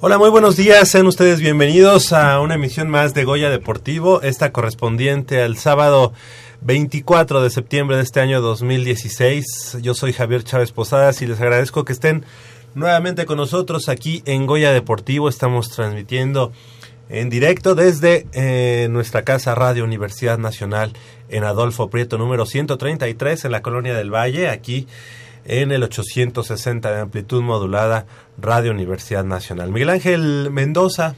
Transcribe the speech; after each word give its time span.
Hola, 0.00 0.16
muy 0.16 0.30
buenos 0.30 0.54
días. 0.54 0.88
Sean 0.88 1.08
ustedes 1.08 1.40
bienvenidos 1.40 2.12
a 2.12 2.38
una 2.38 2.54
emisión 2.54 2.88
más 2.88 3.14
de 3.14 3.24
Goya 3.24 3.50
Deportivo, 3.50 4.22
esta 4.22 4.52
correspondiente 4.52 5.42
al 5.42 5.56
sábado 5.56 6.12
24 6.60 7.42
de 7.42 7.50
septiembre 7.50 7.96
de 7.96 8.04
este 8.04 8.20
año 8.20 8.40
2016. 8.40 9.78
Yo 9.82 9.94
soy 9.94 10.12
Javier 10.12 10.44
Chávez 10.44 10.70
Posadas 10.70 11.20
y 11.20 11.26
les 11.26 11.40
agradezco 11.40 11.84
que 11.84 11.92
estén 11.92 12.24
nuevamente 12.76 13.26
con 13.26 13.38
nosotros 13.38 13.88
aquí 13.88 14.22
en 14.24 14.46
Goya 14.46 14.70
Deportivo. 14.72 15.28
Estamos 15.28 15.68
transmitiendo 15.68 16.52
en 17.08 17.28
directo 17.28 17.74
desde 17.74 18.28
eh, 18.34 18.86
nuestra 18.90 19.24
casa 19.24 19.56
Radio 19.56 19.82
Universidad 19.82 20.38
Nacional 20.38 20.92
en 21.28 21.42
Adolfo 21.42 21.90
Prieto 21.90 22.18
número 22.18 22.46
133 22.46 23.46
en 23.46 23.50
la 23.50 23.62
Colonia 23.62 23.96
del 23.96 24.14
Valle, 24.14 24.48
aquí 24.48 24.86
en 25.48 25.72
el 25.72 25.82
860 25.82 26.92
de 26.92 27.00
amplitud 27.00 27.42
modulada 27.42 28.04
Radio 28.36 28.70
Universidad 28.70 29.24
Nacional. 29.24 29.72
Miguel 29.72 29.90
Ángel 29.90 30.50
Mendoza, 30.52 31.14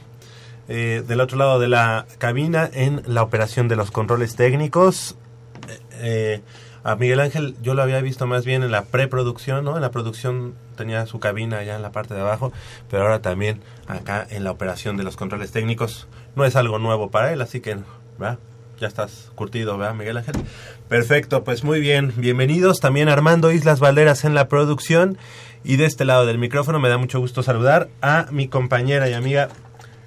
eh, 0.69 1.03
del 1.05 1.19
otro 1.19 1.37
lado 1.37 1.59
de 1.59 1.67
la 1.67 2.05
cabina 2.17 2.69
en 2.73 3.03
la 3.05 3.23
operación 3.23 3.67
de 3.67 3.75
los 3.75 3.91
controles 3.91 4.35
técnicos. 4.37 5.17
Eh, 5.99 6.41
a 6.83 6.95
Miguel 6.95 7.19
Ángel 7.19 7.55
yo 7.61 7.73
lo 7.73 7.83
había 7.83 7.99
visto 8.01 8.25
más 8.25 8.45
bien 8.45 8.63
en 8.63 8.71
la 8.71 8.85
preproducción, 8.85 9.65
¿no? 9.65 9.75
En 9.75 9.81
la 9.81 9.91
producción 9.91 10.55
tenía 10.77 11.05
su 11.05 11.19
cabina 11.19 11.57
allá 11.59 11.75
en 11.75 11.81
la 11.81 11.91
parte 11.91 12.13
de 12.13 12.21
abajo, 12.21 12.53
pero 12.89 13.03
ahora 13.03 13.21
también 13.21 13.61
acá 13.85 14.25
en 14.29 14.45
la 14.45 14.51
operación 14.51 14.95
de 14.95 15.03
los 15.03 15.17
controles 15.17 15.51
técnicos. 15.51 16.07
No 16.37 16.45
es 16.45 16.55
algo 16.55 16.79
nuevo 16.79 17.11
para 17.11 17.33
él, 17.33 17.41
así 17.41 17.59
que, 17.59 17.77
¿verdad? 18.17 18.39
Ya 18.81 18.87
estás 18.87 19.29
curtido, 19.35 19.77
¿verdad, 19.77 19.93
Miguel 19.93 20.17
Ángel? 20.17 20.33
Perfecto, 20.89 21.43
pues 21.43 21.63
muy 21.63 21.79
bien. 21.79 22.13
Bienvenidos 22.17 22.79
también 22.79 23.09
Armando 23.09 23.51
Islas 23.51 23.79
Valderas 23.79 24.25
en 24.25 24.33
la 24.33 24.47
producción. 24.47 25.19
Y 25.63 25.75
de 25.75 25.85
este 25.85 26.03
lado 26.03 26.25
del 26.25 26.39
micrófono 26.39 26.79
me 26.79 26.89
da 26.89 26.97
mucho 26.97 27.19
gusto 27.19 27.43
saludar 27.43 27.89
a 28.01 28.25
mi 28.31 28.47
compañera 28.47 29.07
y 29.07 29.13
amiga 29.13 29.49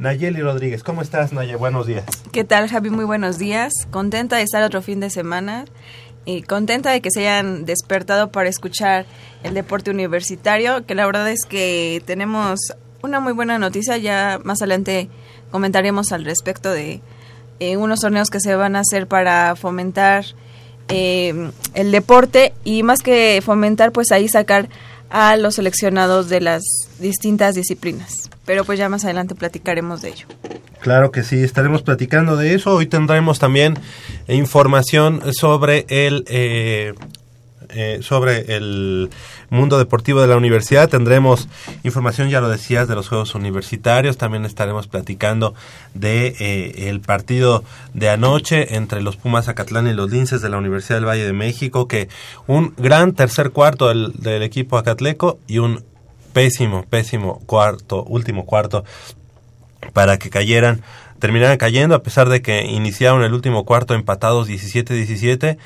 Nayeli 0.00 0.40
Rodríguez. 0.40 0.82
¿Cómo 0.82 1.02
estás, 1.02 1.32
Nayeli? 1.32 1.56
Buenos 1.56 1.86
días. 1.86 2.04
¿Qué 2.32 2.42
tal, 2.42 2.68
Javi? 2.68 2.90
Muy 2.90 3.04
buenos 3.04 3.38
días. 3.38 3.72
Contenta 3.92 4.38
de 4.38 4.42
estar 4.42 4.64
otro 4.64 4.82
fin 4.82 4.98
de 4.98 5.08
semana 5.08 5.66
y 6.24 6.42
contenta 6.42 6.90
de 6.90 7.00
que 7.00 7.12
se 7.12 7.20
hayan 7.20 7.66
despertado 7.66 8.32
para 8.32 8.48
escuchar 8.48 9.06
el 9.44 9.54
deporte 9.54 9.92
universitario, 9.92 10.84
que 10.84 10.96
la 10.96 11.06
verdad 11.06 11.30
es 11.30 11.44
que 11.48 12.02
tenemos 12.06 12.58
una 13.02 13.20
muy 13.20 13.34
buena 13.34 13.56
noticia. 13.60 13.98
Ya 13.98 14.40
más 14.42 14.62
adelante 14.62 15.10
comentaremos 15.52 16.10
al 16.10 16.24
respecto 16.24 16.72
de 16.72 17.02
eh, 17.60 17.76
unos 17.76 18.00
torneos 18.00 18.30
que 18.30 18.40
se 18.40 18.54
van 18.54 18.76
a 18.76 18.80
hacer 18.80 19.06
para 19.06 19.56
fomentar 19.56 20.24
eh, 20.88 21.50
el 21.74 21.92
deporte 21.92 22.52
y 22.64 22.82
más 22.82 23.02
que 23.02 23.40
fomentar, 23.44 23.92
pues 23.92 24.12
ahí 24.12 24.28
sacar 24.28 24.68
a 25.10 25.36
los 25.36 25.54
seleccionados 25.54 26.28
de 26.28 26.40
las 26.40 26.62
distintas 26.98 27.54
disciplinas. 27.54 28.30
Pero 28.44 28.64
pues 28.64 28.78
ya 28.78 28.88
más 28.88 29.04
adelante 29.04 29.34
platicaremos 29.34 30.02
de 30.02 30.08
ello. 30.10 30.26
Claro 30.80 31.10
que 31.10 31.22
sí, 31.22 31.42
estaremos 31.42 31.82
platicando 31.82 32.36
de 32.36 32.54
eso. 32.54 32.74
Hoy 32.74 32.86
tendremos 32.86 33.38
también 33.38 33.78
información 34.28 35.22
sobre 35.32 35.86
el 35.88 36.24
eh, 36.28 36.92
eh, 37.74 37.98
sobre 38.02 38.56
el 38.56 39.10
mundo 39.50 39.78
deportivo 39.78 40.20
de 40.20 40.26
la 40.26 40.36
universidad. 40.36 40.88
Tendremos 40.88 41.48
información, 41.82 42.28
ya 42.28 42.40
lo 42.40 42.48
decías, 42.48 42.88
de 42.88 42.94
los 42.94 43.08
Juegos 43.08 43.34
Universitarios. 43.34 44.16
También 44.16 44.44
estaremos 44.44 44.86
platicando 44.86 45.54
de 45.94 46.34
eh, 46.38 46.88
el 46.88 47.00
partido 47.00 47.64
de 47.92 48.10
anoche 48.10 48.76
entre 48.76 49.02
los 49.02 49.16
Pumas 49.16 49.48
Acatlán 49.48 49.86
y 49.88 49.92
los 49.92 50.10
Linces 50.10 50.40
de 50.40 50.48
la 50.48 50.58
Universidad 50.58 50.96
del 50.96 51.08
Valle 51.08 51.24
de 51.24 51.32
México, 51.32 51.88
que 51.88 52.08
un 52.46 52.74
gran 52.76 53.12
tercer 53.14 53.50
cuarto 53.50 53.88
del, 53.88 54.12
del 54.14 54.42
equipo 54.42 54.78
acatleco 54.78 55.38
y 55.46 55.58
un 55.58 55.82
pésimo, 56.32 56.84
pésimo 56.88 57.40
cuarto, 57.46 58.02
último 58.04 58.44
cuarto 58.44 58.84
para 59.92 60.18
que 60.18 60.30
cayeran 60.30 60.82
terminaran 61.18 61.56
cayendo 61.56 61.94
a 61.94 62.02
pesar 62.02 62.28
de 62.28 62.42
que 62.42 62.64
iniciaron 62.64 63.22
el 63.22 63.32
último 63.32 63.64
cuarto 63.64 63.94
empatados 63.94 64.48
17-17 64.48 65.56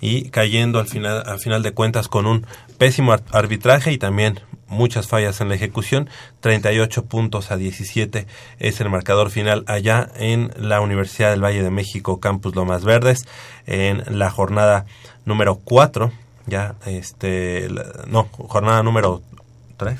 y 0.00 0.30
cayendo 0.30 0.78
al 0.78 0.86
final, 0.86 1.22
al 1.26 1.38
final 1.38 1.62
de 1.62 1.72
cuentas 1.72 2.08
con 2.08 2.26
un 2.26 2.46
pésimo 2.78 3.16
arbitraje 3.32 3.92
y 3.92 3.98
también 3.98 4.40
muchas 4.68 5.08
fallas 5.08 5.40
en 5.40 5.48
la 5.48 5.54
ejecución. 5.54 6.08
38 6.40 7.04
puntos 7.06 7.50
a 7.50 7.56
17 7.56 8.26
es 8.58 8.80
el 8.80 8.90
marcador 8.90 9.30
final 9.30 9.64
allá 9.66 10.08
en 10.16 10.52
la 10.56 10.80
Universidad 10.80 11.30
del 11.30 11.42
Valle 11.42 11.62
de 11.62 11.70
México, 11.70 12.20
Campus 12.20 12.54
Lomas 12.54 12.84
Verdes, 12.84 13.26
en 13.66 14.04
la 14.18 14.30
jornada 14.30 14.86
número 15.24 15.56
4, 15.56 16.12
ya, 16.46 16.76
este, 16.86 17.68
no, 18.06 18.28
jornada 18.32 18.82
número 18.82 19.22
3. 19.76 19.98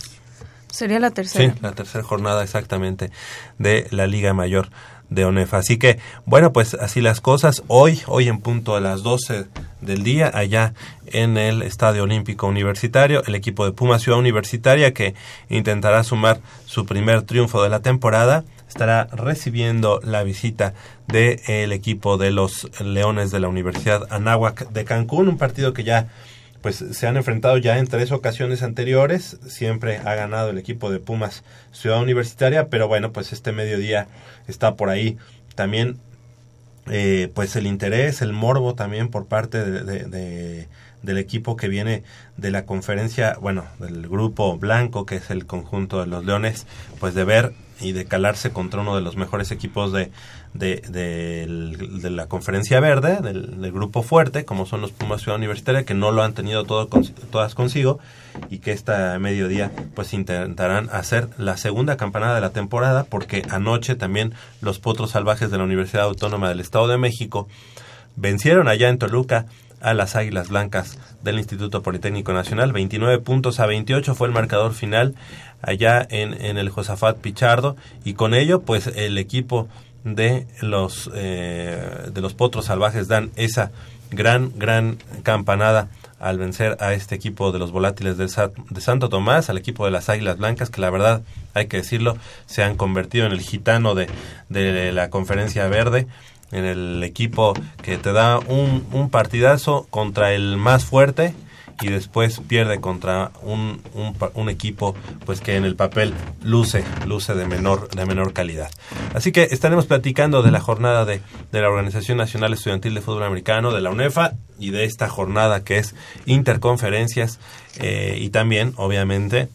Sería 0.70 1.00
la 1.00 1.10
tercera. 1.10 1.52
Sí, 1.52 1.60
la 1.60 1.72
tercera 1.72 2.04
jornada 2.04 2.42
exactamente 2.44 3.10
de 3.58 3.88
la 3.90 4.06
Liga 4.06 4.32
Mayor 4.34 4.68
de 5.10 5.24
ONEFA. 5.24 5.58
Así 5.58 5.78
que, 5.78 5.98
bueno, 6.26 6.52
pues 6.52 6.74
así 6.74 7.00
las 7.00 7.20
cosas. 7.20 7.62
Hoy, 7.68 8.00
hoy 8.06 8.28
en 8.28 8.38
punto 8.38 8.76
a 8.76 8.80
las 8.80 9.02
12 9.02 9.46
del 9.80 10.02
día, 10.02 10.30
allá 10.32 10.74
en 11.06 11.36
el 11.36 11.62
Estadio 11.62 12.02
Olímpico 12.02 12.46
Universitario, 12.46 13.22
el 13.26 13.34
equipo 13.34 13.64
de 13.64 13.72
Puma 13.72 13.98
Ciudad 13.98 14.18
Universitaria, 14.18 14.92
que 14.92 15.14
intentará 15.48 16.04
sumar 16.04 16.40
su 16.66 16.86
primer 16.86 17.22
triunfo 17.22 17.62
de 17.62 17.68
la 17.68 17.80
temporada, 17.80 18.44
estará 18.68 19.08
recibiendo 19.12 20.00
la 20.04 20.22
visita 20.22 20.74
del 21.06 21.40
el 21.46 21.72
equipo 21.72 22.18
de 22.18 22.30
los 22.30 22.68
Leones 22.80 23.30
de 23.30 23.40
la 23.40 23.48
Universidad 23.48 24.06
Anáhuac 24.10 24.68
de 24.70 24.84
Cancún, 24.84 25.28
un 25.28 25.38
partido 25.38 25.72
que 25.72 25.84
ya 25.84 26.08
pues 26.62 26.76
se 26.76 27.06
han 27.06 27.16
enfrentado 27.16 27.56
ya 27.58 27.78
en 27.78 27.86
tres 27.86 28.10
ocasiones 28.12 28.62
anteriores, 28.62 29.38
siempre 29.46 29.98
ha 29.98 30.14
ganado 30.14 30.50
el 30.50 30.58
equipo 30.58 30.90
de 30.90 30.98
Pumas 30.98 31.44
Ciudad 31.72 32.02
Universitaria, 32.02 32.68
pero 32.68 32.88
bueno, 32.88 33.12
pues 33.12 33.32
este 33.32 33.52
mediodía 33.52 34.08
está 34.46 34.74
por 34.74 34.88
ahí. 34.88 35.16
También 35.54 35.98
eh, 36.90 37.30
pues 37.34 37.54
el 37.56 37.66
interés, 37.66 38.22
el 38.22 38.32
morbo 38.32 38.74
también 38.74 39.08
por 39.08 39.26
parte 39.26 39.64
de, 39.64 40.68
del 41.02 41.18
equipo 41.18 41.56
que 41.56 41.68
viene 41.68 42.02
de 42.36 42.50
la 42.50 42.64
conferencia, 42.64 43.36
bueno, 43.40 43.66
del 43.78 44.08
grupo 44.08 44.56
blanco, 44.58 45.06
que 45.06 45.16
es 45.16 45.30
el 45.30 45.46
conjunto 45.46 46.00
de 46.00 46.06
los 46.06 46.24
Leones, 46.24 46.66
pues 46.98 47.14
de 47.14 47.24
ver 47.24 47.52
y 47.80 47.92
de 47.92 48.04
calarse 48.06 48.50
contra 48.50 48.80
uno 48.80 48.96
de 48.96 49.02
los 49.02 49.16
mejores 49.16 49.50
equipos 49.50 49.92
de, 49.92 50.10
de, 50.54 52.10
la 52.10 52.26
conferencia 52.26 52.80
verde, 52.80 53.18
del, 53.22 53.72
grupo 53.72 54.02
fuerte, 54.02 54.44
como 54.44 54.66
son 54.66 54.80
los 54.80 54.92
Pumas 54.92 55.22
Ciudad 55.22 55.38
Universitaria, 55.38 55.84
que 55.84 55.94
no 55.94 56.10
lo 56.10 56.22
han 56.22 56.34
tenido 56.34 56.64
todo, 56.64 56.88
todas 57.30 57.54
consigo 57.54 57.98
y 58.50 58.58
que 58.58 58.72
esta 58.72 59.18
mediodía 59.18 59.70
pues 59.94 60.12
intentarán 60.12 60.88
hacer 60.90 61.28
la 61.38 61.56
segunda 61.56 61.96
campanada 61.96 62.34
de 62.34 62.40
la 62.40 62.50
temporada 62.50 63.04
porque 63.04 63.42
anoche 63.50 63.94
también 63.94 64.34
los 64.60 64.78
Potros 64.78 65.10
Salvajes 65.10 65.50
de 65.50 65.58
la 65.58 65.64
Universidad 65.64 66.04
Autónoma 66.04 66.48
del 66.48 66.60
Estado 66.60 66.88
de 66.88 66.98
México 66.98 67.48
vencieron 68.16 68.68
allá 68.68 68.88
en 68.88 68.98
Toluca 68.98 69.46
a 69.80 69.94
las 69.94 70.16
Águilas 70.16 70.48
Blancas 70.48 70.98
del 71.22 71.38
Instituto 71.38 71.82
Politécnico 71.82 72.32
Nacional. 72.32 72.72
29 72.72 73.18
puntos 73.20 73.60
a 73.60 73.66
28 73.66 74.14
fue 74.14 74.28
el 74.28 74.34
marcador 74.34 74.74
final 74.74 75.14
allá 75.62 76.06
en, 76.10 76.34
en 76.34 76.58
el 76.58 76.68
Josafat 76.68 77.18
Pichardo 77.18 77.76
y 78.04 78.14
con 78.14 78.34
ello 78.34 78.62
pues 78.62 78.86
el 78.86 79.18
equipo 79.18 79.68
de 80.04 80.46
los 80.60 81.10
eh, 81.14 82.08
de 82.12 82.20
los 82.20 82.34
potros 82.34 82.66
salvajes 82.66 83.08
dan 83.08 83.30
esa 83.36 83.70
gran 84.10 84.52
gran 84.56 84.98
campanada 85.22 85.88
al 86.20 86.38
vencer 86.38 86.76
a 86.80 86.94
este 86.94 87.14
equipo 87.14 87.52
de 87.52 87.58
los 87.58 87.70
volátiles 87.70 88.16
de, 88.16 88.26
de 88.26 88.80
Santo 88.80 89.08
Tomás, 89.08 89.50
al 89.50 89.58
equipo 89.58 89.84
de 89.84 89.92
las 89.92 90.08
Águilas 90.08 90.38
Blancas, 90.38 90.68
que 90.68 90.80
la 90.80 90.90
verdad, 90.90 91.22
hay 91.54 91.66
que 91.66 91.76
decirlo, 91.76 92.16
se 92.46 92.64
han 92.64 92.76
convertido 92.76 93.26
en 93.26 93.32
el 93.32 93.40
gitano 93.40 93.94
de, 93.94 94.08
de 94.48 94.90
la 94.92 95.10
conferencia 95.10 95.68
verde, 95.68 96.08
en 96.50 96.64
el 96.64 97.02
equipo 97.04 97.54
que 97.82 97.98
te 97.98 98.12
da 98.12 98.38
un, 98.38 98.84
un 98.92 99.10
partidazo 99.10 99.86
contra 99.90 100.32
el 100.32 100.56
más 100.56 100.84
fuerte 100.84 101.34
y 101.80 101.88
después 101.88 102.40
pierde 102.40 102.80
contra 102.80 103.30
un, 103.42 103.82
un, 104.34 104.48
equipo 104.48 104.94
pues 105.24 105.40
que 105.40 105.56
en 105.56 105.64
el 105.64 105.76
papel 105.76 106.14
luce 106.42 106.84
luce 107.06 107.34
de 107.34 107.46
menor 107.46 107.88
de 107.90 108.06
menor 108.06 108.32
calidad. 108.32 108.70
Así 109.14 109.32
que 109.32 109.44
estaremos 109.50 109.86
platicando 109.86 110.42
de 110.42 110.50
la 110.50 110.60
jornada 110.60 111.04
de, 111.04 111.20
de 111.52 111.60
la 111.60 111.68
Organización 111.68 112.18
Nacional 112.18 112.52
Estudiantil 112.52 112.94
de 112.94 113.00
Fútbol 113.00 113.22
Americano 113.22 113.72
de 113.72 113.80
la 113.80 113.90
UNEFA 113.90 114.32
y 114.58 114.70
de 114.70 114.84
esta 114.84 115.08
jornada 115.08 115.62
que 115.62 115.78
es 115.78 115.94
interconferencias 116.26 117.38
eh, 117.78 118.16
y 118.20 118.30
también 118.30 118.72
obviamente 118.76 119.48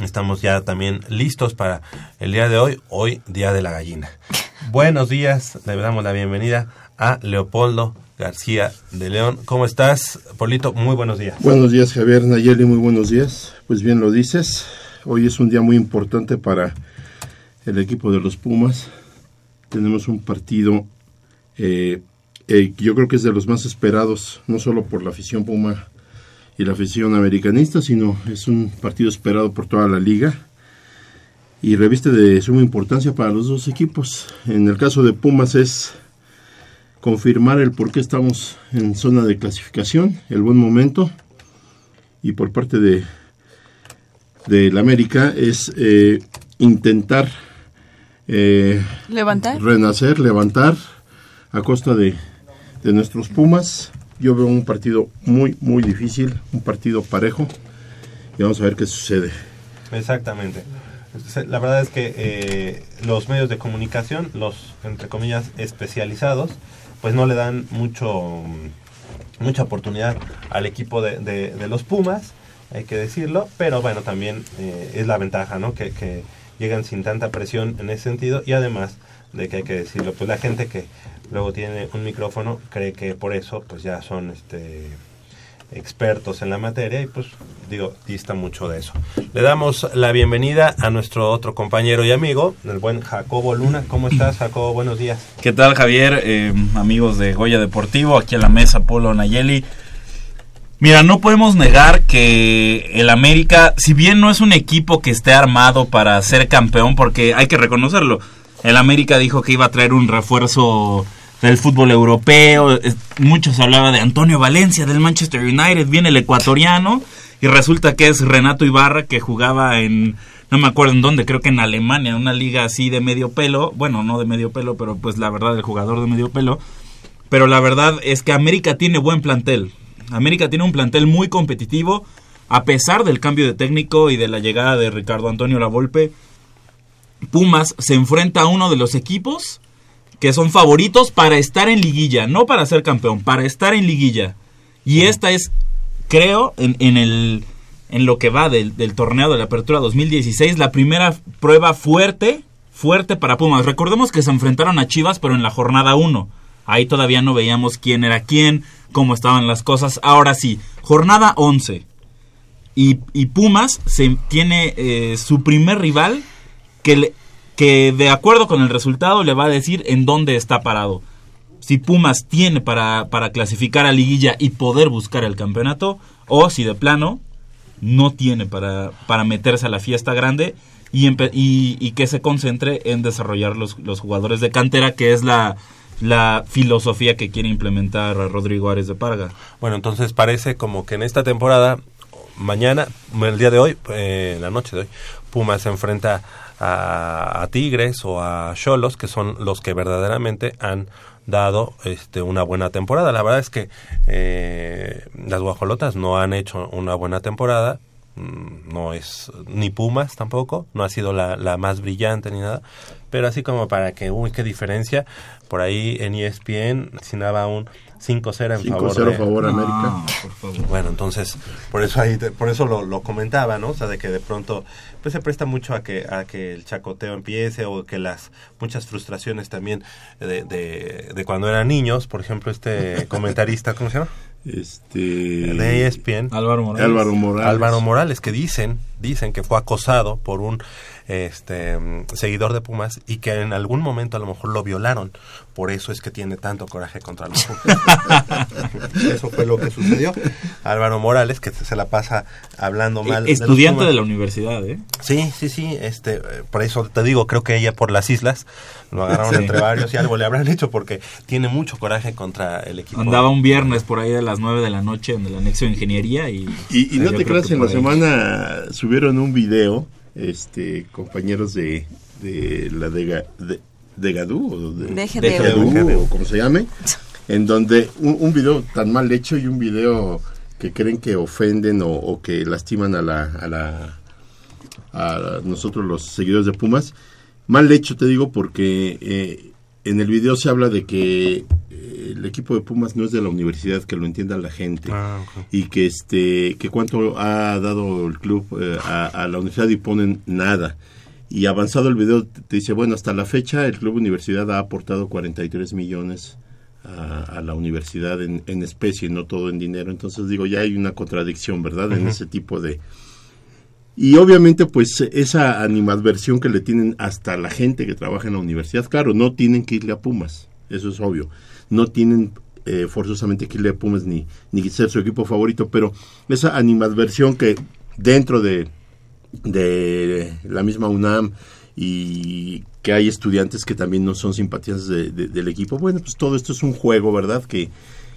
estamos 0.00 0.40
ya 0.40 0.62
también 0.62 1.00
listos 1.08 1.54
para 1.54 1.82
el 2.18 2.32
día 2.32 2.48
de 2.48 2.58
hoy 2.58 2.80
hoy 2.88 3.22
día 3.26 3.52
de 3.52 3.62
la 3.62 3.70
gallina. 3.70 4.10
Buenos 4.70 5.08
días 5.08 5.58
le 5.66 5.76
damos 5.76 6.02
la 6.02 6.12
bienvenida 6.12 6.68
a 6.98 7.18
Leopoldo 7.22 7.94
García 8.20 8.72
de 8.92 9.10
León. 9.10 9.38
¿Cómo 9.44 9.64
estás, 9.64 10.20
Polito? 10.38 10.72
Muy 10.72 10.94
buenos 10.94 11.18
días. 11.18 11.36
Buenos 11.40 11.72
días, 11.72 11.92
Javier 11.92 12.22
Nayeli, 12.22 12.64
muy 12.64 12.78
buenos 12.78 13.10
días. 13.10 13.54
Pues 13.66 13.82
bien 13.82 13.98
lo 13.98 14.12
dices, 14.12 14.66
hoy 15.04 15.26
es 15.26 15.40
un 15.40 15.50
día 15.50 15.60
muy 15.60 15.74
importante 15.74 16.38
para 16.38 16.74
el 17.66 17.78
equipo 17.78 18.12
de 18.12 18.20
los 18.20 18.36
Pumas. 18.36 18.86
Tenemos 19.68 20.06
un 20.06 20.20
partido 20.20 20.86
eh, 21.62 22.00
eh, 22.48 22.72
yo 22.78 22.96
creo 22.96 23.06
que 23.06 23.16
es 23.16 23.22
de 23.22 23.32
los 23.32 23.46
más 23.46 23.64
esperados, 23.64 24.40
no 24.48 24.58
solo 24.58 24.84
por 24.84 25.02
la 25.04 25.10
afición 25.10 25.44
Puma 25.44 25.86
y 26.58 26.64
la 26.64 26.72
afición 26.72 27.14
americanista, 27.14 27.80
sino 27.80 28.16
es 28.28 28.48
un 28.48 28.70
partido 28.80 29.08
esperado 29.08 29.52
por 29.52 29.66
toda 29.66 29.86
la 29.86 30.00
liga. 30.00 30.46
y 31.62 31.76
reviste 31.76 32.10
de 32.10 32.40
suma 32.40 32.62
importancia 32.62 33.14
para 33.14 33.30
los 33.30 33.46
dos 33.46 33.68
equipos. 33.68 34.26
En 34.46 34.66
el 34.66 34.78
caso 34.78 35.02
de 35.02 35.12
Pumas 35.12 35.54
es 35.54 35.92
confirmar 37.00 37.60
el 37.60 37.72
por 37.72 37.92
qué 37.92 38.00
estamos 38.00 38.58
en 38.72 38.94
zona 38.94 39.24
de 39.24 39.38
clasificación, 39.38 40.20
el 40.28 40.42
buen 40.42 40.56
momento, 40.56 41.10
y 42.22 42.32
por 42.32 42.52
parte 42.52 42.78
de 42.78 43.04
del 44.46 44.78
América 44.78 45.32
es 45.36 45.70
eh, 45.76 46.18
intentar 46.58 47.28
eh, 48.26 48.82
levantar, 49.08 49.60
renacer, 49.60 50.18
levantar 50.18 50.76
a 51.52 51.62
costa 51.62 51.94
de, 51.94 52.14
de 52.82 52.92
nuestros 52.92 53.28
Pumas. 53.28 53.92
Yo 54.18 54.34
veo 54.34 54.46
un 54.46 54.64
partido 54.64 55.08
muy, 55.24 55.56
muy 55.60 55.82
difícil, 55.82 56.34
un 56.52 56.62
partido 56.62 57.02
parejo, 57.02 57.48
y 58.38 58.42
vamos 58.42 58.60
a 58.60 58.64
ver 58.64 58.76
qué 58.76 58.86
sucede. 58.86 59.30
Exactamente. 59.92 60.64
La 61.46 61.58
verdad 61.58 61.80
es 61.80 61.88
que 61.88 62.14
eh, 62.16 62.84
los 63.04 63.28
medios 63.28 63.48
de 63.48 63.58
comunicación, 63.58 64.30
los 64.32 64.74
entre 64.84 65.08
comillas 65.08 65.50
especializados, 65.58 66.50
pues 67.00 67.14
no 67.14 67.26
le 67.26 67.34
dan 67.34 67.66
mucho 67.70 68.44
mucha 69.40 69.62
oportunidad 69.62 70.16
al 70.50 70.66
equipo 70.66 71.02
de, 71.02 71.54
los 71.68 71.82
Pumas, 71.82 72.32
hay 72.72 72.84
que 72.84 72.96
decirlo, 72.96 73.48
pero 73.56 73.82
bueno, 73.82 74.02
también 74.02 74.44
eh, 74.58 74.92
es 74.94 75.06
la 75.06 75.18
ventaja, 75.18 75.58
¿no? 75.58 75.74
Que, 75.74 75.90
que 75.90 76.22
llegan 76.58 76.84
sin 76.84 77.02
tanta 77.02 77.30
presión 77.30 77.76
en 77.80 77.90
ese 77.90 78.04
sentido 78.04 78.42
y 78.46 78.52
además 78.52 78.96
de 79.32 79.48
que 79.48 79.56
hay 79.56 79.62
que 79.62 79.74
decirlo, 79.74 80.12
pues 80.12 80.28
la 80.28 80.36
gente 80.36 80.66
que 80.66 80.84
luego 81.32 81.52
tiene 81.52 81.88
un 81.92 82.04
micrófono 82.04 82.60
cree 82.68 82.92
que 82.92 83.14
por 83.14 83.34
eso 83.34 83.64
pues 83.66 83.82
ya 83.82 84.02
son 84.02 84.30
este 84.30 84.88
expertos 85.72 86.42
en 86.42 86.50
la 86.50 86.58
materia 86.58 87.00
y 87.00 87.06
pues 87.06 87.26
digo, 87.68 87.94
dista 88.06 88.34
mucho 88.34 88.68
de 88.68 88.80
eso. 88.80 88.92
Le 89.32 89.42
damos 89.42 89.86
la 89.94 90.12
bienvenida 90.12 90.74
a 90.78 90.90
nuestro 90.90 91.30
otro 91.30 91.54
compañero 91.54 92.04
y 92.04 92.10
amigo, 92.10 92.54
el 92.64 92.78
buen 92.78 93.00
Jacobo 93.00 93.54
Luna. 93.54 93.84
¿Cómo 93.86 94.08
estás, 94.08 94.38
Jacobo? 94.38 94.72
Buenos 94.72 94.98
días. 94.98 95.20
¿Qué 95.40 95.52
tal, 95.52 95.74
Javier? 95.74 96.20
Eh, 96.24 96.52
amigos 96.74 97.18
de 97.18 97.32
Goya 97.34 97.60
Deportivo, 97.60 98.18
aquí 98.18 98.34
en 98.34 98.40
la 98.40 98.48
mesa, 98.48 98.80
Polo 98.80 99.14
Nayeli. 99.14 99.64
Mira, 100.80 101.02
no 101.02 101.20
podemos 101.20 101.56
negar 101.56 102.02
que 102.02 102.90
el 102.94 103.10
América, 103.10 103.74
si 103.76 103.92
bien 103.92 104.18
no 104.20 104.30
es 104.30 104.40
un 104.40 104.52
equipo 104.52 105.00
que 105.00 105.10
esté 105.10 105.32
armado 105.32 105.84
para 105.84 106.20
ser 106.22 106.48
campeón, 106.48 106.96
porque 106.96 107.34
hay 107.34 107.46
que 107.48 107.58
reconocerlo, 107.58 108.18
el 108.64 108.76
América 108.76 109.18
dijo 109.18 109.42
que 109.42 109.52
iba 109.52 109.66
a 109.66 109.70
traer 109.70 109.92
un 109.92 110.08
refuerzo 110.08 111.06
del 111.42 111.56
fútbol 111.56 111.90
europeo. 111.90 112.78
Muchos 113.18 113.60
hablaban 113.60 113.94
de 113.94 114.00
Antonio 114.00 114.38
Valencia 114.38 114.86
del 114.86 115.00
Manchester 115.00 115.40
United, 115.40 115.86
viene 115.86 116.10
el 116.10 116.16
ecuatoriano 116.16 117.02
y 117.40 117.46
resulta 117.46 117.96
que 117.96 118.08
es 118.08 118.20
Renato 118.20 118.64
Ibarra 118.64 119.06
que 119.06 119.20
jugaba 119.20 119.80
en 119.80 120.16
no 120.50 120.58
me 120.58 120.66
acuerdo 120.66 120.94
en 120.94 121.00
dónde, 121.00 121.24
creo 121.24 121.40
que 121.40 121.50
en 121.50 121.60
Alemania, 121.60 122.16
una 122.16 122.32
liga 122.32 122.64
así 122.64 122.90
de 122.90 123.00
medio 123.00 123.30
pelo, 123.30 123.72
bueno, 123.76 124.02
no 124.02 124.18
de 124.18 124.26
medio 124.26 124.50
pelo, 124.50 124.76
pero 124.76 124.96
pues 124.96 125.16
la 125.16 125.30
verdad 125.30 125.56
el 125.56 125.62
jugador 125.62 126.00
de 126.00 126.08
medio 126.08 126.28
pelo, 126.28 126.58
pero 127.28 127.46
la 127.46 127.60
verdad 127.60 128.00
es 128.02 128.24
que 128.24 128.32
América 128.32 128.76
tiene 128.76 128.98
buen 128.98 129.22
plantel. 129.22 129.72
América 130.10 130.50
tiene 130.50 130.64
un 130.64 130.72
plantel 130.72 131.06
muy 131.06 131.28
competitivo 131.28 132.04
a 132.48 132.64
pesar 132.64 133.04
del 133.04 133.20
cambio 133.20 133.46
de 133.46 133.54
técnico 133.54 134.10
y 134.10 134.16
de 134.16 134.26
la 134.26 134.40
llegada 134.40 134.76
de 134.76 134.90
Ricardo 134.90 135.28
Antonio 135.28 135.60
Lavolpe. 135.60 136.10
Pumas 137.30 137.76
se 137.78 137.94
enfrenta 137.94 138.40
a 138.40 138.46
uno 138.46 138.70
de 138.70 138.76
los 138.76 138.96
equipos 138.96 139.60
que 140.20 140.32
son 140.34 140.50
favoritos 140.50 141.10
para 141.10 141.38
estar 141.38 141.68
en 141.68 141.80
liguilla, 141.80 142.26
no 142.26 142.46
para 142.46 142.66
ser 142.66 142.82
campeón, 142.82 143.20
para 143.20 143.44
estar 143.44 143.74
en 143.74 143.86
liguilla. 143.86 144.36
Y 144.84 145.02
esta 145.02 145.30
es, 145.30 145.50
creo, 146.08 146.52
en, 146.58 146.76
en, 146.78 146.98
el, 146.98 147.44
en 147.88 148.06
lo 148.06 148.18
que 148.18 148.28
va 148.28 148.50
del, 148.50 148.76
del, 148.76 148.94
torneo 148.94 149.30
de 149.30 149.38
la 149.38 149.44
Apertura 149.44 149.80
2016, 149.80 150.58
la 150.58 150.72
primera 150.72 151.16
prueba 151.40 151.72
fuerte, 151.72 152.44
fuerte 152.70 153.16
para 153.16 153.38
Pumas. 153.38 153.64
Recordemos 153.64 154.12
que 154.12 154.22
se 154.22 154.30
enfrentaron 154.30 154.78
a 154.78 154.86
Chivas, 154.86 155.18
pero 155.18 155.34
en 155.34 155.42
la 155.42 155.50
jornada 155.50 155.94
1. 155.94 156.28
Ahí 156.66 156.84
todavía 156.84 157.22
no 157.22 157.32
veíamos 157.32 157.78
quién 157.78 158.04
era 158.04 158.20
quién, 158.20 158.64
cómo 158.92 159.14
estaban 159.14 159.46
las 159.46 159.62
cosas. 159.62 160.00
Ahora 160.02 160.34
sí, 160.34 160.60
jornada 160.82 161.32
11. 161.36 161.86
Y, 162.74 162.98
y 163.14 163.26
Pumas 163.26 163.80
se, 163.86 164.16
tiene 164.28 164.74
eh, 164.76 165.16
su 165.16 165.42
primer 165.42 165.78
rival 165.78 166.22
que 166.82 166.96
le, 166.96 167.14
que 167.60 167.92
de 167.92 168.08
acuerdo 168.08 168.46
con 168.46 168.62
el 168.62 168.70
resultado 168.70 169.22
le 169.22 169.34
va 169.34 169.44
a 169.44 169.50
decir 169.50 169.82
en 169.84 170.06
dónde 170.06 170.34
está 170.34 170.62
parado. 170.62 171.02
Si 171.58 171.76
Pumas 171.76 172.24
tiene 172.26 172.62
para, 172.62 173.08
para 173.10 173.32
clasificar 173.32 173.84
a 173.84 173.92
liguilla 173.92 174.34
y 174.38 174.48
poder 174.48 174.88
buscar 174.88 175.24
el 175.24 175.36
campeonato, 175.36 175.98
o 176.26 176.48
si 176.48 176.64
de 176.64 176.74
plano 176.74 177.20
no 177.82 178.12
tiene 178.12 178.46
para, 178.46 178.92
para 179.06 179.24
meterse 179.24 179.66
a 179.66 179.68
la 179.68 179.78
fiesta 179.78 180.14
grande 180.14 180.54
y, 180.90 181.06
y, 181.34 181.90
que 181.90 182.06
se 182.06 182.22
concentre 182.22 182.80
en 182.86 183.02
desarrollar 183.02 183.58
los, 183.58 183.78
los, 183.78 184.00
jugadores 184.00 184.40
de 184.40 184.50
cantera, 184.50 184.92
que 184.92 185.12
es 185.12 185.22
la, 185.22 185.56
la 186.00 186.44
filosofía 186.48 187.18
que 187.18 187.30
quiere 187.30 187.50
implementar 187.50 188.16
Rodrigo 188.16 188.70
Ares 188.70 188.86
de 188.86 188.94
Parga. 188.94 189.32
Bueno, 189.60 189.76
entonces 189.76 190.14
parece 190.14 190.56
como 190.56 190.86
que 190.86 190.94
en 190.94 191.02
esta 191.02 191.24
temporada, 191.24 191.78
mañana, 192.38 192.88
el 193.22 193.36
día 193.36 193.50
de 193.50 193.58
hoy, 193.58 193.76
eh, 193.90 194.38
la 194.40 194.48
noche 194.48 194.76
de 194.76 194.82
hoy, 194.82 194.88
Pumas 195.30 195.60
se 195.60 195.68
enfrenta 195.68 196.22
a, 196.60 197.42
a 197.42 197.46
Tigres 197.48 198.04
o 198.04 198.20
a 198.22 198.52
Cholos, 198.54 198.96
que 198.96 199.08
son 199.08 199.36
los 199.40 199.60
que 199.60 199.74
verdaderamente 199.74 200.52
han 200.60 200.88
dado 201.26 201.74
este, 201.84 202.22
una 202.22 202.42
buena 202.42 202.70
temporada. 202.70 203.12
La 203.12 203.22
verdad 203.22 203.40
es 203.40 203.50
que 203.50 203.68
eh, 204.06 205.06
las 205.14 205.40
guajolotas 205.40 205.96
no 205.96 206.18
han 206.20 206.32
hecho 206.32 206.68
una 206.68 206.94
buena 206.94 207.20
temporada, 207.20 207.78
mm, 208.16 208.72
no 208.72 208.92
es 208.92 209.32
ni 209.46 209.70
Pumas 209.70 210.16
tampoco, 210.16 210.66
no 210.74 210.84
ha 210.84 210.88
sido 210.88 211.12
la, 211.12 211.36
la, 211.36 211.56
más 211.56 211.80
brillante 211.80 212.30
ni 212.30 212.40
nada, 212.40 212.62
pero 213.10 213.26
así 213.26 213.42
como 213.42 213.68
para 213.68 213.92
que, 213.92 214.10
uy, 214.10 214.30
qué 214.30 214.42
diferencia, 214.42 215.06
por 215.48 215.60
ahí 215.60 215.96
en 216.00 216.14
ESPN 216.14 216.90
asignaba 217.00 217.46
un 217.46 217.68
5-0 218.00 218.54
en 218.54 218.62
5 218.62 218.78
favor 218.78 219.10
de 219.10 219.16
favor 219.16 219.46
América. 219.46 219.72
No, 219.72 220.06
por 220.22 220.32
favor. 220.32 220.66
Bueno, 220.68 220.88
entonces, 220.88 221.36
por 221.70 221.82
eso 221.82 222.00
ahí, 222.00 222.16
por 222.16 222.48
eso 222.48 222.66
lo, 222.66 222.84
lo, 222.84 223.02
comentaba, 223.02 223.58
¿no? 223.58 223.70
O 223.70 223.74
sea, 223.74 223.86
de 223.86 223.98
que 223.98 224.08
de 224.08 224.20
pronto, 224.20 224.64
pues 225.02 225.12
se 225.12 225.20
presta 225.20 225.44
mucho 225.44 225.74
a 225.74 225.82
que, 225.82 226.06
a 226.08 226.24
que 226.24 226.54
el 226.54 226.64
chacoteo 226.64 227.14
empiece 227.14 227.66
o 227.66 227.84
que 227.84 227.98
las 227.98 228.30
muchas 228.58 228.86
frustraciones 228.86 229.48
también 229.48 229.84
de, 230.18 230.44
de, 230.44 231.12
de 231.14 231.24
cuando 231.24 231.48
eran 231.48 231.68
niños, 231.68 232.06
por 232.06 232.20
ejemplo, 232.20 232.50
este 232.50 233.06
comentarista, 233.08 233.74
¿cómo 233.74 233.90
se 233.90 233.98
llama? 233.98 234.10
Este 234.44 234.98
de 234.98 235.86
ESPN. 235.86 236.28
Álvaro 236.32 236.62
Morales. 236.62 236.86
Álvaro 236.86 237.12
Morales. 237.12 237.50
Álvaro 237.50 237.80
Morales, 237.80 238.20
que 238.20 238.32
dicen, 238.32 238.78
dicen 239.00 239.32
que 239.32 239.42
fue 239.42 239.58
acosado 239.58 240.16
por 240.16 240.40
un 240.40 240.62
este 241.10 241.76
seguidor 242.14 242.52
de 242.52 242.60
Pumas 242.60 243.00
y 243.06 243.16
que 243.16 243.32
en 243.32 243.52
algún 243.52 243.80
momento 243.80 244.16
a 244.16 244.20
lo 244.20 244.26
mejor 244.26 244.50
lo 244.50 244.62
violaron. 244.62 245.10
Por 245.54 245.70
eso 245.70 245.92
es 245.92 246.00
que 246.00 246.10
tiene 246.10 246.36
tanto 246.36 246.66
coraje 246.66 247.00
contra 247.00 247.26
los 247.26 247.44
Pumas. 247.44 248.46
eso 249.12 249.28
fue 249.30 249.44
lo 249.44 249.58
que 249.58 249.70
sucedió. 249.70 250.12
Álvaro 250.62 251.00
Morales, 251.00 251.40
que 251.40 251.50
se 251.50 251.74
la 251.74 251.86
pasa 251.86 252.26
hablando 252.56 253.02
mal. 253.02 253.28
Estudiante 253.28 253.82
de, 253.82 253.88
de, 253.88 253.94
la 253.94 254.02
universidad, 254.02 254.64
¿eh? 254.64 254.78
Sí, 255.00 255.32
sí, 255.36 255.48
sí. 255.48 255.76
Este, 255.80 256.20
por 256.50 256.62
eso 256.62 256.84
te 256.84 257.02
digo, 257.02 257.26
creo 257.26 257.42
que 257.42 257.56
ella 257.56 257.72
por 257.72 257.90
las 257.90 258.08
islas 258.08 258.46
lo 258.92 259.04
agarraron 259.04 259.34
sí. 259.34 259.40
entre 259.40 259.60
varios 259.60 259.92
y 259.94 259.96
algo 259.96 260.16
le 260.16 260.24
habrán 260.24 260.48
hecho 260.48 260.70
porque 260.70 261.00
tiene 261.26 261.48
mucho 261.48 261.78
coraje 261.78 262.14
contra 262.14 262.60
el 262.60 262.78
equipo. 262.78 263.00
Andaba 263.00 263.28
un 263.28 263.42
viernes 263.42 263.82
por 263.82 263.98
ahí 263.98 264.10
de 264.10 264.22
las 264.22 264.38
9 264.38 264.62
de 264.62 264.70
la 264.70 264.82
noche 264.82 265.14
en 265.14 265.26
el 265.26 265.36
anexo 265.36 265.64
de 265.64 265.72
ingeniería 265.72 266.30
y... 266.30 266.48
Y, 266.70 266.96
y 266.96 266.98
no 267.00 267.12
te 267.12 267.24
creas, 267.24 267.50
en 267.50 267.60
la 267.60 267.66
ahí. 267.66 267.72
semana 267.72 268.62
subieron 268.90 269.18
un 269.18 269.32
video 269.32 269.86
este 270.16 270.88
compañeros 270.90 271.54
de, 271.54 271.86
de 272.20 272.72
la 272.72 272.90
de, 272.90 273.24
de, 273.38 273.60
de 273.94 274.12
Gadú 274.12 274.52
o 274.52 274.72
de, 274.72 274.88
de 274.88 275.94
o 275.94 276.06
como 276.08 276.24
se 276.24 276.38
llame 276.38 276.66
en 277.28 277.46
donde 277.46 277.88
un, 278.00 278.16
un, 278.18 278.32
video 278.32 278.64
tan 278.74 278.92
mal 278.92 279.12
hecho 279.12 279.36
y 279.36 279.46
un 279.46 279.60
video 279.60 280.20
que 280.58 280.72
creen 280.72 280.98
que 280.98 281.14
ofenden 281.14 281.82
o, 281.82 281.88
o 281.88 282.20
que 282.20 282.44
lastiman 282.44 282.96
a 282.96 283.02
la, 283.02 283.26
a 283.40 283.46
la 283.46 284.00
a 284.92 285.40
nosotros 285.44 285.84
los 285.84 286.02
seguidores 286.06 286.46
de 286.46 286.52
Pumas 286.52 286.92
mal 287.46 287.70
hecho 287.70 287.94
te 287.94 288.06
digo 288.06 288.32
porque 288.32 288.98
eh, 289.00 289.52
en 289.84 290.00
el 290.00 290.06
video 290.08 290.36
se 290.36 290.48
habla 290.48 290.68
de 290.68 290.84
que 290.84 291.44
eh, 291.70 292.12
el 292.16 292.24
equipo 292.24 292.54
de 292.54 292.60
Pumas 292.60 292.96
no 292.96 293.04
es 293.04 293.12
de 293.12 293.22
la 293.22 293.28
universidad, 293.28 293.82
que 293.84 293.96
lo 293.96 294.06
entienda 294.06 294.36
la 294.38 294.50
gente 294.50 294.90
ah, 294.92 295.24
okay. 295.30 295.60
y 295.60 295.64
que 295.64 295.86
este 295.86 296.56
que 296.58 296.68
cuánto 296.68 297.18
ha 297.18 297.58
dado 297.60 298.06
el 298.06 298.18
club 298.18 298.46
eh, 298.60 298.78
a, 298.82 299.06
a, 299.06 299.28
la 299.28 299.38
universidad 299.38 299.68
y 299.68 299.76
ponen 299.76 300.22
nada. 300.26 300.76
Y 301.28 301.46
avanzado 301.46 301.88
el 301.88 301.94
video 301.94 302.26
te 302.26 302.56
dice, 302.56 302.72
bueno, 302.72 302.94
hasta 302.94 303.14
la 303.14 303.24
fecha 303.24 303.66
el 303.66 303.78
club 303.78 303.96
universidad 303.96 304.50
ha 304.50 304.58
aportado 304.58 305.08
43 305.08 305.72
millones 305.74 306.38
a, 306.84 307.22
a 307.22 307.40
la 307.40 307.54
universidad 307.54 308.20
en, 308.20 308.42
en, 308.46 308.62
especie, 308.62 309.08
no 309.10 309.26
todo 309.26 309.48
en 309.48 309.58
dinero. 309.58 309.90
Entonces 309.90 310.28
digo, 310.28 310.46
ya 310.46 310.60
hay 310.60 310.76
una 310.76 310.92
contradicción, 310.92 311.62
¿verdad? 311.62 311.88
Uh 311.88 311.92
-huh. 311.92 311.98
En 311.98 312.08
ese 312.08 312.26
tipo 312.26 312.60
de... 312.60 312.80
Y 313.96 314.16
obviamente 314.16 314.66
pues 314.66 315.00
esa 315.12 315.62
animadversión 315.62 316.40
que 316.40 316.48
le 316.48 316.60
tienen 316.60 316.94
hasta 316.98 317.36
la 317.36 317.50
gente 317.50 317.86
que 317.86 317.94
trabaja 317.94 318.28
en 318.28 318.34
la 318.34 318.40
universidad, 318.40 318.88
claro, 318.88 319.12
no 319.14 319.34
tienen 319.34 319.64
que 319.64 319.74
irle 319.74 319.92
a 319.92 320.00
Pumas, 320.00 320.48
eso 320.70 320.88
es 320.88 321.00
obvio 321.00 321.28
no 321.68 321.86
tienen 321.86 322.32
eh, 322.66 322.86
forzosamente 322.88 323.46
que 323.46 323.56
irle 323.58 323.68
a 323.70 323.74
Pumas 323.74 324.04
ni, 324.04 324.26
ni 324.52 324.68
ser 324.70 324.90
su 324.90 324.98
equipo 324.98 325.24
favorito, 325.24 325.68
pero 325.68 325.92
esa 326.28 326.56
animadversión 326.56 327.36
que 327.36 327.54
dentro 327.96 328.40
de 328.40 328.68
de 329.44 330.32
la 330.44 330.62
misma 330.62 330.88
UNAM 330.88 331.32
y 331.76 332.64
que 332.82 332.92
hay 332.92 333.06
estudiantes 333.08 333.64
que 333.64 333.74
también 333.74 334.04
no 334.04 334.14
son 334.14 334.34
simpatizantes 334.34 334.88
de- 334.88 335.10
de- 335.12 335.28
del 335.28 335.48
equipo. 335.48 335.78
Bueno, 335.78 336.00
pues 336.00 336.16
todo 336.16 336.34
esto 336.34 336.52
es 336.52 336.62
un 336.64 336.72
juego, 336.72 337.12
¿verdad? 337.12 337.44
Que, 337.44 337.70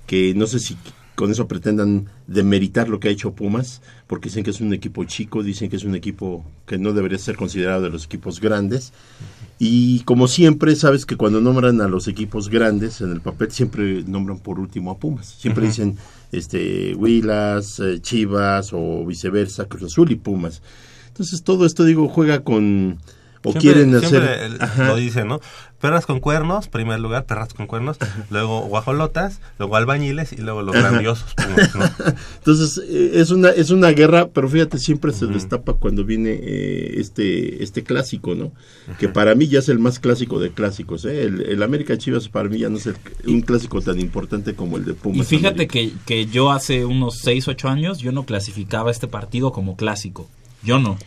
que 0.08 0.34
no 0.34 0.48
sé 0.48 0.60
si 0.60 0.76
con 1.16 1.32
eso 1.32 1.48
pretendan 1.48 2.08
demeritar 2.28 2.90
lo 2.90 3.00
que 3.00 3.08
ha 3.08 3.12
hecho 3.12 3.34
Pumas, 3.34 3.82
porque 4.08 4.30
dicen 4.30 4.44
que 4.44 4.50
es 4.50 4.62
un 4.62 4.74
equipo 4.74 5.04
chico, 5.04 5.44
dicen 5.44 5.70
que 5.70 5.76
es 5.76 5.84
un 5.84 5.96
equipo 5.96 6.46
que 6.66 6.78
no 6.78 6.94
debería 6.94 7.18
ser 7.18 7.36
considerado 7.36 7.84
de 7.84 7.90
los 7.90 8.06
equipos 8.06 8.40
grandes. 8.40 8.94
Y 9.60 10.02
como 10.02 10.28
siempre, 10.28 10.76
sabes 10.76 11.06
que 11.06 11.16
cuando 11.16 11.40
nombran 11.40 11.80
a 11.82 11.88
los 11.88 12.08
equipos 12.08 12.50
grandes 12.50 13.02
en 13.02 13.12
el 13.12 13.22
papel, 13.22 13.52
siempre 13.52 14.04
nombran 14.04 14.40
por 14.40 14.60
último 14.60 14.92
a 14.92 14.98
Pumas. 14.98 15.28
Siempre 15.40 15.68
dicen 15.68 15.98
este 16.32 16.96
Huilas, 16.96 17.80
eh, 17.80 18.00
Chivas 18.02 18.72
o 18.74 19.06
viceversa, 19.06 19.66
Cruz 19.66 19.84
Azul 19.84 20.12
y 20.12 20.16
Pumas. 20.16 20.62
Entonces 21.08 21.44
todo 21.44 21.66
esto, 21.66 21.84
digo, 21.84 22.08
juega 22.10 22.44
con... 22.44 22.98
O 23.46 23.52
Siempre- 23.52 23.62
quieren 23.74 23.96
hacer... 23.96 24.24
el- 24.24 24.88
lo 24.88 24.96
dicen, 24.96 25.28
¿no? 25.28 25.40
Perras 25.82 26.06
con 26.06 26.22
cuernos, 26.22 26.70
primer 26.70 27.00
lugar, 27.02 27.26
perras 27.26 27.54
con 27.54 27.68
cuernos, 27.68 27.98
luego 28.30 28.62
guajolotas, 28.62 29.42
luego 29.60 29.76
albañiles 29.76 30.32
y 30.32 30.38
luego 30.38 30.62
los 30.62 30.74
Ajá. 30.78 30.90
grandiosos. 30.92 31.26
Entonces 32.38 32.82
eh, 32.88 33.12
es 33.16 33.32
una 33.32 33.50
es 33.50 33.70
una 33.70 33.90
guerra, 33.90 34.30
pero 34.30 34.48
fíjate 34.50 34.78
siempre 34.78 35.12
se 35.12 35.26
destapa 35.28 35.74
cuando 35.74 36.04
viene 36.06 36.40
eh, 36.42 36.96
este 37.00 37.64
este 37.64 37.84
clásico, 37.84 38.36
¿no? 38.36 38.52
Que 39.00 39.10
para 39.10 39.36
mí 39.36 39.48
ya 39.48 39.60
es 39.60 39.70
el 39.70 39.80
más 39.80 40.00
clásico 40.00 40.40
de 40.40 40.52
clásicos, 40.52 41.06
¿eh? 41.06 41.24
El, 41.24 41.42
el 41.42 41.64
América 41.64 41.98
Chivas 41.98 42.30
para 42.30 42.48
mí 42.50 42.60
ya 42.60 42.70
no 42.70 42.78
es 42.78 42.88
el- 42.88 42.96
un 43.28 43.42
clásico 43.42 43.82
tan 43.82 44.00
importante 44.00 44.54
como 44.56 44.78
el 44.78 44.86
de 44.86 44.94
Pumas. 44.94 45.20
Y 45.32 45.36
fíjate 45.38 45.68
que, 45.68 45.92
que 46.06 46.26
yo 46.28 46.52
hace 46.52 46.86
unos 46.86 47.20
6, 47.20 47.48
8 47.50 47.68
años 47.70 48.00
yo 48.00 48.12
no 48.12 48.24
clasificaba 48.26 48.90
este 48.92 49.08
partido 49.08 49.52
como 49.52 49.76
clásico. 49.76 50.30
Yo 50.64 50.80
no. 50.80 50.98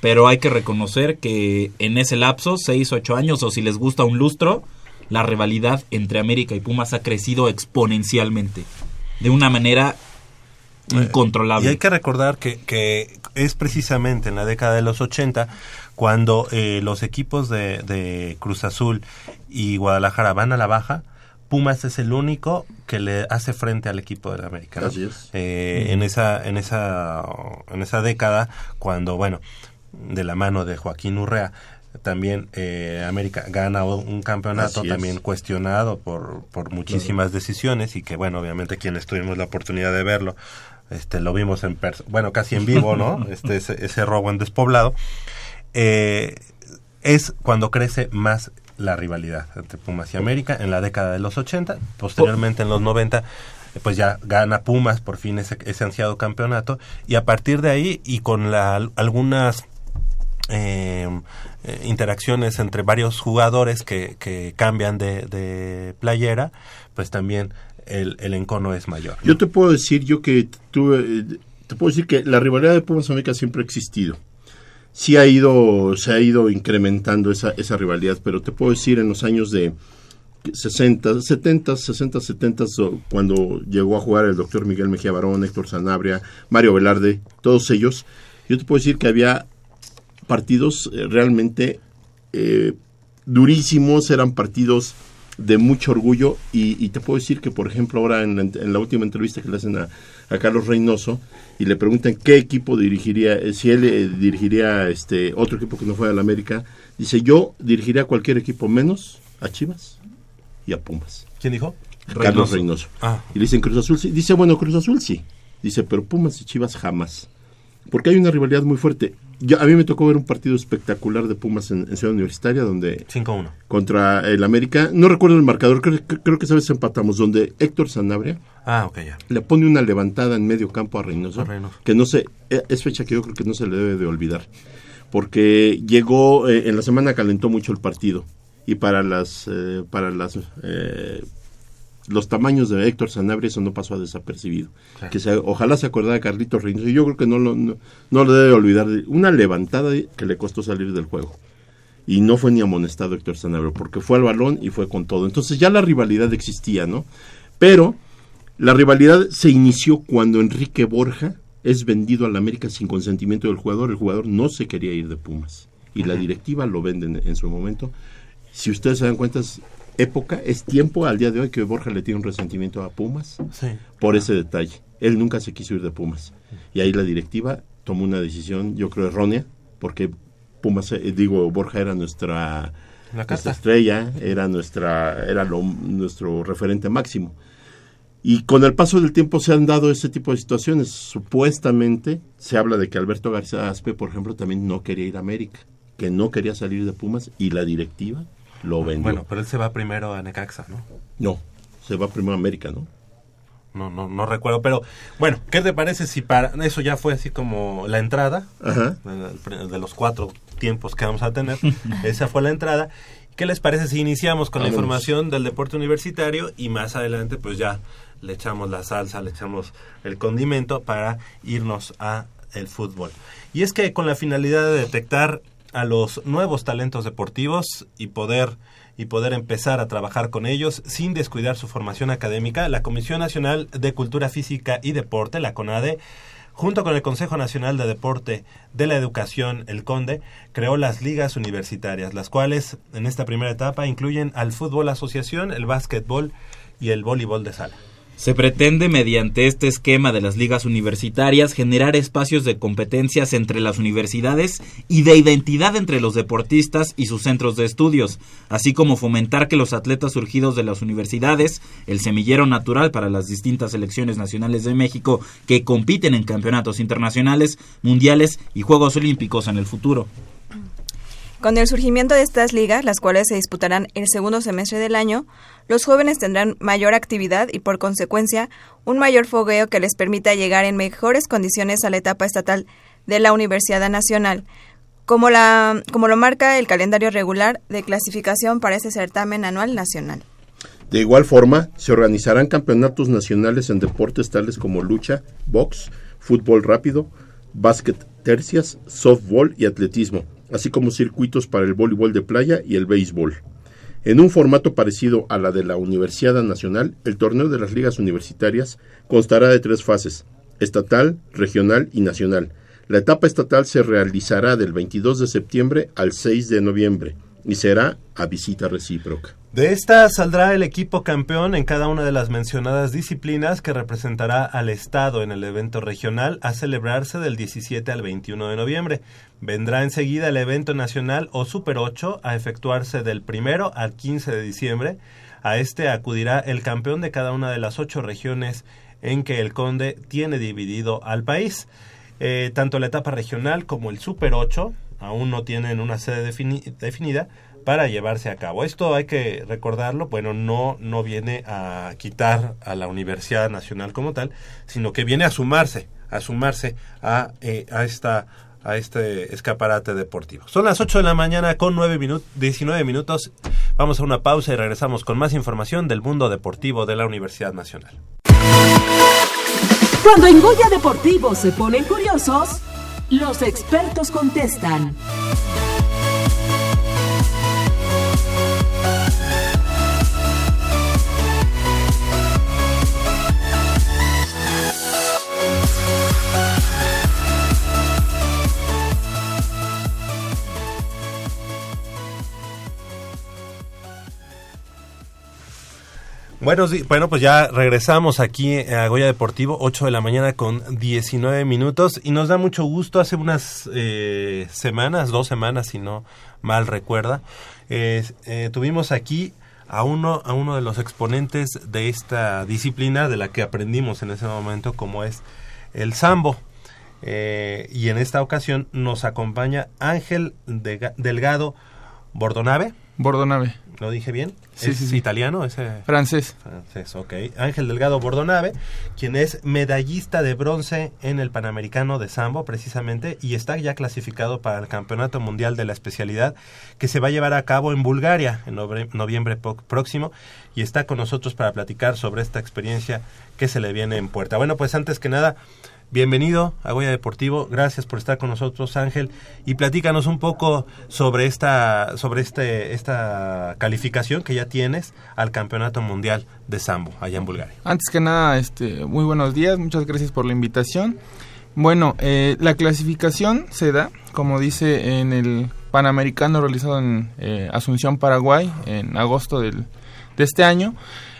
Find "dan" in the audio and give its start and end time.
169.04-169.16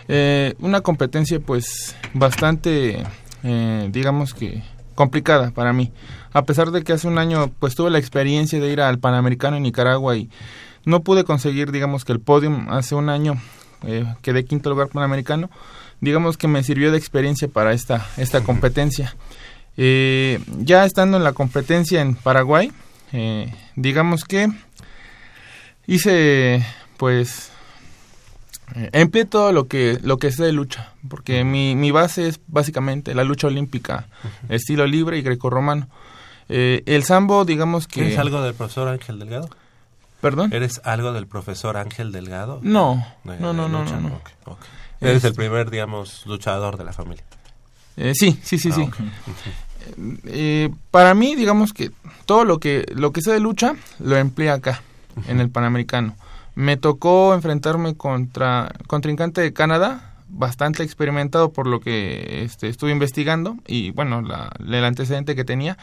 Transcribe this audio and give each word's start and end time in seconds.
Eh, 0.07 0.53
una 0.59 0.81
competencia 0.81 1.39
pues 1.39 1.95
bastante 2.13 3.03
eh, 3.43 3.89
digamos 3.91 4.33
que 4.33 4.63
complicada 4.95 5.51
para 5.51 5.73
mí. 5.73 5.91
A 6.33 6.43
pesar 6.43 6.71
de 6.71 6.83
que 6.83 6.93
hace 6.93 7.07
un 7.07 7.17
año 7.17 7.51
pues 7.59 7.75
tuve 7.75 7.89
la 7.89 7.99
experiencia 7.99 8.59
de 8.59 8.71
ir 8.71 8.81
al 8.81 8.99
Panamericano 8.99 9.57
en 9.57 9.63
Nicaragua 9.63 10.17
y 10.17 10.29
no 10.85 11.01
pude 11.03 11.23
conseguir 11.23 11.71
digamos 11.71 12.05
que 12.05 12.11
el 12.11 12.19
podium 12.19 12.69
hace 12.69 12.95
un 12.95 13.09
año 13.09 13.39
eh, 13.83 14.05
quedé 14.21 14.45
quinto 14.45 14.69
lugar 14.69 14.89
panamericano 14.89 15.49
digamos 16.01 16.37
que 16.37 16.47
me 16.47 16.63
sirvió 16.63 16.91
de 16.91 16.97
experiencia 16.97 17.47
para 17.47 17.73
esta 17.73 18.05
esta 18.17 18.41
competencia 18.41 19.15
eh, 19.77 20.39
ya 20.59 20.85
estando 20.85 21.17
en 21.17 21.23
la 21.23 21.33
competencia 21.33 22.01
en 22.01 22.15
Paraguay 22.15 22.71
eh, 23.13 23.53
digamos 23.75 24.23
que 24.23 24.49
hice 25.87 26.65
pues 26.97 27.51
empleé 28.91 29.25
todo 29.25 29.51
lo 29.51 29.67
que 29.67 29.99
lo 30.01 30.17
que 30.17 30.31
sé 30.31 30.43
de 30.43 30.51
lucha, 30.51 30.93
porque 31.07 31.43
mi, 31.43 31.75
mi 31.75 31.91
base 31.91 32.27
es 32.27 32.39
básicamente 32.47 33.13
la 33.15 33.23
lucha 33.23 33.47
olímpica, 33.47 34.07
estilo 34.49 34.85
libre 34.87 35.17
y 35.17 35.21
grecorromano. 35.21 35.87
Eh, 36.49 36.81
el 36.87 37.03
sambo, 37.03 37.45
digamos 37.45 37.87
que... 37.87 38.01
¿Eres 38.01 38.17
algo 38.17 38.41
del 38.41 38.55
profesor 38.55 38.87
Ángel 38.87 39.19
Delgado? 39.19 39.49
¿Perdón? 40.21 40.51
¿Eres 40.51 40.81
algo 40.83 41.13
del 41.13 41.27
profesor 41.27 41.77
Ángel 41.77 42.11
Delgado? 42.11 42.59
No, 42.63 43.05
De- 43.23 43.37
no, 43.39 43.49
de 43.49 43.53
no, 43.53 43.69
no, 43.69 43.83
no. 43.85 44.19
Eres 44.99 45.17
Es- 45.17 45.23
el 45.25 45.33
primer, 45.35 45.69
digamos, 45.69 46.25
luchador 46.25 46.77
de 46.77 46.83
la 46.85 46.91
familia. 46.93 47.23
Eh, 47.97 48.13
sí, 48.15 48.39
sí, 48.43 48.57
sí, 48.57 48.69
Ah, 48.71 48.75
sí. 48.75 48.81
ok. 48.81 48.95
Eh, 50.25 50.69
para 50.91 51.13
mí, 51.13 51.35
digamos 51.35 51.73
que 51.73 51.91
todo 52.25 52.43
lo 52.45 52.59
que 52.59 52.85
lo 52.95 53.11
que 53.11 53.21
sé 53.21 53.31
de 53.31 53.39
lucha 53.39 53.75
lo 53.99 54.17
empleé 54.17 54.49
acá, 54.51 54.81
en 55.27 55.39
el 55.39 55.49
Panamericano. 55.49 56.15
Me 56.59 56.75
tocó 56.75 57.33
enfrentarme 57.33 57.95
contra 57.95 58.73
contrincante 58.87 59.39
de 59.39 59.53
Canadá, 59.53 60.15
bastante 60.27 60.83
experimentado 60.83 61.53
por 61.53 61.67
lo 61.67 61.79
que 61.79 62.43
este, 62.43 62.67
estuve 62.67 62.91
investigando 62.91 63.55
y 63.65 63.91
bueno, 63.91 64.21
la, 64.21 64.51
el 64.59 64.83
antecedente 64.83 65.37
que 65.37 65.45
tenía. 65.45 65.77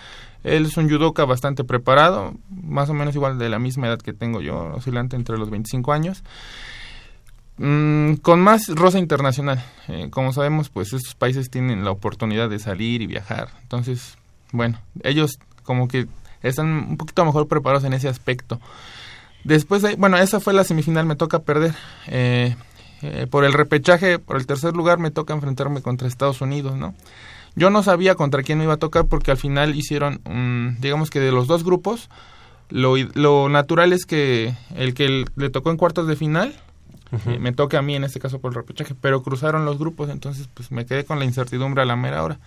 Él 0.45 0.67
es 0.67 0.77
un 0.77 0.91
judoka 0.91 1.25
bastante 1.25 1.65
preparado, 1.65 2.35
más 2.51 2.91
o 2.91 2.93
menos 2.93 3.15
igual 3.15 3.39
de 3.39 3.49
la 3.49 3.59
misma 3.59 3.87
edad 3.87 3.99
que 3.99 4.12
tengo 4.12 4.43
yo, 4.43 4.75
oscilante 4.75 5.17
entre 5.17 5.39
los 5.39 5.49
25 5.49 5.95
años. 5.95 6.23
Mm, 7.57 8.17
con 8.17 8.41
más 8.41 8.69
rosa 8.69 8.99
internacional. 8.99 9.65
Eh, 9.89 10.09
como 10.11 10.35
sabemos, 10.35 10.69
pues 10.69 10.93
estos 10.93 11.15
países 11.15 11.49
tienen 11.49 11.85
la 11.87 11.91
oportunidad 11.91 12.51
de 12.51 12.59
salir 12.59 13.01
y 13.01 13.07
viajar. 13.07 13.49
Entonces, 13.62 14.19
bueno, 14.53 14.79
ellos 15.05 15.39
como 15.62 15.89
que 15.89 16.07
están 16.43 16.67
un 16.67 16.97
poquito 16.99 17.25
mejor 17.25 17.49
preparados 17.49 17.85
en 17.85 17.95
ese 17.95 18.11
aspecto. 18.11 18.61
Después 19.46 19.82
de, 19.82 19.94
bueno, 19.96 20.16
esa 20.16 20.40
fue 20.40 20.52
la 20.52 20.64
semifinal, 20.64 21.06
me 21.06 21.16
toca 21.16 21.40
perder. 21.40 21.74
Eh, 22.09 22.56
eh, 23.02 23.26
por 23.30 23.44
el 23.44 23.52
repechaje, 23.52 24.18
por 24.18 24.37
el 24.37 24.46
tercer 24.46 24.74
lugar, 24.74 24.98
me 24.98 25.11
toca 25.11 25.35
enfrentarme 25.35 25.82
contra 25.82 26.09
Estados 26.09 26.40
Unidos, 26.40 26.76
¿no? 26.76 26.94
Yo 27.54 27.70
no 27.70 27.82
sabía 27.82 28.16
contra 28.16 28.42
quién 28.42 28.59
me 28.59 28.64
iba 28.64 28.74
a 28.74 28.78
tocar 28.78 29.06
porque 29.06 29.30
al 29.30 29.37
final 29.37 29.76
hicieron, 29.76 30.20
digamos 30.80 31.11
que 31.11 31.20
de 31.20 31.32
los 31.32 31.46
dos 31.46 31.64
grupos, 31.64 32.11
lo, 32.68 32.96
lo 32.96 33.48
natural 33.48 33.92
es 33.92 34.04
que 34.04 34.54
el 34.74 34.92
que 34.92 35.24
le 35.37 35.50
tocó 35.50 35.70
en 35.70 35.76
cuartos 35.78 36.06
de 36.06 36.16
final 36.16 36.54
eh, 37.12 37.38
me 37.38 37.52
toque 37.52 37.76
a 37.76 37.82
mí 37.82 37.94
en 37.94 38.04
este 38.04 38.18
caso 38.18 38.40
por 38.40 38.50
el 38.50 38.56
repechaje, 38.56 38.94
pero 39.00 39.22
cruzaron 39.22 39.64
los 39.64 39.78
grupos, 39.78 40.11
entonces 40.11 40.48
pues 40.52 40.72
me 40.72 40.87
quedé 40.87 41.04
con 41.04 41.18
la 41.18 41.24
incertidumbre 41.24 41.82
a 41.82 41.87
la 41.87 41.96
mera 41.96 42.22
hora. 42.22 42.38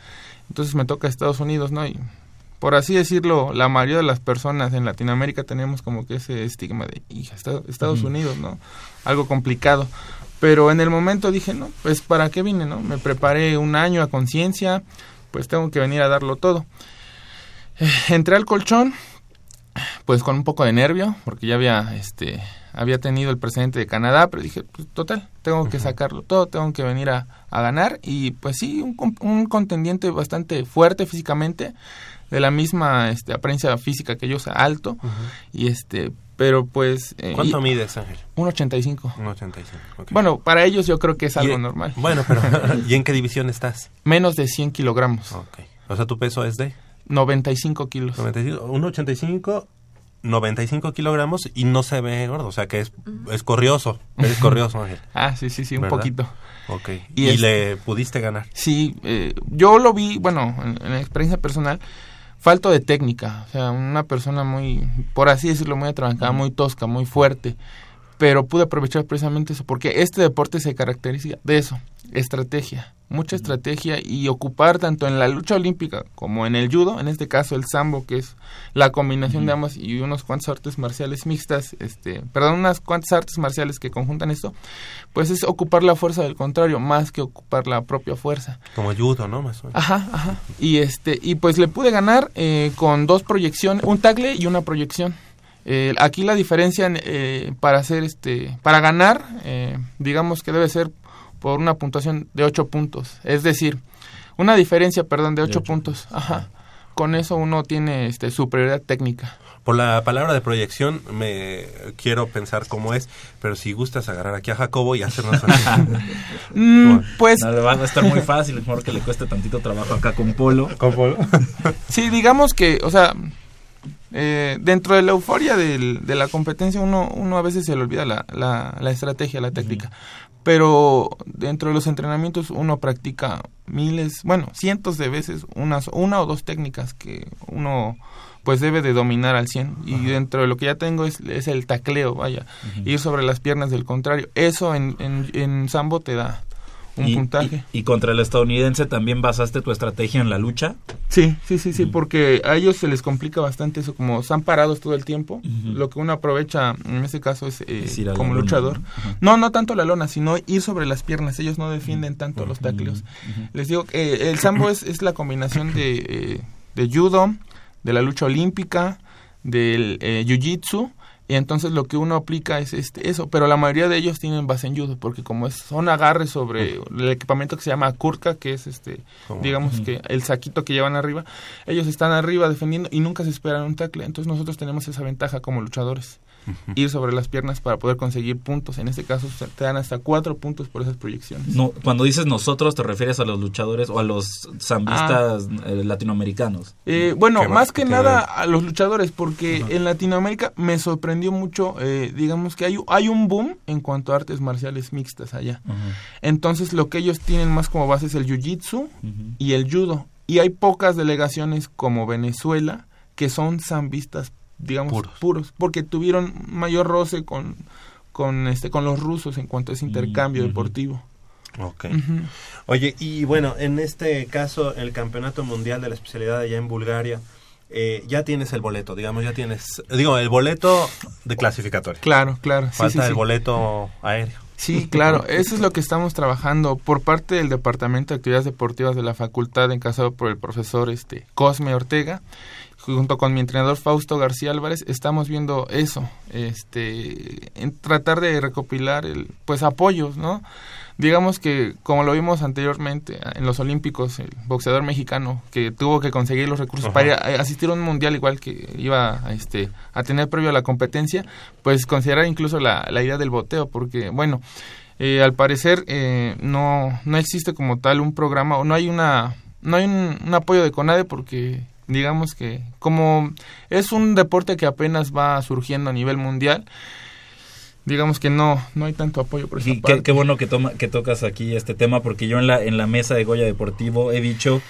Entonces 0.49 0.75
me 0.75 0.85
toca 0.85 1.07
a 1.07 1.09
Estados 1.09 1.39
Unidos, 1.39 1.71
¿no? 1.71 1.85
Y 1.85 1.97
por 2.59 2.75
así 2.75 2.93
decirlo, 2.93 3.53
la 3.53 3.69
mayoría 3.69 3.97
de 3.97 4.03
las 4.03 4.19
personas 4.19 4.73
en 4.73 4.85
Latinoamérica 4.85 5.43
tenemos 5.43 5.81
como 5.81 6.05
que 6.05 6.15
ese 6.15 6.43
estigma 6.43 6.85
de, 6.85 7.01
hija, 7.09 7.35
Estados 7.35 8.03
Unidos, 8.03 8.37
¿no? 8.37 8.59
Algo 9.05 9.27
complicado. 9.27 9.87
Pero 10.39 10.71
en 10.71 10.79
el 10.79 10.89
momento 10.89 11.31
dije, 11.31 11.53
no, 11.53 11.69
pues 11.83 12.01
para 12.01 12.29
qué 12.29 12.43
vine, 12.43 12.65
¿no? 12.65 12.79
Me 12.79 12.97
preparé 12.97 13.57
un 13.57 13.75
año 13.75 14.01
a 14.01 14.07
conciencia, 14.07 14.83
pues 15.31 15.47
tengo 15.47 15.69
que 15.71 15.79
venir 15.79 16.01
a 16.01 16.07
darlo 16.07 16.35
todo. 16.35 16.65
Eh, 17.79 17.89
entré 18.09 18.35
al 18.35 18.45
colchón, 18.45 18.93
pues 20.05 20.23
con 20.23 20.35
un 20.35 20.43
poco 20.43 20.65
de 20.65 20.73
nervio, 20.73 21.15
porque 21.25 21.47
ya 21.47 21.55
había, 21.55 21.95
este, 21.95 22.41
había 22.73 22.99
tenido 22.99 23.31
el 23.31 23.37
presidente 23.37 23.79
de 23.79 23.87
Canadá, 23.87 24.29
pero 24.29 24.43
dije, 24.43 24.63
pues 24.63 24.87
total, 24.93 25.29
tengo 25.41 25.69
que 25.69 25.79
sacarlo 25.79 26.21
todo, 26.21 26.47
tengo 26.47 26.71
que 26.73 26.83
venir 26.83 27.09
a, 27.09 27.27
ganar 27.51 27.99
y 28.03 28.31
pues 28.31 28.57
sí, 28.57 28.81
un, 28.81 28.95
un, 29.21 29.45
contendiente 29.47 30.11
bastante 30.11 30.65
fuerte 30.65 31.05
físicamente, 31.05 31.73
de 32.29 32.39
la 32.39 32.51
misma 32.51 33.09
este, 33.09 33.33
apariencia 33.33 33.77
física 33.77 34.17
que 34.17 34.27
yo, 34.27 34.37
o 34.37 34.39
sea, 34.39 34.53
alto, 34.53 34.97
y 35.51 35.67
este, 35.67 36.11
pero 36.35 36.65
pues... 36.65 37.15
Eh, 37.17 37.33
¿Cuánto 37.35 37.61
mides, 37.61 37.97
Ángel? 37.97 38.17
1.85. 38.35 39.15
1.85, 39.15 40.05
Bueno, 40.11 40.39
para 40.39 40.63
ellos 40.65 40.87
yo 40.87 40.99
creo 40.99 41.17
que 41.17 41.27
es 41.27 41.37
algo 41.37 41.57
normal. 41.57 41.93
Bueno, 41.97 42.23
pero 42.27 42.41
¿y 42.87 42.95
en 42.95 43.03
qué 43.03 43.11
división 43.11 43.49
estás? 43.49 43.91
Menos 44.03 44.35
de 44.35 44.47
100 44.47 44.71
kilogramos. 44.71 45.31
Ok. 45.33 45.59
O 45.87 45.95
sea, 45.95 46.05
tu 46.05 46.17
peso 46.17 46.45
es 46.45 46.55
de... 46.57 46.73
95 47.07 47.89
kilos. 47.89 48.17
95, 48.17 48.67
1.85 48.67 49.67
95 50.21 50.93
kilogramos 50.93 51.49
y 51.53 51.63
no 51.63 51.83
se 51.83 52.01
ve 52.01 52.27
gordo, 52.27 52.47
o 52.47 52.51
sea 52.51 52.67
que 52.67 52.81
es, 52.81 52.91
es 53.31 53.43
corrioso, 53.43 53.99
es 54.17 54.37
corrioso 54.41 54.83
Ángel. 54.83 54.99
ah, 55.13 55.35
sí, 55.35 55.49
sí, 55.49 55.65
sí, 55.65 55.77
un 55.77 55.87
poquito. 55.87 56.27
Ok, 56.67 56.89
y, 57.15 57.37
le 57.37 57.77
pudiste 57.77 58.19
ganar. 58.19 58.45
Sí, 58.53 58.95
eh, 59.03 59.33
yo 59.47 59.79
lo 59.79 59.93
vi, 59.93 60.17
bueno, 60.17 60.55
en, 60.61 60.77
la 60.81 60.99
experiencia 60.99 61.37
personal, 61.39 61.79
falto 62.39 62.71
de 62.71 62.79
técnica, 62.79 63.45
o 63.47 63.51
sea, 63.51 63.71
una 63.71 64.03
persona 64.03 64.43
muy, 64.43 64.87
por 65.13 65.29
así 65.29 65.49
decirlo, 65.49 65.75
muy 65.75 65.89
atrabancada, 65.89 66.31
muy 66.31 66.51
tosca, 66.51 66.87
muy 66.87 67.05
fuerte, 67.05 67.57
pero 68.19 68.45
pude 68.45 68.63
aprovechar 68.63 69.05
precisamente 69.05 69.53
eso, 69.53 69.63
porque 69.63 70.03
este 70.03 70.21
deporte 70.21 70.59
se 70.59 70.75
caracteriza 70.75 71.39
de 71.43 71.57
eso, 71.57 71.79
estrategia 72.11 72.93
mucha 73.09 73.35
estrategia 73.35 73.99
y 74.03 74.27
ocupar 74.27 74.77
tanto 74.77 75.07
en 75.07 75.19
la 75.19 75.27
lucha 75.27 75.55
olímpica 75.55 76.05
como 76.15 76.45
en 76.45 76.55
el 76.55 76.71
judo, 76.71 76.99
en 76.99 77.07
este 77.07 77.27
caso 77.27 77.55
el 77.55 77.65
sambo, 77.65 78.05
que 78.05 78.17
es 78.17 78.35
la 78.73 78.91
combinación 78.91 79.45
de 79.45 79.51
ambas 79.51 79.75
y 79.75 79.99
unos 79.99 80.23
cuantos 80.23 80.47
artes 80.49 80.77
marciales 80.77 81.25
mixtas, 81.25 81.75
este, 81.79 82.21
perdón, 82.31 82.59
unas 82.59 82.79
cuantas 82.79 83.11
artes 83.11 83.37
marciales 83.39 83.79
que 83.79 83.89
conjuntan 83.89 84.29
esto, 84.31 84.53
pues 85.11 85.31
es 85.31 85.43
ocupar 85.43 85.83
la 85.83 85.95
fuerza 85.95 86.21
del 86.21 86.35
contrario 86.35 86.79
más 86.79 87.11
que 87.11 87.21
ocupar 87.21 87.67
la 87.67 87.81
propia 87.81 88.15
fuerza. 88.15 88.59
Como 88.75 88.93
judo, 88.93 89.27
¿no? 89.27 89.41
Más 89.41 89.61
Ajá, 89.73 90.07
ajá. 90.11 90.37
Y 90.59 90.77
este 90.77 91.17
y 91.21 91.35
pues 91.35 91.57
le 91.57 91.67
pude 91.67 91.91
ganar 91.91 92.31
eh, 92.35 92.71
con 92.75 93.07
dos 93.07 93.23
proyecciones, 93.23 93.83
un 93.83 93.99
tackle 93.99 94.35
y 94.35 94.45
una 94.45 94.61
proyección. 94.61 95.15
Eh, 95.71 95.93
aquí 95.99 96.23
la 96.23 96.33
diferencia 96.33 96.91
eh, 96.91 97.53
para 97.59 97.77
hacer 97.77 98.03
este 98.03 98.57
para 98.63 98.79
ganar 98.79 99.23
digamos 99.99 100.41
que 100.41 100.51
debe 100.51 100.67
ser 100.67 100.89
por 101.39 101.59
una 101.59 101.75
puntuación 101.75 102.27
de 102.33 102.43
8 102.43 102.67
puntos. 102.67 103.19
Es 103.23 103.43
decir, 103.43 103.79
una 104.37 104.55
diferencia, 104.55 105.03
perdón, 105.03 105.35
de 105.35 105.43
8 105.43 105.61
puntos. 105.61 106.07
Ajá. 106.11 106.49
Con 106.93 107.15
eso 107.15 107.35
uno 107.35 107.63
tiene 107.63 108.07
este, 108.07 108.29
superioridad 108.29 108.81
técnica. 108.81 109.37
Por 109.63 109.75
la 109.75 110.03
palabra 110.03 110.33
de 110.33 110.41
proyección 110.41 111.01
me 111.13 111.67
quiero 111.95 112.27
pensar 112.27 112.67
cómo 112.67 112.93
es, 112.93 113.07
pero 113.41 113.55
si 113.55 113.71
gustas 113.71 114.09
agarrar 114.09 114.33
aquí 114.33 114.51
a 114.51 114.55
Jacobo 114.55 114.95
y 114.95 115.03
hacernos 115.03 115.41
mm, 116.55 116.97
pues 117.17 117.39
no, 117.41 117.63
va 117.63 117.73
a 117.73 117.83
estar 117.83 118.03
muy 118.03 118.21
fácil, 118.21 118.55
mejor 118.55 118.83
que 118.83 118.91
le 118.91 119.01
cueste 119.01 119.27
tantito 119.27 119.59
trabajo 119.59 119.93
acá 119.93 120.13
con 120.13 120.33
Polo. 120.33 120.69
Con 120.77 120.93
Polo. 120.93 121.17
sí, 121.89 122.09
digamos 122.09 122.53
que, 122.53 122.79
o 122.83 122.89
sea, 122.89 123.13
eh, 124.11 124.57
dentro 124.61 124.95
de 124.95 125.01
la 125.01 125.11
euforia 125.11 125.55
del, 125.55 126.05
de 126.05 126.15
la 126.15 126.27
competencia 126.27 126.81
uno, 126.81 127.09
uno 127.13 127.37
a 127.37 127.41
veces 127.41 127.65
se 127.65 127.75
le 127.75 127.81
olvida 127.81 128.05
la, 128.05 128.25
la, 128.33 128.91
estrategia, 128.91 129.41
la 129.41 129.51
técnica. 129.51 129.91
Pero 130.43 131.09
dentro 131.25 131.69
de 131.69 131.75
los 131.75 131.87
entrenamientos 131.87 132.49
uno 132.49 132.77
practica 132.77 133.41
miles, 133.65 134.23
bueno, 134.23 134.47
cientos 134.53 134.97
de 134.97 135.09
veces 135.09 135.45
unas 135.55 135.89
una 135.89 136.21
o 136.21 136.25
dos 136.25 136.43
técnicas 136.43 136.93
que 136.93 137.27
uno 137.47 137.97
pues 138.43 138.61
debe 138.61 138.81
de 138.81 138.93
dominar 138.93 139.35
al 139.35 139.47
100 139.47 139.79
y 139.85 139.97
dentro 140.05 140.41
de 140.41 140.47
lo 140.47 140.55
que 140.55 140.65
ya 140.65 140.75
tengo 140.75 141.05
es, 141.05 141.19
es 141.19 141.47
el 141.47 141.67
tacleo, 141.67 142.15
vaya, 142.15 142.45
ir 142.85 142.97
sobre 142.97 143.21
las 143.21 143.41
piernas 143.41 143.69
del 143.69 143.83
contrario. 143.83 144.29
Eso 144.33 144.73
en, 144.73 144.95
en, 144.99 145.29
en 145.33 145.67
sambo 145.67 145.99
te 145.99 146.15
da 146.15 146.41
un 146.99 147.13
puntaje. 147.13 147.63
Y, 147.73 147.83
contra 147.83 148.11
el 148.11 148.19
estadounidense 148.19 148.85
también 148.85 149.21
basaste 149.21 149.61
tu 149.61 149.71
estrategia 149.71 150.21
en 150.21 150.29
la 150.29 150.37
lucha? 150.37 150.75
Sí, 151.09 151.35
sí, 151.45 151.57
sí, 151.57 151.73
sí, 151.73 151.85
porque 151.85 152.41
a 152.45 152.55
ellos 152.55 152.77
se 152.77 152.87
les 152.87 153.01
complica 153.01 153.41
bastante 153.41 153.79
eso, 153.79 153.95
como 153.95 154.19
están 154.19 154.41
parados 154.41 154.79
todo 154.79 154.93
el 154.95 155.05
tiempo, 155.05 155.41
lo 155.63 155.89
que 155.89 155.99
uno 155.99 156.13
aprovecha 156.13 156.75
en 156.85 157.03
este 157.03 157.19
caso 157.19 157.47
es, 157.47 157.63
eh, 157.67 158.13
como 158.15 158.33
luchador. 158.33 158.81
No, 159.21 159.37
no 159.37 159.51
tanto 159.51 159.75
la 159.75 159.85
lona, 159.85 160.07
sino 160.07 160.37
ir 160.45 160.61
sobre 160.61 160.85
las 160.85 161.03
piernas, 161.03 161.39
ellos 161.39 161.57
no 161.57 161.69
defienden 161.69 162.15
tanto 162.15 162.45
los 162.45 162.59
tacleos. 162.59 163.03
Les 163.53 163.67
digo 163.67 163.85
que 163.85 164.13
eh, 164.13 164.29
el 164.29 164.39
sambo 164.39 164.69
es, 164.69 164.83
es 164.83 165.01
la 165.01 165.13
combinación 165.13 165.73
de, 165.73 165.97
eh, 165.97 166.41
de 166.75 166.89
judo, 166.89 167.33
de 167.83 167.93
la 167.93 168.01
lucha 168.01 168.25
olímpica, 168.25 168.99
del 169.43 169.99
jiu-jitsu, 169.99 170.91
y 171.29 171.35
entonces 171.35 171.71
lo 171.71 171.83
que 171.83 171.95
uno 171.95 172.15
aplica 172.15 172.57
es 172.57 172.73
este, 172.73 173.07
eso, 173.07 173.29
pero 173.29 173.45
la 173.45 173.55
mayoría 173.55 173.87
de 173.87 173.97
ellos 173.97 174.19
tienen 174.19 174.47
base 174.47 174.65
en 174.65 174.75
judo, 174.75 174.97
porque 174.97 175.23
como 175.23 175.45
es, 175.45 175.53
son 175.53 175.87
agarres 175.87 176.31
sobre 176.31 176.81
el 176.89 177.09
equipamiento 177.09 177.55
que 177.55 177.61
se 177.61 177.69
llama 177.69 177.93
kurka, 177.93 178.33
que 178.33 178.53
es 178.53 178.65
este, 178.65 179.01
digamos 179.43 179.79
que 179.81 180.01
el 180.07 180.23
saquito 180.23 180.65
que 180.65 180.73
llevan 180.73 180.95
arriba, 180.95 181.25
ellos 181.67 181.85
están 181.85 182.11
arriba 182.11 182.49
defendiendo 182.49 182.89
y 182.91 182.99
nunca 182.99 183.23
se 183.23 183.29
esperan 183.29 183.61
un 183.61 183.75
tackle, 183.75 184.05
entonces 184.05 184.27
nosotros 184.27 184.57
tenemos 184.57 184.87
esa 184.87 185.03
ventaja 185.03 185.39
como 185.39 185.61
luchadores 185.61 186.19
ir 186.75 186.89
sobre 186.89 187.13
las 187.13 187.27
piernas 187.27 187.61
para 187.61 187.77
poder 187.77 187.97
conseguir 187.97 188.39
puntos. 188.39 188.77
En 188.77 188.87
este 188.87 189.03
caso 189.03 189.27
te 189.55 189.63
dan 189.63 189.77
hasta 189.77 189.99
cuatro 189.99 190.37
puntos 190.37 190.67
por 190.67 190.81
esas 190.81 190.97
proyecciones. 190.97 191.55
No, 191.55 191.71
cuando 191.83 192.03
dices 192.03 192.25
nosotros, 192.25 192.75
¿te 192.75 192.83
refieres 192.83 193.19
a 193.19 193.25
los 193.25 193.39
luchadores 193.39 193.89
o 193.89 193.99
a 193.99 194.03
los 194.03 194.49
zambistas 194.59 195.47
ah. 195.49 195.63
eh, 195.65 195.83
latinoamericanos? 195.83 196.75
Eh, 196.85 197.13
bueno, 197.17 197.47
más 197.49 197.71
que 197.71 197.85
nada 197.85 198.19
a 198.19 198.45
los 198.45 198.63
luchadores, 198.63 199.11
porque 199.11 199.65
en 199.69 199.83
Latinoamérica 199.83 200.53
me 200.55 200.79
sorprendió 200.79 201.31
mucho, 201.31 201.75
eh, 201.79 202.11
digamos 202.15 202.55
que 202.55 202.65
hay, 202.65 202.77
hay 202.87 203.07
un 203.07 203.27
boom 203.27 203.57
en 203.67 203.81
cuanto 203.81 204.13
a 204.13 204.17
artes 204.17 204.41
marciales 204.41 204.93
mixtas 204.93 205.33
allá. 205.33 205.61
Entonces 206.21 206.73
lo 206.73 206.89
que 206.89 206.99
ellos 206.99 207.19
tienen 207.19 207.49
más 207.49 207.69
como 207.69 207.87
base 207.87 208.07
es 208.07 208.15
el 208.15 208.25
jiu-jitsu 208.25 208.87
y 209.37 209.53
el 209.53 209.69
judo. 209.71 210.07
Y 210.27 210.39
hay 210.39 210.49
pocas 210.49 210.95
delegaciones 210.95 211.69
como 211.69 212.05
Venezuela 212.05 212.85
que 213.15 213.29
son 213.29 213.59
zambistas 213.59 214.31
digamos, 214.59 214.93
puros. 215.19 215.53
porque 215.57 215.83
tuvieron 215.83 216.33
mayor 216.47 216.87
roce 216.87 217.25
con, 217.25 217.55
con, 218.11 218.47
este, 218.47 218.69
con 218.69 218.85
los 218.85 218.99
rusos 218.99 219.37
en 219.37 219.47
cuanto 219.47 219.71
a 219.71 219.75
ese 219.75 219.85
intercambio 219.85 220.43
deportivo. 220.43 221.01
Ok. 221.57 221.85
Oye, 222.67 222.95
y 222.99 223.25
bueno, 223.25 223.55
en 223.57 223.79
este 223.79 224.25
caso, 224.27 224.75
el 224.75 224.91
Campeonato 224.91 225.43
Mundial 225.43 225.81
de 225.81 225.89
la 225.89 225.95
Especialidad 225.95 226.39
allá 226.39 226.57
en 226.57 226.67
Bulgaria, 226.67 227.19
eh, 227.69 228.03
ya 228.07 228.23
tienes 228.23 228.53
el 228.53 228.61
boleto, 228.61 228.95
digamos, 228.95 229.23
ya 229.23 229.33
tienes, 229.33 229.81
digo, 229.89 230.17
el 230.17 230.29
boleto 230.29 230.89
de 231.25 231.35
clasificatoria. 231.35 232.01
Claro, 232.01 232.37
claro. 232.41 232.69
Falta 232.71 233.07
el 233.07 233.13
boleto 233.13 233.89
aéreo. 234.01 234.37
Sí, 234.57 234.89
claro, 234.89 235.25
eso 235.27 235.55
es 235.55 235.61
lo 235.61 235.71
que 235.71 235.79
estamos 235.79 236.13
trabajando 236.13 236.75
por 236.75 237.01
parte 237.01 237.35
del 237.35 237.47
Departamento 237.47 238.13
de 238.13 238.17
Actividades 238.17 238.43
Deportivas 238.43 238.93
de 238.93 239.03
la 239.03 239.13
Facultad, 239.13 239.71
encasado 239.71 240.11
por 240.11 240.27
el 240.29 240.37
profesor 240.37 240.89
este 240.89 241.25
Cosme 241.33 241.73
Ortega 241.73 242.21
junto 242.95 243.17
con 243.17 243.33
mi 243.33 243.39
entrenador 243.39 243.77
Fausto 243.77 244.17
García 244.17 244.51
Álvarez 244.51 244.83
estamos 244.87 245.29
viendo 245.29 245.67
eso, 245.69 246.09
este, 246.31 247.51
en 247.61 247.77
tratar 247.77 248.21
de 248.21 248.39
recopilar 248.41 249.05
el, 249.05 249.31
pues 249.45 249.63
apoyos, 249.63 250.17
¿no? 250.17 250.41
Digamos 250.97 251.39
que 251.39 251.75
como 251.81 252.03
lo 252.03 252.11
vimos 252.11 252.41
anteriormente 252.41 253.19
en 253.35 253.45
los 253.45 253.61
Olímpicos, 253.61 254.19
el 254.19 254.31
boxeador 254.47 254.83
mexicano 254.83 255.41
que 255.49 255.71
tuvo 255.71 256.01
que 256.01 256.11
conseguir 256.11 256.49
los 256.49 256.59
recursos 256.59 256.91
para 256.91 257.15
asistir 257.39 257.69
a 257.69 257.73
un 257.73 257.79
mundial 257.79 258.15
igual 258.15 258.41
que 258.41 258.67
iba 258.77 259.25
a, 259.25 259.31
este, 259.31 259.69
a 259.93 260.03
tener 260.03 260.27
previo 260.27 260.49
a 260.49 260.53
la 260.53 260.61
competencia, 260.61 261.25
pues 261.63 261.85
considerar 261.85 262.25
incluso 262.25 262.59
la, 262.59 262.85
la 262.89 263.01
idea 263.01 263.17
del 263.17 263.29
boteo, 263.29 263.69
porque 263.69 264.09
bueno, 264.09 264.41
eh, 264.99 265.23
al 265.23 265.33
parecer 265.33 265.85
eh, 265.87 266.35
no, 266.41 266.99
no 267.05 267.17
existe 267.17 267.53
como 267.53 267.79
tal 267.79 268.01
un 268.01 268.13
programa 268.13 268.57
o 268.57 268.65
no 268.65 268.73
hay 268.73 268.89
una 268.89 269.35
no 269.61 269.77
hay 269.77 269.85
un, 269.85 270.33
apoyo 270.33 270.61
de 270.63 270.71
CONADE 270.71 271.05
porque 271.05 271.61
digamos 271.89 272.35
que 272.35 272.61
como 272.77 273.33
es 273.69 273.91
un 273.91 274.15
deporte 274.15 274.55
que 274.55 274.65
apenas 274.65 275.11
va 275.11 275.41
surgiendo 275.41 275.89
a 275.89 275.93
nivel 275.93 276.15
mundial 276.15 276.65
digamos 277.85 278.19
que 278.19 278.29
no 278.29 278.63
no 278.75 278.85
hay 278.85 278.93
tanto 278.93 279.19
apoyo 279.19 279.47
por 279.47 279.59
esa 279.59 279.71
parte. 279.81 280.03
Qué, 280.03 280.11
bueno 280.11 280.37
que 280.37 280.47
toma 280.47 280.73
que 280.73 280.87
tocas 280.87 281.23
aquí 281.23 281.55
este 281.55 281.73
tema 281.73 282.01
porque 282.01 282.27
yo 282.27 282.39
en 282.39 282.47
la 282.47 282.63
en 282.63 282.77
la 282.77 282.87
mesa 282.87 283.15
de 283.15 283.23
Goya 283.25 283.43
Deportivo 283.43 284.11
he 284.11 284.21
dicho 284.21 284.61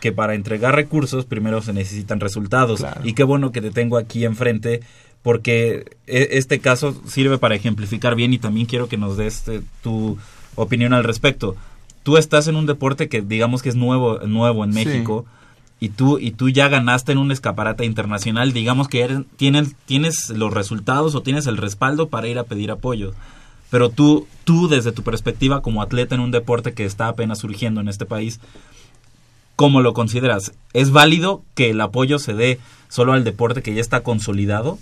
que 0.00 0.12
para 0.12 0.34
entregar 0.34 0.74
recursos 0.74 1.26
primero 1.26 1.60
se 1.60 1.72
necesitan 1.72 2.20
resultados 2.20 2.86
y 3.02 3.12
qué 3.14 3.24
bueno 3.24 3.50
que 3.50 3.60
te 3.60 3.72
tengo 3.72 3.98
aquí 3.98 4.24
enfrente 4.24 4.80
porque 5.22 5.96
e, 6.06 6.28
este 6.32 6.60
caso 6.60 6.94
sirve 7.06 7.38
para 7.38 7.56
ejemplificar 7.56 8.14
bien 8.14 8.32
y 8.32 8.38
también 8.38 8.66
quiero 8.66 8.88
que 8.88 8.96
nos 8.96 9.16
des 9.16 9.48
eh, 9.48 9.60
tu 9.82 10.16
opinión 10.54 10.92
al 10.92 11.02
respecto. 11.02 11.56
Tú 12.04 12.16
estás 12.16 12.46
en 12.46 12.54
un 12.54 12.66
deporte 12.66 13.08
que 13.08 13.20
digamos 13.20 13.60
que 13.60 13.68
es 13.68 13.74
nuevo, 13.74 14.20
nuevo 14.20 14.64
en 14.64 14.70
México 14.70 15.26
y 15.80 15.90
tú 15.90 16.18
y 16.18 16.32
tú 16.32 16.48
ya 16.48 16.68
ganaste 16.68 17.12
en 17.12 17.18
un 17.18 17.30
escaparate 17.30 17.84
internacional, 17.84 18.52
digamos 18.52 18.88
que 18.88 19.02
eres, 19.02 19.20
tienes, 19.36 19.74
tienes 19.86 20.30
los 20.30 20.52
resultados 20.52 21.14
o 21.14 21.22
tienes 21.22 21.46
el 21.46 21.56
respaldo 21.56 22.08
para 22.08 22.28
ir 22.28 22.38
a 22.38 22.44
pedir 22.44 22.70
apoyo. 22.70 23.12
Pero 23.70 23.90
tú, 23.90 24.26
tú 24.44 24.68
desde 24.68 24.92
tu 24.92 25.02
perspectiva 25.02 25.60
como 25.60 25.82
atleta 25.82 26.14
en 26.14 26.20
un 26.20 26.30
deporte 26.30 26.72
que 26.72 26.84
está 26.84 27.08
apenas 27.08 27.38
surgiendo 27.38 27.80
en 27.80 27.88
este 27.88 28.06
país, 28.06 28.40
¿cómo 29.56 29.80
lo 29.80 29.92
consideras? 29.92 30.52
¿Es 30.72 30.90
válido 30.90 31.42
que 31.54 31.70
el 31.70 31.80
apoyo 31.80 32.18
se 32.18 32.32
dé 32.32 32.58
solo 32.88 33.12
al 33.12 33.24
deporte 33.24 33.62
que 33.62 33.74
ya 33.74 33.80
está 33.80 34.00
consolidado? 34.00 34.78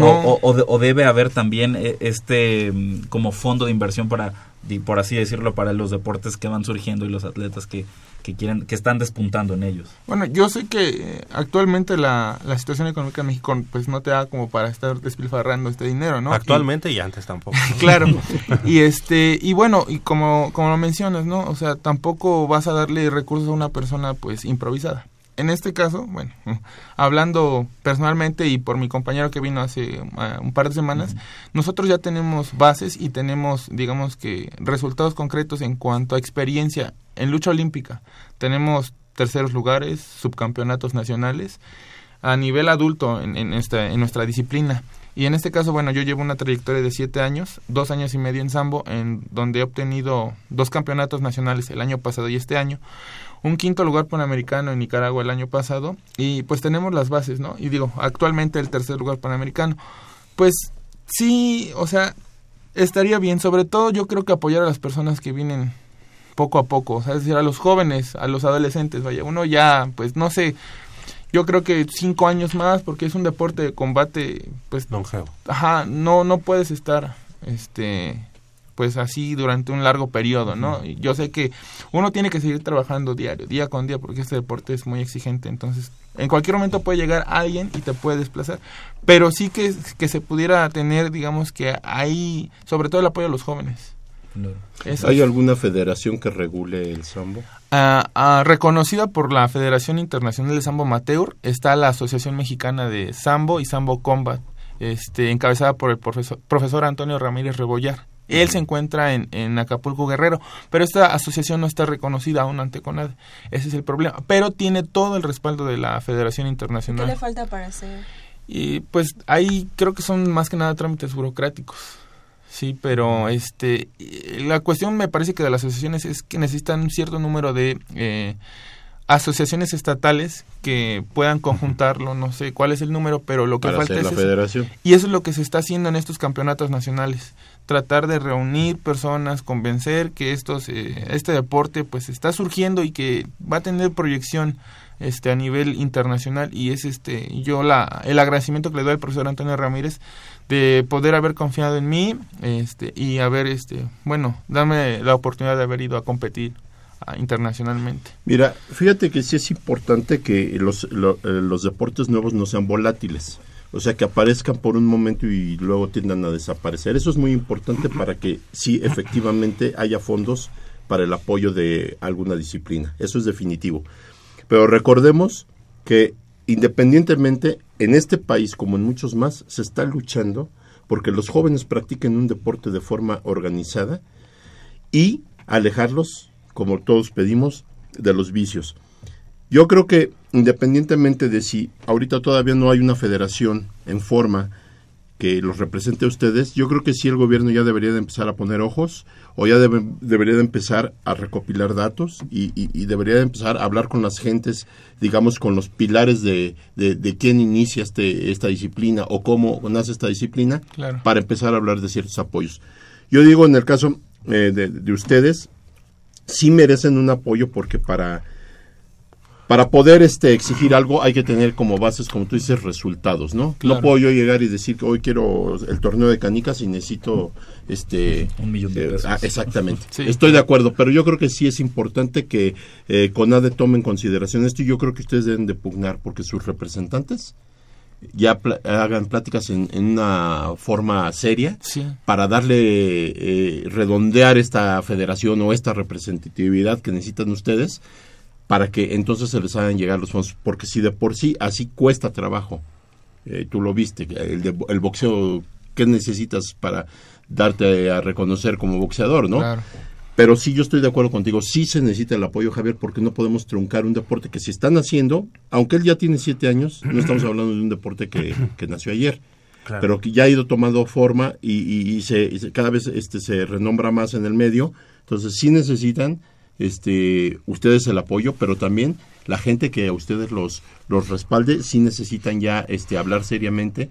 O, 0.00 0.40
o, 0.42 0.78
debe 0.80 1.04
haber 1.04 1.30
también 1.30 1.76
eh, 1.76 1.96
este 2.00 2.72
mm, 2.72 3.02
como 3.10 3.30
fondo 3.30 3.66
de 3.66 3.70
inversión 3.70 4.08
para, 4.08 4.32
por 4.84 4.98
así 4.98 5.14
decirlo, 5.14 5.54
para 5.54 5.72
los 5.72 5.92
deportes 5.92 6.36
que 6.36 6.48
van 6.48 6.64
surgiendo 6.64 7.04
y 7.04 7.08
los 7.08 7.22
atletas 7.22 7.68
que, 7.68 7.84
que 8.28 8.36
quieren, 8.36 8.66
que 8.66 8.74
están 8.74 8.98
despuntando 8.98 9.54
en 9.54 9.62
ellos. 9.62 9.88
Bueno, 10.06 10.26
yo 10.26 10.50
sé 10.50 10.66
que 10.66 10.88
eh, 10.88 11.24
actualmente 11.32 11.96
la, 11.96 12.38
la 12.44 12.58
situación 12.58 12.86
económica 12.86 13.22
en 13.22 13.28
México 13.28 13.56
pues 13.72 13.88
no 13.88 14.02
te 14.02 14.10
da 14.10 14.26
como 14.26 14.50
para 14.50 14.68
estar 14.68 15.00
despilfarrando 15.00 15.70
este 15.70 15.86
dinero, 15.86 16.20
¿no? 16.20 16.34
Actualmente 16.34 16.92
y, 16.92 17.00
antes 17.00 17.24
tampoco. 17.24 17.56
claro. 17.78 18.06
y 18.66 18.80
este 18.80 19.38
y 19.40 19.54
bueno, 19.54 19.86
y 19.88 20.00
como 20.00 20.50
como 20.52 20.68
lo 20.68 20.76
mencionas, 20.76 21.24
¿no? 21.24 21.40
O 21.44 21.56
sea, 21.56 21.76
tampoco 21.76 22.46
vas 22.46 22.66
a 22.66 22.72
darle 22.72 23.08
recursos 23.08 23.48
a 23.48 23.52
una 23.52 23.70
persona 23.70 24.12
pues 24.12 24.44
improvisada 24.44 25.06
en 25.38 25.50
este 25.50 25.72
caso, 25.72 26.04
bueno, 26.06 26.32
hablando 26.96 27.66
personalmente 27.82 28.48
y 28.48 28.58
por 28.58 28.76
mi 28.76 28.88
compañero 28.88 29.30
que 29.30 29.40
vino 29.40 29.60
hace 29.60 30.00
uh, 30.00 30.42
un 30.42 30.52
par 30.52 30.68
de 30.68 30.74
semanas, 30.74 31.14
nosotros 31.52 31.88
ya 31.88 31.98
tenemos 31.98 32.58
bases 32.58 33.00
y 33.00 33.08
tenemos, 33.10 33.68
digamos 33.70 34.16
que, 34.16 34.52
resultados 34.58 35.14
concretos 35.14 35.60
en 35.62 35.76
cuanto 35.76 36.16
a 36.16 36.18
experiencia 36.18 36.92
en 37.14 37.30
lucha 37.30 37.50
olímpica. 37.50 38.02
Tenemos 38.36 38.92
terceros 39.14 39.52
lugares, 39.52 40.00
subcampeonatos 40.00 40.92
nacionales 40.92 41.60
a 42.20 42.36
nivel 42.36 42.68
adulto 42.68 43.20
en, 43.20 43.36
en, 43.36 43.52
esta, 43.52 43.86
en 43.92 44.00
nuestra 44.00 44.26
disciplina. 44.26 44.82
Y 45.14 45.26
en 45.26 45.34
este 45.34 45.50
caso, 45.50 45.72
bueno, 45.72 45.90
yo 45.90 46.02
llevo 46.02 46.22
una 46.22 46.36
trayectoria 46.36 46.82
de 46.82 46.90
siete 46.92 47.20
años, 47.20 47.60
dos 47.66 47.90
años 47.90 48.14
y 48.14 48.18
medio 48.18 48.40
en 48.40 48.50
Sambo, 48.50 48.84
en 48.86 49.26
donde 49.30 49.60
he 49.60 49.62
obtenido 49.62 50.32
dos 50.48 50.70
campeonatos 50.70 51.20
nacionales 51.20 51.70
el 51.70 51.80
año 51.80 51.98
pasado 51.98 52.28
y 52.28 52.36
este 52.36 52.56
año 52.56 52.78
un 53.42 53.56
quinto 53.56 53.84
lugar 53.84 54.06
panamericano 54.06 54.72
en 54.72 54.78
Nicaragua 54.78 55.22
el 55.22 55.30
año 55.30 55.46
pasado 55.46 55.96
y 56.16 56.42
pues 56.44 56.60
tenemos 56.60 56.92
las 56.94 57.08
bases, 57.08 57.40
¿no? 57.40 57.56
Y 57.58 57.68
digo, 57.68 57.92
actualmente 57.96 58.58
el 58.58 58.70
tercer 58.70 58.96
lugar 58.96 59.18
panamericano. 59.18 59.76
Pues 60.36 60.54
sí, 61.06 61.72
o 61.76 61.86
sea, 61.86 62.14
estaría 62.74 63.18
bien, 63.18 63.40
sobre 63.40 63.64
todo 63.64 63.90
yo 63.90 64.06
creo 64.06 64.24
que 64.24 64.32
apoyar 64.32 64.62
a 64.62 64.66
las 64.66 64.78
personas 64.78 65.20
que 65.20 65.32
vienen 65.32 65.72
poco 66.34 66.58
a 66.58 66.64
poco, 66.64 66.94
o 66.94 67.02
sea, 67.02 67.14
es 67.14 67.20
decir, 67.20 67.36
a 67.36 67.42
los 67.42 67.58
jóvenes, 67.58 68.14
a 68.14 68.28
los 68.28 68.44
adolescentes, 68.44 69.02
vaya, 69.02 69.24
uno 69.24 69.44
ya, 69.44 69.90
pues 69.96 70.14
no 70.14 70.30
sé, 70.30 70.54
yo 71.32 71.44
creo 71.44 71.64
que 71.64 71.84
cinco 71.90 72.28
años 72.28 72.54
más, 72.54 72.82
porque 72.82 73.06
es 73.06 73.14
un 73.14 73.24
deporte 73.24 73.62
de 73.62 73.74
combate, 73.74 74.48
pues... 74.68 74.88
Longevo. 74.90 75.26
Ajá, 75.48 75.84
no, 75.84 76.22
no 76.22 76.38
puedes 76.38 76.70
estar, 76.70 77.16
este, 77.44 78.24
pues 78.78 78.96
así 78.96 79.34
durante 79.34 79.72
un 79.72 79.82
largo 79.82 80.06
periodo, 80.10 80.54
¿no? 80.54 80.84
Y 80.84 80.94
yo 81.00 81.12
sé 81.12 81.32
que 81.32 81.50
uno 81.90 82.12
tiene 82.12 82.30
que 82.30 82.40
seguir 82.40 82.62
trabajando 82.62 83.16
diario, 83.16 83.48
día 83.48 83.66
con 83.66 83.88
día, 83.88 83.98
porque 83.98 84.20
este 84.20 84.36
deporte 84.36 84.72
es 84.72 84.86
muy 84.86 85.00
exigente, 85.00 85.48
entonces 85.48 85.90
en 86.16 86.28
cualquier 86.28 86.54
momento 86.54 86.78
puede 86.78 86.96
llegar 86.96 87.24
alguien 87.26 87.72
y 87.74 87.80
te 87.80 87.92
puede 87.92 88.18
desplazar, 88.18 88.60
pero 89.04 89.32
sí 89.32 89.50
que, 89.50 89.74
que 89.96 90.06
se 90.06 90.20
pudiera 90.20 90.68
tener, 90.68 91.10
digamos 91.10 91.50
que 91.50 91.74
hay, 91.82 92.52
sobre 92.66 92.88
todo 92.88 93.00
el 93.00 93.08
apoyo 93.08 93.26
a 93.26 93.30
los 93.30 93.42
jóvenes. 93.42 93.96
¿Hay 95.04 95.20
alguna 95.20 95.56
federación 95.56 96.20
que 96.20 96.30
regule 96.30 96.92
el 96.92 97.02
sambo? 97.02 97.42
Ah, 97.72 98.10
ah, 98.14 98.44
reconocida 98.46 99.08
por 99.08 99.32
la 99.32 99.48
Federación 99.48 99.98
Internacional 99.98 100.54
de 100.54 100.62
Sambo 100.62 100.84
Amateur 100.84 101.36
está 101.42 101.74
la 101.74 101.88
Asociación 101.88 102.36
Mexicana 102.36 102.88
de 102.88 103.12
Sambo 103.12 103.58
y 103.58 103.64
Sambo 103.64 104.02
Combat, 104.02 104.40
este, 104.78 105.32
encabezada 105.32 105.72
por 105.72 105.90
el 105.90 105.98
profesor, 105.98 106.38
profesor 106.46 106.84
Antonio 106.84 107.18
Ramírez 107.18 107.56
Rebollar. 107.56 108.06
Él 108.28 108.48
se 108.50 108.58
encuentra 108.58 109.14
en, 109.14 109.28
en, 109.32 109.58
Acapulco 109.58 110.06
Guerrero, 110.06 110.40
pero 110.70 110.84
esta 110.84 111.06
asociación 111.14 111.60
no 111.60 111.66
está 111.66 111.86
reconocida 111.86 112.42
aún 112.42 112.60
ante 112.60 112.80
CONADE. 112.80 113.14
Ese 113.50 113.68
es 113.68 113.74
el 113.74 113.84
problema. 113.84 114.22
Pero 114.26 114.50
tiene 114.50 114.82
todo 114.82 115.16
el 115.16 115.22
respaldo 115.22 115.64
de 115.66 115.78
la 115.78 116.00
Federación 116.00 116.46
Internacional. 116.46 117.06
¿Qué 117.06 117.12
le 117.12 117.18
falta 117.18 117.46
para 117.46 117.66
hacer? 117.66 118.04
Y 118.46 118.80
pues 118.80 119.14
ahí 119.26 119.68
creo 119.76 119.92
que 119.92 120.02
son 120.02 120.30
más 120.30 120.48
que 120.48 120.56
nada 120.56 120.74
trámites 120.74 121.14
burocráticos. 121.14 121.98
Sí, 122.50 122.76
pero 122.80 123.28
este 123.28 123.88
la 124.38 124.60
cuestión 124.60 124.96
me 124.96 125.08
parece 125.08 125.34
que 125.34 125.42
de 125.42 125.50
las 125.50 125.62
asociaciones 125.62 126.06
es 126.06 126.22
que 126.22 126.38
necesitan 126.38 126.80
un 126.80 126.90
cierto 126.90 127.18
número 127.18 127.52
de 127.52 127.78
eh, 127.94 128.36
asociaciones 129.06 129.74
estatales 129.74 130.44
que 130.62 131.04
puedan 131.12 131.40
conjuntarlo, 131.40 132.14
no 132.14 132.32
sé 132.32 132.52
cuál 132.52 132.72
es 132.72 132.80
el 132.80 132.90
número, 132.90 133.20
pero 133.20 133.46
lo 133.46 133.60
que 133.60 133.70
falta 133.70 133.94
es 133.94 134.04
la 134.04 134.10
federación. 134.10 134.68
Y 134.82 134.94
eso 134.94 135.06
es 135.06 135.12
lo 135.12 135.22
que 135.22 135.32
se 135.32 135.42
está 135.42 135.58
haciendo 135.58 135.88
en 135.88 135.96
estos 135.96 136.18
campeonatos 136.18 136.70
nacionales, 136.70 137.34
tratar 137.68 138.06
de 138.06 138.18
reunir 138.18 138.78
personas, 138.78 139.42
convencer 139.42 140.12
que 140.12 140.32
estos 140.32 140.70
eh, 140.70 141.04
este 141.10 141.32
deporte 141.32 141.84
pues 141.84 142.08
está 142.08 142.32
surgiendo 142.32 142.82
y 142.82 142.92
que 142.92 143.26
va 143.40 143.58
a 143.58 143.60
tener 143.60 143.92
proyección 143.92 144.56
este 145.00 145.30
a 145.30 145.36
nivel 145.36 145.74
internacional 145.74 146.48
y 146.50 146.70
es 146.70 146.86
este 146.86 147.28
yo 147.42 147.62
la 147.62 148.00
el 148.06 148.18
agradecimiento 148.18 148.70
que 148.70 148.78
le 148.78 148.84
doy 148.84 148.92
al 148.92 148.98
profesor 148.98 149.28
Antonio 149.28 149.54
Ramírez 149.54 150.00
de 150.48 150.82
poder 150.88 151.14
haber 151.14 151.34
confiado 151.34 151.76
en 151.76 151.90
mí 151.90 152.16
este 152.40 152.94
y 152.96 153.18
haber 153.18 153.46
este 153.46 153.86
bueno 154.06 154.34
darme 154.48 155.00
la 155.02 155.14
oportunidad 155.14 155.58
de 155.58 155.64
haber 155.64 155.82
ido 155.82 155.98
a 155.98 156.04
competir 156.04 156.54
internacionalmente. 157.16 158.10
Mira, 158.24 158.54
fíjate 158.72 159.10
que 159.10 159.22
sí 159.22 159.36
es 159.36 159.50
importante 159.50 160.20
que 160.20 160.56
los, 160.58 160.84
eh, 160.84 160.88
los 160.90 161.62
deportes 161.62 162.08
nuevos 162.08 162.34
no 162.34 162.44
sean 162.44 162.66
volátiles. 162.66 163.38
O 163.72 163.80
sea, 163.80 163.94
que 163.94 164.04
aparezcan 164.04 164.56
por 164.56 164.76
un 164.76 164.86
momento 164.86 165.26
y 165.26 165.56
luego 165.58 165.88
tiendan 165.88 166.24
a 166.24 166.30
desaparecer. 166.30 166.96
Eso 166.96 167.10
es 167.10 167.16
muy 167.16 167.32
importante 167.32 167.88
para 167.88 168.14
que 168.18 168.40
sí, 168.52 168.80
efectivamente, 168.82 169.74
haya 169.76 169.98
fondos 169.98 170.50
para 170.86 171.04
el 171.04 171.12
apoyo 171.12 171.52
de 171.52 171.98
alguna 172.00 172.34
disciplina. 172.34 172.94
Eso 172.98 173.18
es 173.18 173.24
definitivo. 173.24 173.84
Pero 174.48 174.66
recordemos 174.66 175.46
que 175.84 176.14
independientemente, 176.46 177.58
en 177.78 177.94
este 177.94 178.16
país 178.16 178.56
como 178.56 178.76
en 178.76 178.82
muchos 178.82 179.14
más, 179.14 179.44
se 179.48 179.60
está 179.60 179.84
luchando 179.84 180.48
porque 180.86 181.10
los 181.10 181.28
jóvenes 181.28 181.66
practiquen 181.66 182.16
un 182.16 182.26
deporte 182.26 182.70
de 182.70 182.80
forma 182.80 183.20
organizada 183.22 184.00
y 184.90 185.22
alejarlos 185.46 186.32
como 186.58 186.80
todos 186.80 187.12
pedimos, 187.12 187.64
de 187.96 188.12
los 188.12 188.32
vicios. 188.32 188.74
Yo 189.50 189.66
creo 189.66 189.86
que 189.86 190.12
independientemente 190.32 191.28
de 191.28 191.40
si 191.40 191.70
ahorita 191.86 192.20
todavía 192.20 192.54
no 192.54 192.70
hay 192.70 192.80
una 192.80 192.94
federación 192.94 193.68
en 193.86 194.00
forma 194.00 194.50
que 195.18 195.42
los 195.42 195.58
represente 195.58 196.04
a 196.04 196.08
ustedes, 196.08 196.54
yo 196.54 196.68
creo 196.68 196.84
que 196.84 196.94
sí 196.94 197.08
el 197.08 197.16
gobierno 197.16 197.50
ya 197.50 197.64
debería 197.64 197.90
de 197.90 197.98
empezar 197.98 198.28
a 198.28 198.36
poner 198.36 198.60
ojos 198.60 199.04
o 199.34 199.48
ya 199.48 199.58
debería 199.58 200.34
de 200.34 200.40
empezar 200.40 200.92
a 201.04 201.14
recopilar 201.14 201.74
datos 201.74 202.20
y, 202.30 202.52
debería 202.86 203.16
de 203.16 203.22
empezar 203.22 203.56
a 203.56 203.64
hablar 203.64 203.88
con 203.88 204.00
las 204.00 204.20
gentes, 204.20 204.68
digamos, 205.00 205.40
con 205.40 205.56
los 205.56 205.68
pilares 205.68 206.22
de, 206.22 206.54
de, 206.76 207.16
quién 207.16 207.40
inicia 207.40 207.82
este, 207.82 208.30
esta 208.30 208.46
disciplina 208.46 209.04
o 209.08 209.22
cómo 209.22 209.60
nace 209.68 209.90
esta 209.90 210.06
disciplina 210.06 210.60
para 211.02 211.20
empezar 211.20 211.52
a 211.54 211.56
hablar 211.56 211.80
de 211.80 211.88
ciertos 211.88 212.18
apoyos. 212.20 212.60
Yo 213.10 213.22
digo 213.22 213.44
en 213.44 213.56
el 213.56 213.64
caso 213.64 213.98
eh, 214.26 214.52
de, 214.54 214.68
de 214.68 214.92
ustedes, 214.92 215.48
sí 216.26 216.52
merecen 216.52 216.96
un 216.96 217.10
apoyo 217.10 217.50
porque 217.50 217.80
para 217.80 218.22
para 219.48 219.70
poder 219.70 220.02
este 220.02 220.34
exigir 220.34 220.74
algo 220.74 221.02
hay 221.02 221.12
que 221.14 221.22
tener 221.24 221.54
como 221.54 221.78
bases, 221.78 222.08
como 222.08 222.26
tú 222.26 222.36
dices, 222.36 222.62
resultados, 222.62 223.34
¿no? 223.34 223.56
No 223.64 223.80
puedo 223.80 223.96
yo 223.98 224.10
llegar 224.10 224.42
y 224.42 224.48
decir 224.48 224.76
que 224.76 224.84
hoy 224.84 225.00
quiero 225.00 225.56
el 225.56 225.80
torneo 225.80 226.08
de 226.08 226.18
canicas 226.18 226.60
y 226.60 226.66
necesito 226.66 227.32
este 227.66 228.28
Un 228.38 228.52
millón 228.52 228.74
de 228.74 228.84
eh, 228.84 228.88
pesos. 228.90 229.06
ah, 229.06 229.18
exactamente. 229.22 229.82
Sí. 229.90 230.02
Estoy 230.06 230.32
de 230.32 230.38
acuerdo, 230.38 230.74
pero 230.74 230.90
yo 230.90 231.04
creo 231.04 231.18
que 231.18 231.28
sí 231.30 231.46
es 231.46 231.60
importante 231.60 232.26
que 232.26 232.54
eh, 232.88 233.10
CONADE 233.12 233.50
tome 233.50 233.76
en 233.78 233.82
consideración 233.82 234.44
esto 234.44 234.62
y 234.62 234.66
yo 234.66 234.78
creo 234.78 234.92
que 234.94 235.00
ustedes 235.02 235.24
deben 235.24 235.46
de 235.46 235.54
pugnar 235.54 235.98
porque 236.02 236.22
sus 236.24 236.44
representantes 236.46 237.34
ya 238.12 238.38
pla- 238.38 238.60
hagan 238.64 239.06
pláticas 239.06 239.50
en, 239.50 239.68
en 239.72 239.86
una 239.86 240.52
forma 240.56 241.10
seria 241.12 241.58
Sí. 241.60 241.84
para 242.04 242.28
darle 242.28 242.54
eh, 243.16 243.64
redondear 243.66 244.38
esta 244.38 244.80
federación 244.82 245.40
o 245.42 245.52
esta 245.52 245.72
representatividad 245.72 246.80
que 246.80 246.92
necesitan 246.92 247.30
ustedes 247.30 247.80
para 248.48 248.70
que 248.72 248.94
entonces 248.96 249.30
se 249.30 249.40
les 249.40 249.54
hagan 249.54 249.78
llegar 249.78 250.00
los 250.00 250.10
fondos 250.10 250.36
porque 250.42 250.66
si 250.66 250.80
de 250.80 250.90
por 250.90 251.14
sí 251.14 251.36
así 251.38 251.66
cuesta 251.66 252.12
trabajo 252.12 252.60
eh, 253.26 253.46
tú 253.48 253.60
lo 253.60 253.72
viste 253.74 254.08
el, 254.16 254.42
de- 254.42 254.56
el 254.68 254.80
boxeo 254.80 255.44
qué 255.74 255.86
necesitas 255.86 256.54
para 256.58 256.86
darte 257.28 257.90
a 257.90 258.00
reconocer 258.00 258.56
como 258.58 258.78
boxeador 258.78 259.28
no 259.30 259.38
Claro. 259.38 259.62
pero 260.16 260.34
sí 260.34 260.52
yo 260.54 260.62
estoy 260.62 260.80
de 260.80 260.88
acuerdo 260.88 261.10
contigo, 261.10 261.40
sí 261.42 261.66
se 261.66 261.80
necesita 261.80 262.14
el 262.16 262.24
apoyo 262.24 262.50
Javier 262.50 262.74
porque 262.76 263.00
no 263.00 263.12
podemos 263.14 263.46
truncar 263.46 263.84
un 263.86 263.92
deporte 263.92 264.30
que 264.30 264.40
se 264.40 264.50
están 264.50 264.76
haciendo, 264.76 265.28
aunque 265.50 265.76
él 265.76 265.84
ya 265.84 265.94
tiene 265.96 266.18
siete 266.18 266.48
años, 266.48 266.80
no 266.84 266.98
estamos 266.98 267.22
hablando 267.22 267.54
de 267.54 267.60
un 267.62 267.68
deporte 267.68 268.08
que, 268.08 268.34
que 268.56 268.66
nació 268.66 268.90
ayer, 268.92 269.20
Claro. 269.64 269.80
pero 269.82 270.00
que 270.00 270.10
ya 270.10 270.24
ha 270.24 270.28
ido 270.28 270.46
tomando 270.46 270.86
forma 270.86 271.34
y, 271.42 271.52
y- 271.58 271.96
y 271.96 272.02
se, 272.02 272.22
y 272.24 272.38
se- 272.38 272.50
cada 272.52 272.70
vez 272.70 272.86
este, 272.86 273.20
se 273.20 273.44
renombra 273.44 273.90
más 273.92 274.14
en 274.14 274.24
el 274.24 274.32
medio, 274.34 274.72
entonces 275.00 275.34
sí 275.36 275.50
necesitan 275.50 276.20
este 276.58 277.38
ustedes 277.46 277.86
el 277.86 277.98
apoyo, 277.98 278.34
pero 278.34 278.56
también 278.56 278.96
la 279.26 279.38
gente 279.38 279.70
que 279.70 279.86
a 279.88 279.92
ustedes 279.92 280.30
los, 280.30 280.62
los 280.88 281.08
respalde, 281.08 281.62
sí 281.62 281.80
necesitan 281.80 282.40
ya 282.40 282.60
este 282.60 282.98
hablar 282.98 283.24
seriamente 283.24 283.90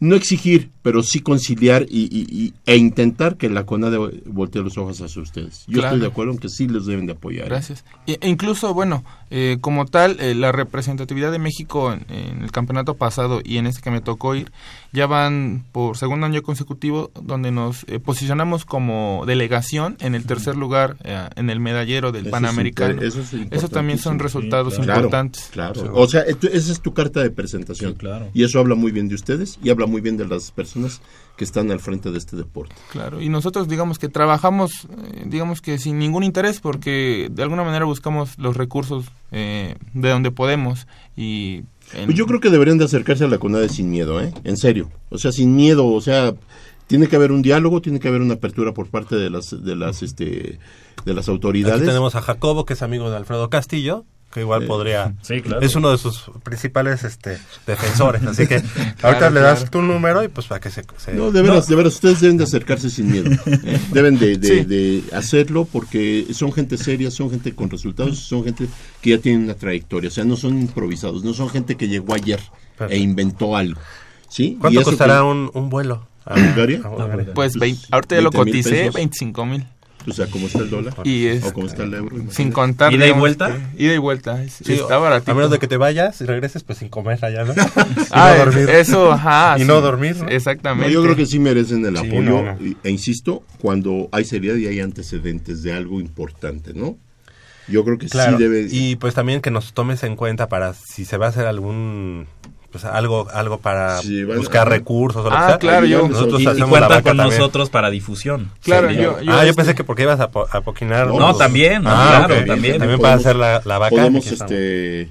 no 0.00 0.16
exigir, 0.16 0.70
pero 0.82 1.02
sí 1.02 1.20
conciliar 1.20 1.82
y, 1.88 2.04
y- 2.04 2.26
y- 2.30 2.54
e 2.64 2.76
intentar 2.76 3.36
que 3.36 3.50
la 3.50 3.66
CONADE 3.66 3.98
voltee 4.26 4.62
los 4.62 4.78
ojos 4.78 5.00
hacia 5.02 5.20
ustedes. 5.20 5.64
Yo 5.66 5.74
Claro. 5.80 5.88
estoy 5.88 6.00
de 6.00 6.06
acuerdo 6.06 6.32
en 6.32 6.38
que 6.38 6.48
sí 6.48 6.66
les 6.68 6.86
deben 6.86 7.04
de 7.06 7.12
apoyar. 7.12 7.44
¿eh? 7.44 7.48
Gracias. 7.50 7.84
E 8.06 8.16
e 8.20 8.28
incluso, 8.28 8.72
bueno, 8.72 9.04
eh, 9.28 9.58
como 9.60 9.84
tal, 9.84 10.16
eh, 10.20 10.34
la 10.34 10.52
representatividad 10.52 11.30
de 11.30 11.38
México 11.38 11.92
en, 11.92 12.06
en 12.08 12.42
el 12.42 12.50
campeonato 12.50 12.94
pasado 12.94 13.40
y 13.44 13.58
en 13.58 13.66
este 13.66 13.82
que 13.82 13.90
me 13.90 14.00
tocó 14.00 14.34
ir, 14.34 14.50
ya 14.92 15.06
van 15.06 15.64
por 15.70 15.98
segundo 15.98 16.24
año 16.26 16.42
consecutivo 16.42 17.10
donde 17.22 17.52
nos 17.52 17.84
eh, 17.86 18.00
posicionamos 18.00 18.64
como 18.64 19.24
delegación 19.26 19.96
en 20.00 20.14
el 20.14 20.24
tercer 20.24 20.56
lugar 20.56 20.96
eh, 21.04 21.28
en 21.36 21.50
el 21.50 21.60
medallero 21.60 22.10
del 22.10 22.22
Eso 22.22 22.30
Panamericano. 22.30 23.02
eso 23.02 23.20
es 23.20 23.34
Eso 23.50 23.68
también 23.68 23.98
son 23.98 24.18
resultados 24.18 24.74
Sí, 24.76 24.80
Claro, 24.82 25.00
importantes. 25.00 25.48
claro. 25.52 25.92
O 25.94 26.08
sea, 26.08 26.22
esto- 26.22 26.48
esa 26.48 26.72
es 26.72 26.80
tu 26.80 26.94
carta 26.94 27.22
de 27.22 27.30
presentación. 27.30 27.92
Sí, 27.92 27.96
claro. 27.98 28.30
Y 28.32 28.44
eso 28.44 28.58
habla 28.58 28.74
muy 28.74 28.92
bien 28.92 29.08
de 29.08 29.14
ustedes 29.14 29.58
y 29.62 29.68
habla 29.68 29.86
muy 29.90 30.00
bien 30.00 30.16
de 30.16 30.26
las 30.26 30.50
personas 30.52 31.00
que 31.36 31.44
están 31.44 31.70
al 31.70 31.80
frente 31.80 32.10
de 32.10 32.18
este 32.18 32.36
deporte. 32.36 32.74
Claro, 32.92 33.20
y 33.20 33.28
nosotros 33.28 33.66
digamos 33.68 33.98
que 33.98 34.08
trabajamos, 34.08 34.86
eh, 35.12 35.24
digamos 35.26 35.60
que 35.60 35.78
sin 35.78 35.98
ningún 35.98 36.22
interés, 36.24 36.60
porque 36.60 37.28
de 37.30 37.42
alguna 37.42 37.64
manera 37.64 37.84
buscamos 37.84 38.38
los 38.38 38.56
recursos 38.56 39.06
eh, 39.32 39.74
de 39.94 40.08
donde 40.10 40.30
podemos 40.30 40.86
y... 41.16 41.62
en- 41.94 42.06
Pues 42.06 42.16
yo 42.16 42.26
creo 42.26 42.40
que 42.40 42.50
deberían 42.50 42.78
de 42.78 42.84
acercarse 42.84 43.24
a 43.24 43.28
la 43.28 43.38
CONADE 43.38 43.68
sin 43.68 43.90
miedo, 43.90 44.20
¿eh? 44.20 44.32
En 44.44 44.56
serio. 44.56 44.90
O 45.08 45.18
sea, 45.18 45.32
sin 45.32 45.56
miedo, 45.56 45.86
o 45.86 46.00
sea, 46.00 46.34
tiene 46.86 47.06
que 47.08 47.16
haber 47.16 47.32
un 47.32 47.40
diálogo, 47.42 47.80
tiene 47.80 48.00
que 48.00 48.08
haber 48.08 48.20
una 48.20 48.34
apertura 48.34 48.72
por 48.74 48.88
parte 48.88 49.16
de 49.16 49.30
las 49.30 49.50
de 49.64 49.76
las 49.76 50.02
este 50.02 50.58
de 51.04 51.14
las 51.14 51.28
autoridades. 51.28 51.76
Aquí 51.78 51.86
tenemos 51.86 52.14
a 52.16 52.20
Jacobo, 52.20 52.64
que 52.66 52.74
es 52.74 52.82
amigo 52.82 53.10
de 53.10 53.16
Alfredo 53.16 53.48
Castillo, 53.48 54.04
que 54.32 54.40
igual 54.40 54.64
podría... 54.66 55.14
Sí, 55.22 55.40
claro. 55.42 55.60
Es 55.60 55.74
uno 55.74 55.90
de 55.90 55.98
sus 55.98 56.30
principales 56.42 57.02
este, 57.04 57.38
defensores, 57.66 58.22
así 58.24 58.46
que 58.46 58.62
ahorita 59.02 59.30
le 59.30 59.40
das 59.40 59.70
tu 59.70 59.82
número 59.82 60.22
y 60.22 60.28
pues 60.28 60.46
para 60.46 60.60
que 60.60 60.70
se... 60.70 60.84
se- 60.98 61.14
No, 61.14 61.30
de 61.32 61.42
veras, 61.42 61.66
de 61.66 61.74
veras, 61.76 61.94
ustedes 61.94 62.20
deben 62.20 62.36
de 62.36 62.44
acercarse 62.44 62.90
sin 62.90 63.10
miedo. 63.10 63.30
Deben 63.92 64.18
de, 64.18 64.36
de- 64.38 64.48
Sí. 64.48 64.64
de 64.64 65.02
hacerlo 65.12 65.64
porque 65.70 66.26
son 66.32 66.52
gente 66.52 66.76
seria, 66.78 67.10
son 67.10 67.30
gente 67.30 67.54
con 67.54 67.70
resultados, 67.70 68.18
son 68.18 68.44
gente 68.44 68.66
que 69.00 69.10
ya 69.10 69.18
tiene 69.18 69.44
una 69.44 69.54
trayectoria. 69.54 70.08
O 70.08 70.12
sea, 70.12 70.24
no 70.24 70.36
son 70.36 70.60
improvisados, 70.60 71.24
no 71.24 71.34
son 71.34 71.48
gente 71.50 71.76
que 71.76 71.88
llegó 71.88 72.14
ayer 72.14 72.40
Perfecto. 72.78 72.94
e 72.94 72.98
inventó 72.98 73.56
algo. 73.56 73.80
¿Sí? 74.28 74.56
¿Cuánto 74.60 74.82
costará 74.82 75.16
que- 75.16 75.22
un, 75.22 75.50
un 75.54 75.68
vuelo? 75.70 76.06
¿A 76.24 76.34
Bulgaria? 76.38 76.80
A 76.84 76.88
Bulgaria. 76.88 77.24
Pues 77.34 77.34
Pues, 77.34 77.56
vein- 77.56 77.78
ahorita 77.90 78.14
ya 78.14 78.20
lo 78.22 78.30
20 78.30 78.38
coticé, 78.50 78.70
pesos. 78.70 78.94
25 78.94 79.46
mil. 79.46 79.66
O 80.06 80.12
sea, 80.12 80.26
¿cómo 80.28 80.46
está 80.46 80.60
el 80.60 80.70
dólar? 80.70 80.94
Y 81.04 81.26
es- 81.26 81.44
¿O 81.44 81.52
cómo 81.52 81.66
está 81.66 81.82
el 81.82 81.92
euro? 81.92 82.16
Sin 82.30 82.52
contar. 82.52 82.92
¿Ida 82.92 83.06
y 83.06 83.10
vuelta? 83.12 83.48
que- 83.76 83.84
Ida 83.84 83.94
y 83.94 83.98
vuelta. 83.98 84.42
Sí, 84.48 84.72
está 84.72 84.96
baratito. 84.98 85.32
A 85.32 85.34
menos 85.34 85.50
de 85.50 85.58
que 85.58 85.66
te 85.68 85.76
vayas 85.76 86.20
y 86.20 86.24
regreses 86.24 86.62
pues 86.64 86.78
sin 86.78 86.88
comer 86.88 87.22
allá, 87.24 87.44
¿no? 87.44 87.52
Ah, 88.10 88.34
no 88.38 88.44
dormir. 88.46 88.70
Eso, 88.70 89.12
ajá. 89.12 89.54
Y 89.58 89.60
sí, 89.62 89.66
no 89.66 89.80
dormir, 89.80 90.16
¿no? 90.16 90.24
No, 90.24 90.30
Exactamente. 90.30 90.90
yo 90.92 91.02
creo 91.02 91.16
que 91.16 91.26
sí 91.26 91.38
merecen 91.38 91.84
el 91.84 91.96
Sí, 91.98 92.06
apoyo. 92.06 92.22
no, 92.22 92.42
no. 92.54 92.66
y- 92.66 92.76
E 92.82 92.90
insisto, 92.90 93.42
cuando 93.60 94.08
hay 94.12 94.24
seriedad 94.24 94.56
y 94.56 94.66
hay 94.66 94.80
antecedentes 94.80 95.62
de 95.62 95.72
algo 95.74 96.00
importante, 96.00 96.72
¿no? 96.74 96.96
Yo 97.68 97.84
creo 97.84 97.98
que 97.98 98.08
Claro. 98.08 98.36
sí 98.36 98.42
debe... 98.42 98.66
Y 98.70 98.96
pues 98.96 99.14
también 99.14 99.40
que 99.40 99.50
nos 99.52 99.74
tomes 99.74 100.02
en 100.02 100.16
cuenta 100.16 100.48
para 100.48 100.74
si 100.74 101.04
se 101.04 101.18
va 101.18 101.26
a 101.26 101.28
hacer 101.28 101.46
algún 101.46 102.26
pues 102.70 102.84
algo 102.84 103.28
algo 103.32 103.58
para 103.58 103.98
Sí, 103.98 104.22
buscar 104.24 104.68
recursos 104.68 105.24
o 105.24 105.28
lo 105.30 105.34
Ah, 105.36 105.40
que 105.40 105.46
sea. 105.48 105.58
claro, 105.58 105.86
yo- 105.86 106.08
nosotros 106.08 106.40
y, 106.40 106.44
y 106.44 106.46
hacemos 106.46 106.70
la 106.70 106.86
cuenta 106.86 106.88
vaca 106.88 107.02
con 107.02 107.16
también. 107.16 107.38
nosotros 107.38 107.70
para 107.70 107.90
difusión. 107.90 108.50
Claro, 108.62 108.88
Sí, 108.90 108.96
yo, 108.96 109.16
ah, 109.18 109.22
yo 109.22 109.32
este, 109.42 109.54
pensé 109.54 109.74
que 109.74 109.84
porque 109.84 110.02
ibas 110.02 110.20
a, 110.20 110.30
po- 110.30 110.46
a 110.50 110.60
poquinar. 110.60 111.08
No, 111.08 111.18
No, 111.18 111.34
también, 111.34 111.82
no, 111.82 111.90
Ah, 111.92 112.24
claro, 112.26 112.44
también. 112.46 112.78
También 112.78 113.00
para 113.00 113.14
hacer 113.14 113.36
la, 113.36 113.60
la 113.64 113.78
vaca. 113.78 113.90
Podemos, 113.90 114.24
aquí 114.24 114.34
estamos. 114.34 114.52
este... 114.52 115.10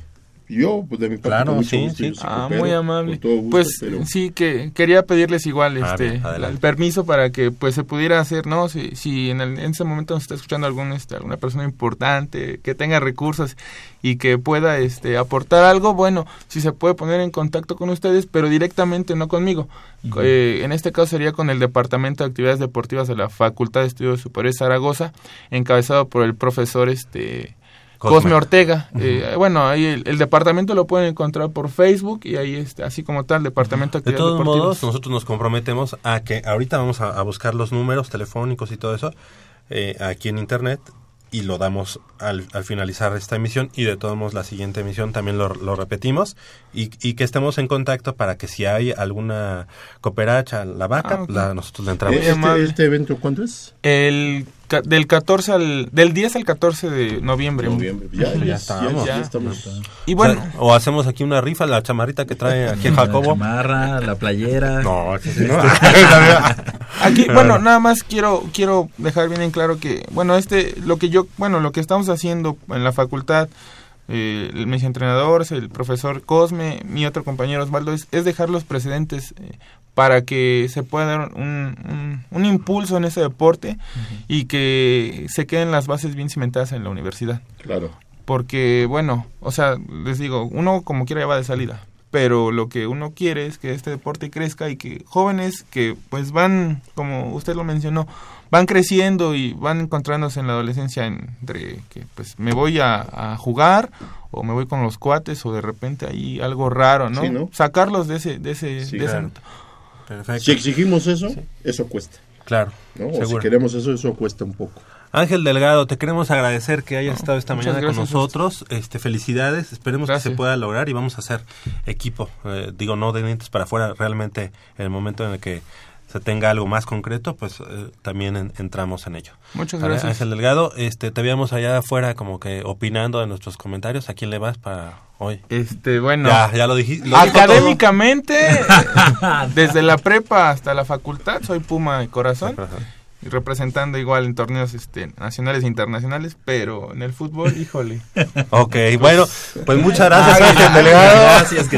Yo, 0.49 0.83
pues 0.89 0.99
de 0.99 1.09
mi 1.09 1.17
parte, 1.17 1.29
Claro, 1.29 1.45
con 1.51 1.55
mucho 1.57 1.69
sí, 1.69 1.77
gusto, 1.83 2.03
sí. 2.03 2.13
Ah, 2.23 2.49
muy 2.51 2.71
amable. 2.71 3.11
con 3.13 3.19
todo 3.19 3.35
gusto, 3.35 3.49
pues 3.51 3.77
pero- 3.79 4.03
sí 4.05 4.31
que 4.31 4.71
quería 4.73 5.03
pedirles 5.03 5.45
igual 5.45 5.77
Ah, 5.83 5.91
este 5.91 6.09
bien, 6.09 6.23
el 6.43 6.57
permiso 6.57 7.05
para 7.05 7.29
que 7.29 7.51
pues 7.51 7.75
se 7.75 7.83
pudiera 7.83 8.19
hacer, 8.19 8.47
¿no? 8.47 8.67
Si, 8.67 8.95
si 8.95 9.29
en, 9.29 9.41
el- 9.41 9.59
en 9.59 9.71
ese 9.71 9.83
momento 9.83 10.15
nos 10.15 10.23
está 10.23 10.33
escuchando 10.33 10.65
algún 10.65 10.91
este 10.91 11.15
alguna 11.15 11.37
persona 11.37 11.65
importante 11.65 12.59
que 12.63 12.73
tenga 12.73 12.99
recursos 12.99 13.57
y 14.01 14.15
que 14.15 14.39
pueda 14.39 14.79
este 14.79 15.17
aportar 15.17 15.65
algo, 15.65 15.93
bueno, 15.93 16.25
si 16.47 16.61
se 16.61 16.71
puede 16.71 16.95
poner 16.95 17.21
en 17.21 17.29
contacto 17.29 17.75
con 17.75 17.89
ustedes, 17.89 18.25
pero 18.25 18.49
directamente 18.49 19.15
no 19.15 19.27
conmigo. 19.27 19.67
Eh, 20.21 20.61
en 20.63 20.71
este 20.71 20.91
caso 20.91 21.07
sería 21.07 21.31
con 21.31 21.49
el 21.51 21.59
Departamento 21.59 22.23
de 22.23 22.29
Actividades 22.29 22.59
Deportivas 22.59 23.07
de 23.07 23.15
la 23.15 23.29
Facultad 23.29 23.81
de 23.81 23.87
Estudios 23.87 24.21
Superiores 24.21 24.57
Zaragoza, 24.57 25.13
encabezado 25.51 26.07
por 26.07 26.23
el 26.23 26.33
profesor 26.35 26.89
este 26.89 27.55
Cosme. 27.99 28.15
Cosme, 28.15 28.33
Ortega. 28.33 28.89
Eh, 28.97 29.33
bueno, 29.37 29.67
ahí 29.67 29.85
el, 29.85 30.03
el 30.07 30.17
departamento 30.17 30.73
lo 30.73 30.87
pueden 30.87 31.09
encontrar 31.09 31.51
por 31.51 31.69
Facebook 31.69 32.21
y 32.23 32.37
ahí 32.37 32.55
está, 32.55 32.85
así 32.85 33.03
como 33.03 33.25
tal, 33.25 33.43
Departamento 33.43 33.99
de 33.99 34.03
De 34.05 34.09
Actividades 34.11 34.25
todos 34.29 34.39
Deportivas. 34.39 34.63
modos, 34.65 34.83
nosotros 34.83 35.11
nos 35.13 35.25
comprometemos 35.25 35.97
a 36.03 36.21
que 36.21 36.41
ahorita 36.45 36.77
vamos 36.77 37.01
a, 37.01 37.09
a 37.09 37.21
buscar 37.23 37.53
los 37.55 37.71
números 37.73 38.09
telefónicos 38.09 38.71
y 38.71 38.77
todo 38.77 38.95
eso 38.95 39.13
eh, 39.69 39.97
aquí 39.99 40.29
en 40.29 40.37
internet 40.39 40.79
y 41.31 41.43
lo 41.43 41.59
damos 41.59 41.99
al, 42.17 42.47
al 42.53 42.63
finalizar 42.63 43.15
esta 43.15 43.35
emisión 43.35 43.69
y 43.75 43.83
de 43.83 43.97
todos 43.97 44.17
modos 44.17 44.33
la 44.33 44.43
siguiente 44.43 44.79
emisión 44.79 45.11
también 45.11 45.37
lo, 45.37 45.49
lo 45.53 45.75
repetimos 45.75 46.35
y, 46.73 46.89
y 47.07 47.13
que 47.13 47.23
estemos 47.23 47.59
en 47.59 47.67
contacto 47.67 48.15
para 48.15 48.35
que 48.37 48.47
si 48.47 48.65
hay 48.65 48.91
alguna 48.93 49.67
cooperacha, 50.01 50.65
la 50.65 50.87
vaca, 50.87 51.17
Ah, 51.19 51.23
ok. 51.23 51.29
la- 51.29 51.53
nosotros 51.53 51.85
le 51.85 51.91
Eh, 51.91 51.93
entramos. 51.93 52.27
Amable. 52.29 52.59
este, 52.63 52.69
¿Este 52.71 52.85
evento 52.85 53.17
cuándo 53.17 53.43
es? 53.43 53.75
El 53.83 54.47
del 54.83 55.07
14 55.07 55.51
al 55.51 55.89
del 55.91 56.13
10 56.13 56.35
al 56.37 56.45
14 56.45 56.89
de 56.89 57.21
noviembre. 57.21 57.67
Noviembre. 57.69 58.07
Ya, 58.11 58.33
ya, 58.33 58.39
Ya 58.39 58.45
ya, 58.45 58.55
estamos. 58.55 59.05
ya 59.05 59.19
estamos. 59.19 59.69
Y 60.05 60.13
O, 60.13 60.17
bueno, 60.17 60.35
sea, 60.35 60.53
o 60.59 60.73
hacemos 60.73 61.07
aquí 61.07 61.23
una 61.23 61.41
rifa, 61.41 61.65
la 61.65 61.81
chamarrita 61.83 62.25
que 62.25 62.35
trae 62.35 62.69
aquí 62.69 62.89
La 62.89 62.95
Jacobo. 62.95 63.27
chamarra, 63.33 63.99
la 64.01 64.15
playera. 64.15 64.81
No, 64.81 65.17
sí, 65.21 65.31
sí, 65.31 65.45
no. 65.45 65.57
Aquí, 67.01 67.25
bueno, 67.33 67.59
nada 67.59 67.79
más 67.79 68.03
quiero 68.03 68.43
quiero 68.53 68.89
dejar 68.97 69.29
bien 69.29 69.41
en 69.41 69.51
claro 69.51 69.79
que, 69.79 70.05
bueno, 70.11 70.35
este, 70.35 70.75
lo 70.83 70.97
que 70.97 71.09
yo, 71.09 71.27
bueno, 71.37 71.59
lo 71.59 71.71
que 71.71 71.79
estamos 71.79 72.09
haciendo 72.09 72.57
en 72.69 72.83
la 72.83 72.91
facultad, 72.91 73.47
eh, 74.09 74.51
mis 74.67 74.83
entrenadores, 74.83 75.51
el 75.51 75.69
profesor 75.69 76.23
Cosme, 76.23 76.81
mi 76.85 77.05
otro 77.05 77.23
compañero 77.23 77.63
Osvaldo, 77.63 77.93
es, 77.93 78.07
es 78.11 78.25
dejar 78.25 78.49
los 78.49 78.63
precedentes 78.63 79.33
eh, 79.39 79.51
para 79.99 80.21
que 80.21 80.67
se 80.69 80.81
pueda 80.83 81.05
dar 81.07 81.33
un, 81.35 81.75
un, 81.89 82.23
un 82.31 82.45
impulso 82.45 82.95
en 82.95 83.03
ese 83.03 83.19
deporte 83.19 83.77
y 84.29 84.45
que 84.45 85.25
se 85.27 85.45
queden 85.45 85.71
las 85.71 85.87
bases 85.87 86.15
bien 86.15 86.29
cimentadas 86.29 86.71
en 86.71 86.85
la 86.85 86.89
universidad. 86.89 87.41
Claro. 87.61 87.91
Porque, 88.23 88.85
bueno, 88.87 89.25
o 89.41 89.51
sea, 89.51 89.75
les 90.05 90.17
digo, 90.17 90.43
uno 90.45 90.83
como 90.83 91.03
quiera 91.05 91.21
ya 91.23 91.27
va 91.27 91.35
de 91.35 91.43
salida, 91.43 91.81
pero 92.11 92.51
lo 92.51 92.69
que 92.69 92.87
uno 92.87 93.11
quiere 93.11 93.45
es 93.45 93.57
que 93.57 93.73
este 93.73 93.89
deporte 93.89 94.29
crezca 94.29 94.69
y 94.69 94.77
que 94.77 95.03
jóvenes 95.05 95.63
que 95.69 95.97
pues 96.09 96.31
van, 96.31 96.81
como 96.95 97.33
usted 97.33 97.55
lo 97.55 97.65
mencionó, 97.65 98.07
van 98.51 98.67
creciendo 98.67 99.35
y 99.35 99.51
van 99.51 99.81
encontrándose 99.81 100.39
en 100.39 100.47
la 100.47 100.53
adolescencia 100.53 101.07
entre 101.07 101.81
que 101.89 102.03
pues 102.15 102.39
me 102.39 102.53
voy 102.53 102.79
a, 102.79 103.01
a 103.33 103.35
jugar 103.35 103.91
o 104.31 104.43
me 104.43 104.53
voy 104.53 104.65
con 104.65 104.81
los 104.81 104.97
cuates 104.97 105.45
o 105.45 105.51
de 105.51 105.59
repente 105.61 106.05
ahí 106.07 106.39
algo 106.39 106.69
raro, 106.69 107.09
¿no? 107.09 107.21
Sí, 107.21 107.29
¿no? 107.29 107.49
Sacarlos 107.51 108.07
de 108.07 108.15
ese, 108.15 108.39
de 108.39 108.51
ese, 108.51 108.85
Sí, 108.85 108.97
de 108.97 109.05
ese- 109.05 109.13
claro. 109.13 109.31
Perfecto. 110.09 110.43
Si 110.43 110.51
exigimos 110.51 111.07
eso, 111.07 111.33
eso 111.63 111.87
cuesta. 111.87 112.17
Claro, 112.43 112.71
¿no? 112.95 113.09
O 113.09 113.25
si 113.25 113.37
queremos 113.37 113.75
eso, 113.75 113.93
eso 113.93 114.15
cuesta 114.15 114.43
un 114.43 114.53
poco. 114.53 114.81
Ángel 115.11 115.43
Delgado, 115.43 115.85
te 115.85 115.97
queremos 115.97 116.31
agradecer 116.31 116.83
que 116.83 116.97
hayas 116.97 117.19
estado 117.19 117.37
esta 117.37 117.55
mañana 117.55 117.79
con 117.79 117.95
nosotros. 117.95 118.65
Este, 118.69 118.97
felicidades. 118.97 119.71
Esperemos 119.71 120.09
que 120.09 120.19
se 120.19 120.31
pueda 120.31 120.57
lograr 120.57 120.89
y 120.89 120.93
vamos 120.93 121.15
a 121.15 121.19
hacer 121.19 121.41
equipo. 121.85 122.29
Eh, 122.45 122.71
digo, 122.75 122.95
no 122.95 123.11
de 123.11 123.23
dientes 123.23 123.49
para 123.49 123.65
afuera. 123.65 123.93
Realmente, 123.97 124.51
en 124.77 124.83
el 124.83 124.89
momento 124.89 125.25
en 125.25 125.33
el 125.33 125.39
que 125.39 125.61
se 126.11 126.19
tenga 126.19 126.49
algo 126.49 126.65
más 126.67 126.85
concreto, 126.85 127.35
pues 127.35 127.59
eh, 127.59 127.91
también 128.01 128.35
en- 128.35 128.53
entramos 128.57 129.05
en 129.07 129.15
ello. 129.15 129.33
Muchas 129.53 129.79
gracias. 129.81 130.05
Ángel 130.05 130.29
Delgado, 130.31 130.73
este, 130.75 131.11
te 131.11 131.21
veíamos 131.21 131.53
allá 131.53 131.77
afuera 131.77 132.15
como 132.15 132.39
que 132.39 132.61
opinando 132.65 133.19
de 133.19 133.27
nuestros 133.27 133.57
comentarios. 133.57 134.09
¿A 134.09 134.13
quién 134.15 134.29
le 134.31 134.37
vas 134.39 134.57
para 134.57 134.99
hoy? 135.19 135.41
Este, 135.49 135.99
bueno. 135.99 136.27
Ya, 136.29 136.51
ya 136.51 136.65
lo 136.67 136.75
dijiste. 136.75 137.09
Académicamente, 137.15 138.35
desde 139.55 139.81
la 139.81 139.97
prepa 139.97 140.49
hasta 140.49 140.73
la 140.73 140.85
facultad, 140.85 141.41
soy 141.43 141.59
Puma 141.59 141.99
de 141.99 142.07
corazón. 142.09 142.55
Y 142.57 142.98
representando 143.21 143.97
igual 143.97 144.25
en 144.25 144.35
torneos 144.35 144.73
este, 144.73 145.11
nacionales 145.19 145.63
e 145.63 145.67
internacionales, 145.67 146.37
pero 146.45 146.93
en 146.93 147.01
el 147.01 147.11
fútbol, 147.11 147.55
híjole. 147.57 148.01
Ok, 148.49 148.75
bueno, 148.99 149.25
pues 149.65 149.77
muchas 149.79 150.07
gracias 150.07 150.41
Ángel 150.41 150.67
ay, 150.67 150.83
Delgado. 150.83 151.23
Gracias, 151.23 151.67
que. 151.67 151.77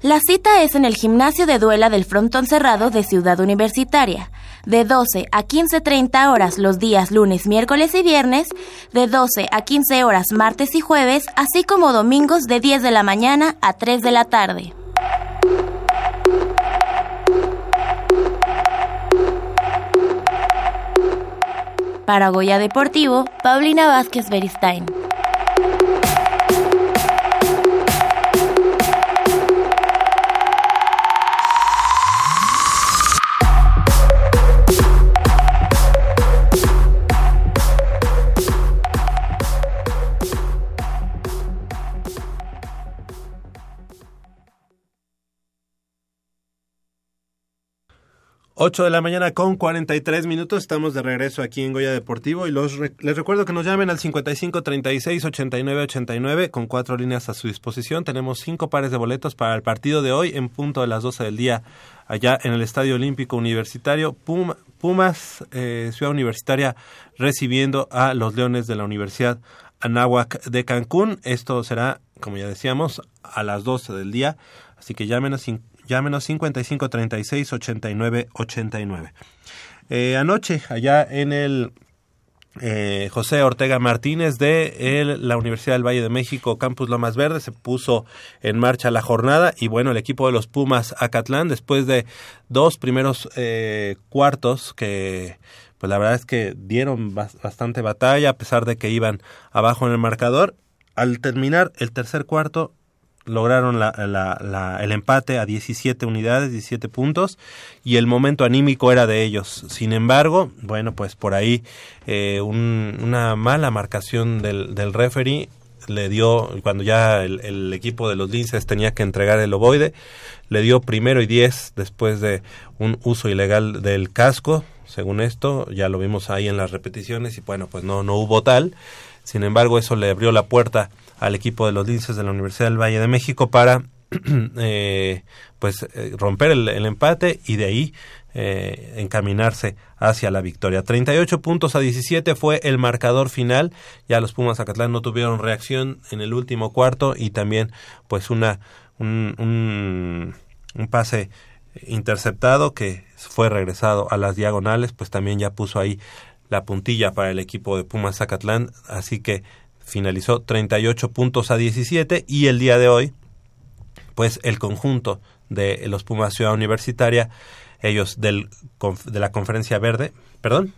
La 0.05 0.19
cita 0.19 0.61
es 0.61 0.75
en 0.75 0.85
el 0.85 0.93
gimnasio 0.93 1.47
de 1.47 1.57
duela 1.57 1.89
del 1.89 2.05
Frontón 2.05 2.45
Cerrado 2.45 2.91
de 2.91 3.01
Ciudad 3.01 3.39
Universitaria, 3.39 4.29
de 4.63 4.85
12 4.85 5.25
a 5.31 5.41
15.30 5.41 6.31
horas 6.31 6.59
los 6.59 6.77
días 6.77 7.09
lunes, 7.09 7.47
miércoles 7.47 7.95
y 7.95 8.03
viernes, 8.03 8.49
de 8.93 9.07
12 9.07 9.47
a 9.51 9.61
15 9.61 10.03
horas 10.03 10.27
martes 10.31 10.75
y 10.75 10.79
jueves, 10.79 11.25
así 11.35 11.63
como 11.63 11.91
domingos 11.91 12.43
de 12.43 12.59
10 12.59 12.83
de 12.83 12.91
la 12.91 13.01
mañana 13.01 13.55
a 13.61 13.73
3 13.73 14.03
de 14.03 14.11
la 14.11 14.25
tarde. 14.25 14.73
Para 22.05 22.29
Goya 22.29 22.59
Deportivo, 22.59 23.25
Paulina 23.41 23.87
Vázquez 23.87 24.29
Beristain. 24.29 24.85
8 48.57 48.85
de 48.85 48.89
la 48.89 49.01
mañana 49.01 49.31
con 49.31 49.57
43 49.57 50.27
minutos. 50.27 50.59
Estamos 50.59 50.93
de 50.93 51.01
regreso 51.01 51.41
aquí 51.41 51.61
en 51.63 51.73
Goya 51.73 51.91
Deportivo 51.91 52.47
y 52.47 52.51
los 52.51 52.79
les 52.79 53.17
recuerdo 53.17 53.43
que 53.43 53.51
nos 53.51 53.65
llamen 53.65 53.89
al 53.89 53.99
55 53.99 54.63
36 54.63 55.25
89 55.25 55.81
89 55.81 56.51
con 56.51 56.65
cuatro 56.65 56.95
líneas 56.95 57.27
a 57.27 57.33
su 57.33 57.49
disposición. 57.49 58.05
Tenemos 58.05 58.39
cinco 58.39 58.69
pares 58.69 58.91
de 58.91 58.97
boletos 58.97 59.35
para 59.35 59.55
el 59.55 59.61
partido 59.61 60.01
de 60.01 60.13
hoy 60.13 60.31
en 60.35 60.47
punto 60.47 60.79
de 60.79 60.87
las 60.87 61.03
12 61.03 61.25
del 61.25 61.35
día 61.35 61.63
allá 62.07 62.39
en 62.41 62.53
el 62.53 62.61
Estadio 62.61 62.95
Olímpico 62.95 63.35
Universitario. 63.35 64.13
Pumas, 64.13 65.43
eh, 65.51 65.91
Ciudad 65.93 66.13
Universitaria, 66.13 66.77
recibiendo 67.17 67.89
a 67.91 68.13
los 68.13 68.35
Leones 68.35 68.67
de 68.67 68.75
la 68.77 68.85
Universidad 68.85 69.37
Anáhuac 69.81 70.45
de 70.45 70.63
Cancún. 70.63 71.19
Esto 71.23 71.61
será, 71.65 71.99
como 72.21 72.37
ya 72.37 72.47
decíamos, 72.47 73.01
a 73.21 73.43
las 73.43 73.65
12 73.65 73.91
del 73.91 74.13
día. 74.13 74.37
Así 74.77 74.93
que 74.93 75.07
llámenos 75.07 75.41
Llámenos 75.87 76.23
55 76.23 76.89
36 76.89 77.53
89 77.53 78.27
89. 78.33 79.13
anoche, 80.17 80.61
allá 80.69 81.03
en 81.03 81.33
el 81.33 81.71
eh, 82.61 83.09
José 83.11 83.43
Ortega 83.43 83.79
Martínez 83.79 84.37
de 84.37 85.17
la 85.19 85.35
Universidad 85.35 85.75
del 85.75 85.85
Valle 85.85 86.01
de 86.01 86.09
México, 86.09 86.57
Campus 86.57 86.87
Lomas 86.87 87.17
Verde, 87.17 87.41
se 87.41 87.51
puso 87.51 88.05
en 88.41 88.57
marcha 88.57 88.91
la 88.91 89.01
jornada 89.01 89.53
y 89.57 89.67
bueno, 89.67 89.91
el 89.91 89.97
equipo 89.97 90.25
de 90.27 90.31
los 90.31 90.47
Pumas 90.47 90.95
Acatlán, 90.97 91.49
después 91.49 91.85
de 91.85 92.05
dos 92.47 92.77
primeros 92.77 93.27
eh, 93.35 93.97
cuartos 94.07 94.73
que 94.73 95.37
pues 95.77 95.89
la 95.89 95.97
verdad 95.97 96.15
es 96.15 96.25
que 96.25 96.53
dieron 96.55 97.13
bastante 97.13 97.81
batalla 97.81 98.29
a 98.29 98.37
pesar 98.37 98.63
de 98.63 98.77
que 98.77 98.89
iban 98.89 99.21
abajo 99.51 99.85
en 99.85 99.91
el 99.91 99.97
marcador, 99.97 100.55
al 100.95 101.19
terminar 101.19 101.73
el 101.77 101.91
tercer 101.91 102.25
cuarto 102.25 102.73
lograron 103.25 103.79
la, 103.79 104.79
el 104.81 104.91
empate 104.91 105.39
a 105.39 105.45
17 105.45 106.05
unidades, 106.05 106.51
17 106.51 106.89
puntos, 106.89 107.37
y 107.83 107.97
el 107.97 108.07
momento 108.07 108.45
anímico 108.45 108.91
era 108.91 109.07
de 109.07 109.23
ellos. 109.23 109.65
Sin 109.69 109.93
embargo, 109.93 110.51
bueno, 110.61 110.93
pues 110.93 111.15
por 111.15 111.33
ahí 111.33 111.63
eh, 112.07 112.41
una 112.41 113.35
mala 113.35 113.71
marcación 113.71 114.41
del, 114.41 114.75
del 114.75 114.93
referee 114.93 115.49
le 115.87 116.09
dio, 116.09 116.49
cuando 116.63 116.83
ya 116.83 117.23
el, 117.23 117.73
equipo 117.73 118.09
de 118.09 118.15
los 118.15 118.29
linces 118.29 118.65
tenía 118.65 118.93
que 118.93 119.03
entregar 119.03 119.39
el 119.39 119.53
ovoide, 119.53 119.93
le 120.49 120.61
dio 120.61 120.81
primero 120.81 121.21
y 121.21 121.27
10 121.27 121.73
después 121.75 122.21
de 122.21 122.41
un 122.79 122.97
uso 123.03 123.29
ilegal 123.29 123.81
del 123.81 124.11
casco, 124.11 124.63
según 124.85 125.21
esto, 125.21 125.69
ya 125.71 125.89
lo 125.89 125.99
vimos 125.99 126.29
ahí 126.29 126.47
en 126.47 126.57
las 126.57 126.71
repeticiones 126.71 127.37
y 127.37 127.41
bueno, 127.41 127.67
pues 127.67 127.83
no, 127.83 128.03
no 128.03 128.15
hubo 128.15 128.43
tal. 128.43 128.75
Sin 129.23 129.43
embargo, 129.43 129.79
eso 129.79 129.95
le 129.95 130.11
abrió 130.11 130.31
la 130.31 130.45
puerta 130.45 130.89
al 131.19 131.35
equipo 131.35 131.65
de 131.65 131.71
los 131.71 131.87
linces 131.87 132.15
de 132.15 132.23
la 132.23 132.31
Universidad 132.31 132.69
del 132.69 132.79
Valle 132.79 132.99
de 132.99 133.07
México 133.07 133.49
para 133.49 133.83
eh, 134.57 135.23
pues 135.59 135.83
eh, 135.93 136.13
romper 136.17 136.51
el, 136.51 136.85
empate 136.85 137.39
y 137.45 137.55
de 137.55 137.65
ahí 137.65 137.93
eh, 138.33 138.95
encaminarse 138.97 139.75
hacia 139.97 140.31
la 140.31 140.41
victoria. 140.41 140.83
38 140.83 141.41
puntos 141.41 141.75
a 141.75 141.79
17 141.79 142.35
fue 142.35 142.59
el 142.63 142.77
marcador 142.77 143.29
final. 143.29 143.73
Ya 144.07 144.19
los 144.19 144.33
Pumas 144.33 144.57
Zacatlán 144.57 144.91
no 144.91 145.01
tuvieron 145.01 145.39
reacción 145.39 145.99
en 146.11 146.21
el 146.21 146.33
último 146.33 146.71
cuarto 146.73 147.13
y 147.17 147.29
también 147.29 147.71
pues 148.07 148.29
una 148.29 148.59
un, 148.97 150.33
un, 150.75 150.87
pase 150.87 151.29
interceptado 151.87 152.73
que 152.73 153.03
fue 153.17 153.49
regresado 153.49 154.09
a 154.11 154.17
las 154.17 154.35
diagonales, 154.35 154.93
pues 154.93 155.09
también 155.09 155.39
ya 155.39 155.51
puso 155.51 155.79
ahí 155.79 155.99
la 156.49 156.63
puntilla 156.63 157.11
para 157.11 157.31
el 157.31 157.39
equipo 157.39 157.75
de 157.75 157.83
Pumas 157.83 158.17
Zacatlán, 158.17 158.71
así 158.87 159.19
que 159.19 159.43
finalizó 159.85 160.41
38 160.41 161.11
puntos 161.11 161.51
a 161.51 161.57
17 161.57 162.25
y 162.27 162.47
el 162.47 162.59
día 162.59 162.77
de 162.77 162.89
hoy, 162.89 163.13
pues 164.15 164.39
el 164.43 164.59
conjunto 164.59 165.21
de 165.49 165.87
los 165.87 166.03
Pumas 166.03 166.33
Ciudad 166.33 166.53
Universitaria, 166.53 167.29
ellos 167.81 168.19
del, 168.19 168.49
de 169.05 169.19
la 169.19 169.31
Conferencia 169.31 169.79
Verde, 169.79 170.11
perdón. 170.41 170.73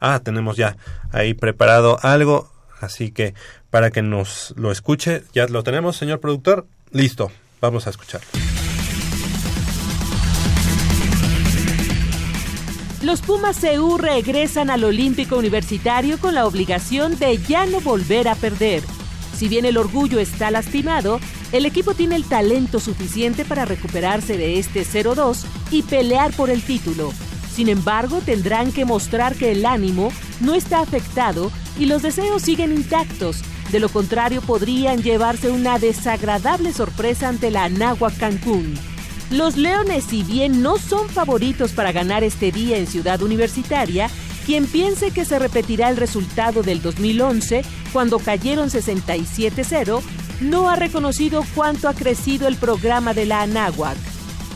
Ah, 0.00 0.20
tenemos 0.24 0.56
ya 0.56 0.76
ahí 1.12 1.34
preparado 1.34 1.98
algo, 2.02 2.50
así 2.80 3.12
que 3.12 3.34
para 3.70 3.90
que 3.90 4.02
nos 4.02 4.54
lo 4.56 4.72
escuche, 4.72 5.24
ya 5.32 5.46
lo 5.46 5.62
tenemos, 5.62 5.96
señor 5.96 6.20
productor. 6.20 6.66
Listo, 6.90 7.30
vamos 7.60 7.86
a 7.86 7.90
escucharlo. 7.90 8.51
Los 13.02 13.20
Pumas 13.20 13.58
CU 13.58 13.98
regresan 13.98 14.70
al 14.70 14.84
Olímpico 14.84 15.36
Universitario 15.36 16.18
con 16.18 16.36
la 16.36 16.46
obligación 16.46 17.18
de 17.18 17.36
ya 17.36 17.66
no 17.66 17.80
volver 17.80 18.28
a 18.28 18.36
perder. 18.36 18.84
Si 19.36 19.48
bien 19.48 19.64
el 19.64 19.76
orgullo 19.76 20.20
está 20.20 20.52
lastimado, 20.52 21.18
el 21.50 21.66
equipo 21.66 21.94
tiene 21.94 22.14
el 22.14 22.24
talento 22.24 22.78
suficiente 22.78 23.44
para 23.44 23.64
recuperarse 23.64 24.36
de 24.36 24.60
este 24.60 24.84
0-2 24.84 25.44
y 25.72 25.82
pelear 25.82 26.32
por 26.32 26.48
el 26.48 26.62
título. 26.62 27.12
Sin 27.52 27.68
embargo, 27.68 28.20
tendrán 28.24 28.70
que 28.70 28.84
mostrar 28.84 29.34
que 29.34 29.50
el 29.50 29.66
ánimo 29.66 30.12
no 30.40 30.54
está 30.54 30.78
afectado 30.78 31.50
y 31.80 31.86
los 31.86 32.02
deseos 32.02 32.42
siguen 32.42 32.72
intactos. 32.72 33.42
De 33.72 33.80
lo 33.80 33.88
contrario, 33.88 34.42
podrían 34.42 35.02
llevarse 35.02 35.50
una 35.50 35.80
desagradable 35.80 36.72
sorpresa 36.72 37.28
ante 37.28 37.50
la 37.50 37.64
Anáhuac 37.64 38.16
Cancún. 38.16 38.91
Los 39.32 39.56
Leones, 39.56 40.04
si 40.04 40.22
bien 40.22 40.60
no 40.60 40.76
son 40.76 41.08
favoritos 41.08 41.72
para 41.72 41.90
ganar 41.90 42.22
este 42.22 42.52
día 42.52 42.76
en 42.76 42.86
Ciudad 42.86 43.22
Universitaria, 43.22 44.10
Quien 44.44 44.66
piense 44.66 45.12
que 45.12 45.24
se 45.24 45.38
repetirá 45.38 45.88
el 45.88 45.96
resultado 45.96 46.64
del 46.64 46.82
2011, 46.82 47.62
cuando 47.92 48.18
cayeron 48.18 48.70
67-0, 48.70 50.02
no 50.40 50.68
ha 50.68 50.74
reconocido 50.74 51.44
cuánto 51.54 51.88
ha 51.88 51.94
crecido 51.94 52.48
el 52.48 52.56
programa 52.56 53.14
de 53.14 53.24
la 53.24 53.42
Anáhuac. 53.42 53.96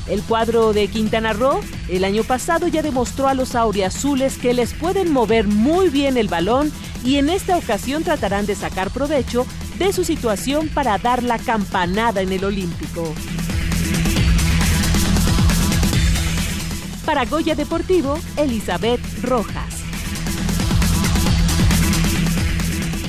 El 0.08 0.22
cuadro 0.22 0.72
de 0.72 0.88
Quintana 0.88 1.32
Roo 1.32 1.60
el 1.88 2.04
año 2.04 2.24
pasado 2.24 2.66
ya 2.66 2.82
demostró 2.82 3.28
a 3.28 3.34
los 3.34 3.54
auriazules 3.54 4.38
que 4.38 4.54
les 4.54 4.74
pueden 4.74 5.12
mover 5.12 5.46
muy 5.46 5.88
bien 5.88 6.16
el 6.16 6.26
balón 6.26 6.72
y 7.04 7.16
en 7.16 7.30
esta 7.30 7.56
ocasión 7.56 8.02
tratarán 8.02 8.44
de 8.44 8.56
sacar 8.56 8.90
provecho 8.90 9.46
de 9.78 9.92
su 9.92 10.02
situación 10.02 10.68
para 10.68 10.98
dar 10.98 11.22
la 11.22 11.38
campanada 11.38 12.22
en 12.22 12.32
el 12.32 12.44
Olímpico. 12.44 13.14
Para 17.06 17.24
Goya 17.24 17.54
Deportivo, 17.54 18.18
Elizabeth 18.36 19.00
Rojas. 19.22 19.84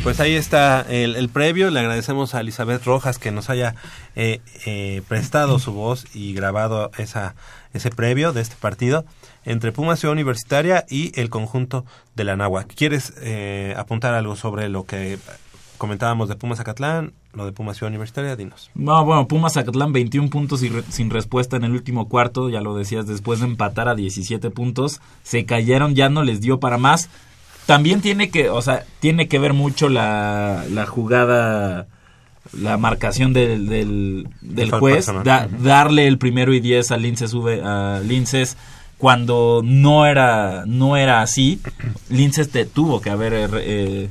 Pues 0.04 0.20
ahí 0.20 0.36
está 0.36 0.86
el, 0.88 1.28
previo. 1.30 1.72
Le 1.72 1.80
agradecemos 1.80 2.36
a 2.36 2.42
Elizabeth 2.42 2.86
Rojas 2.86 3.18
que 3.18 3.32
nos 3.32 3.50
haya 3.50 3.74
eh, 4.16 4.40
eh, 4.68 5.02
prestado 5.08 5.58
su 5.58 5.74
voz 5.74 6.06
y 6.14 6.34
grabado 6.34 6.92
esa, 7.00 7.36
ese 7.74 7.90
previo 7.90 8.34
de 8.34 8.42
este 8.42 8.56
partido 8.56 9.04
entre 9.46 9.72
Pumas 9.72 10.00
Ciudad 10.00 10.14
Universitaria 10.14 10.86
y 10.90 11.12
el 11.20 11.30
conjunto 11.32 11.84
de 12.16 12.24
la 12.24 12.38
Nahua. 12.38 12.66
¿Quieres 12.66 13.14
eh, 13.18 13.74
apuntar 13.78 14.14
algo 14.14 14.36
sobre 14.36 14.70
lo 14.70 14.86
que 14.86 15.18
comentábamos 15.78 16.30
de 16.30 16.36
Pumas 16.36 16.60
Acatlán, 16.60 17.14
lo 17.34 17.46
de 17.46 17.52
Pumas 17.52 17.78
Ciudad 17.78 17.90
Universitaria? 17.90 18.36
Dinos. 18.36 18.72
No, 18.76 19.04
bueno, 19.06 19.28
Pumas 19.28 19.58
Acatlán 19.58 19.94
21 19.94 20.30
puntos 20.30 20.64
y 20.64 20.70
re, 20.70 20.84
sin 20.90 21.10
respuesta 21.10 21.58
en 21.58 21.64
el 21.64 21.72
último 21.72 22.10
cuarto, 22.10 22.50
ya 22.50 22.62
lo 22.62 22.76
decías, 22.76 23.08
después 23.08 23.40
de 23.40 23.46
empatar 23.46 23.88
a 23.88 23.96
17 23.96 24.50
puntos, 24.50 25.02
se 25.24 25.46
cayeron, 25.46 25.96
ya 25.96 26.10
no 26.10 26.24
les 26.24 26.42
dio 26.42 26.60
para 26.60 26.78
más. 26.78 27.10
También 27.66 28.02
tiene 28.02 28.30
que, 28.30 28.50
o 28.50 28.62
sea, 28.62 28.86
tiene 29.00 29.28
que 29.28 29.40
ver 29.40 29.54
mucho 29.54 29.90
la, 29.90 30.64
la 30.72 30.86
jugada, 30.86 31.88
la 32.54 32.78
marcación 32.78 33.34
del, 33.34 33.68
del, 33.68 34.28
del 34.42 34.72
juez, 34.72 35.08
da, 35.24 35.48
darle 35.60 36.08
el 36.08 36.18
primero 36.18 36.54
y 36.54 36.60
10 36.62 36.92
a 36.92 36.98
Linces, 36.98 37.34
a 37.64 38.02
Linces 38.06 38.58
cuando 38.98 39.62
no 39.64 40.06
era, 40.06 40.64
no 40.66 40.98
era 40.98 41.22
así. 41.22 41.62
Linces 42.10 42.50
te 42.50 42.66
tuvo 42.66 43.02
que 43.02 43.10
haber 43.10 43.34
eh, 43.62 44.10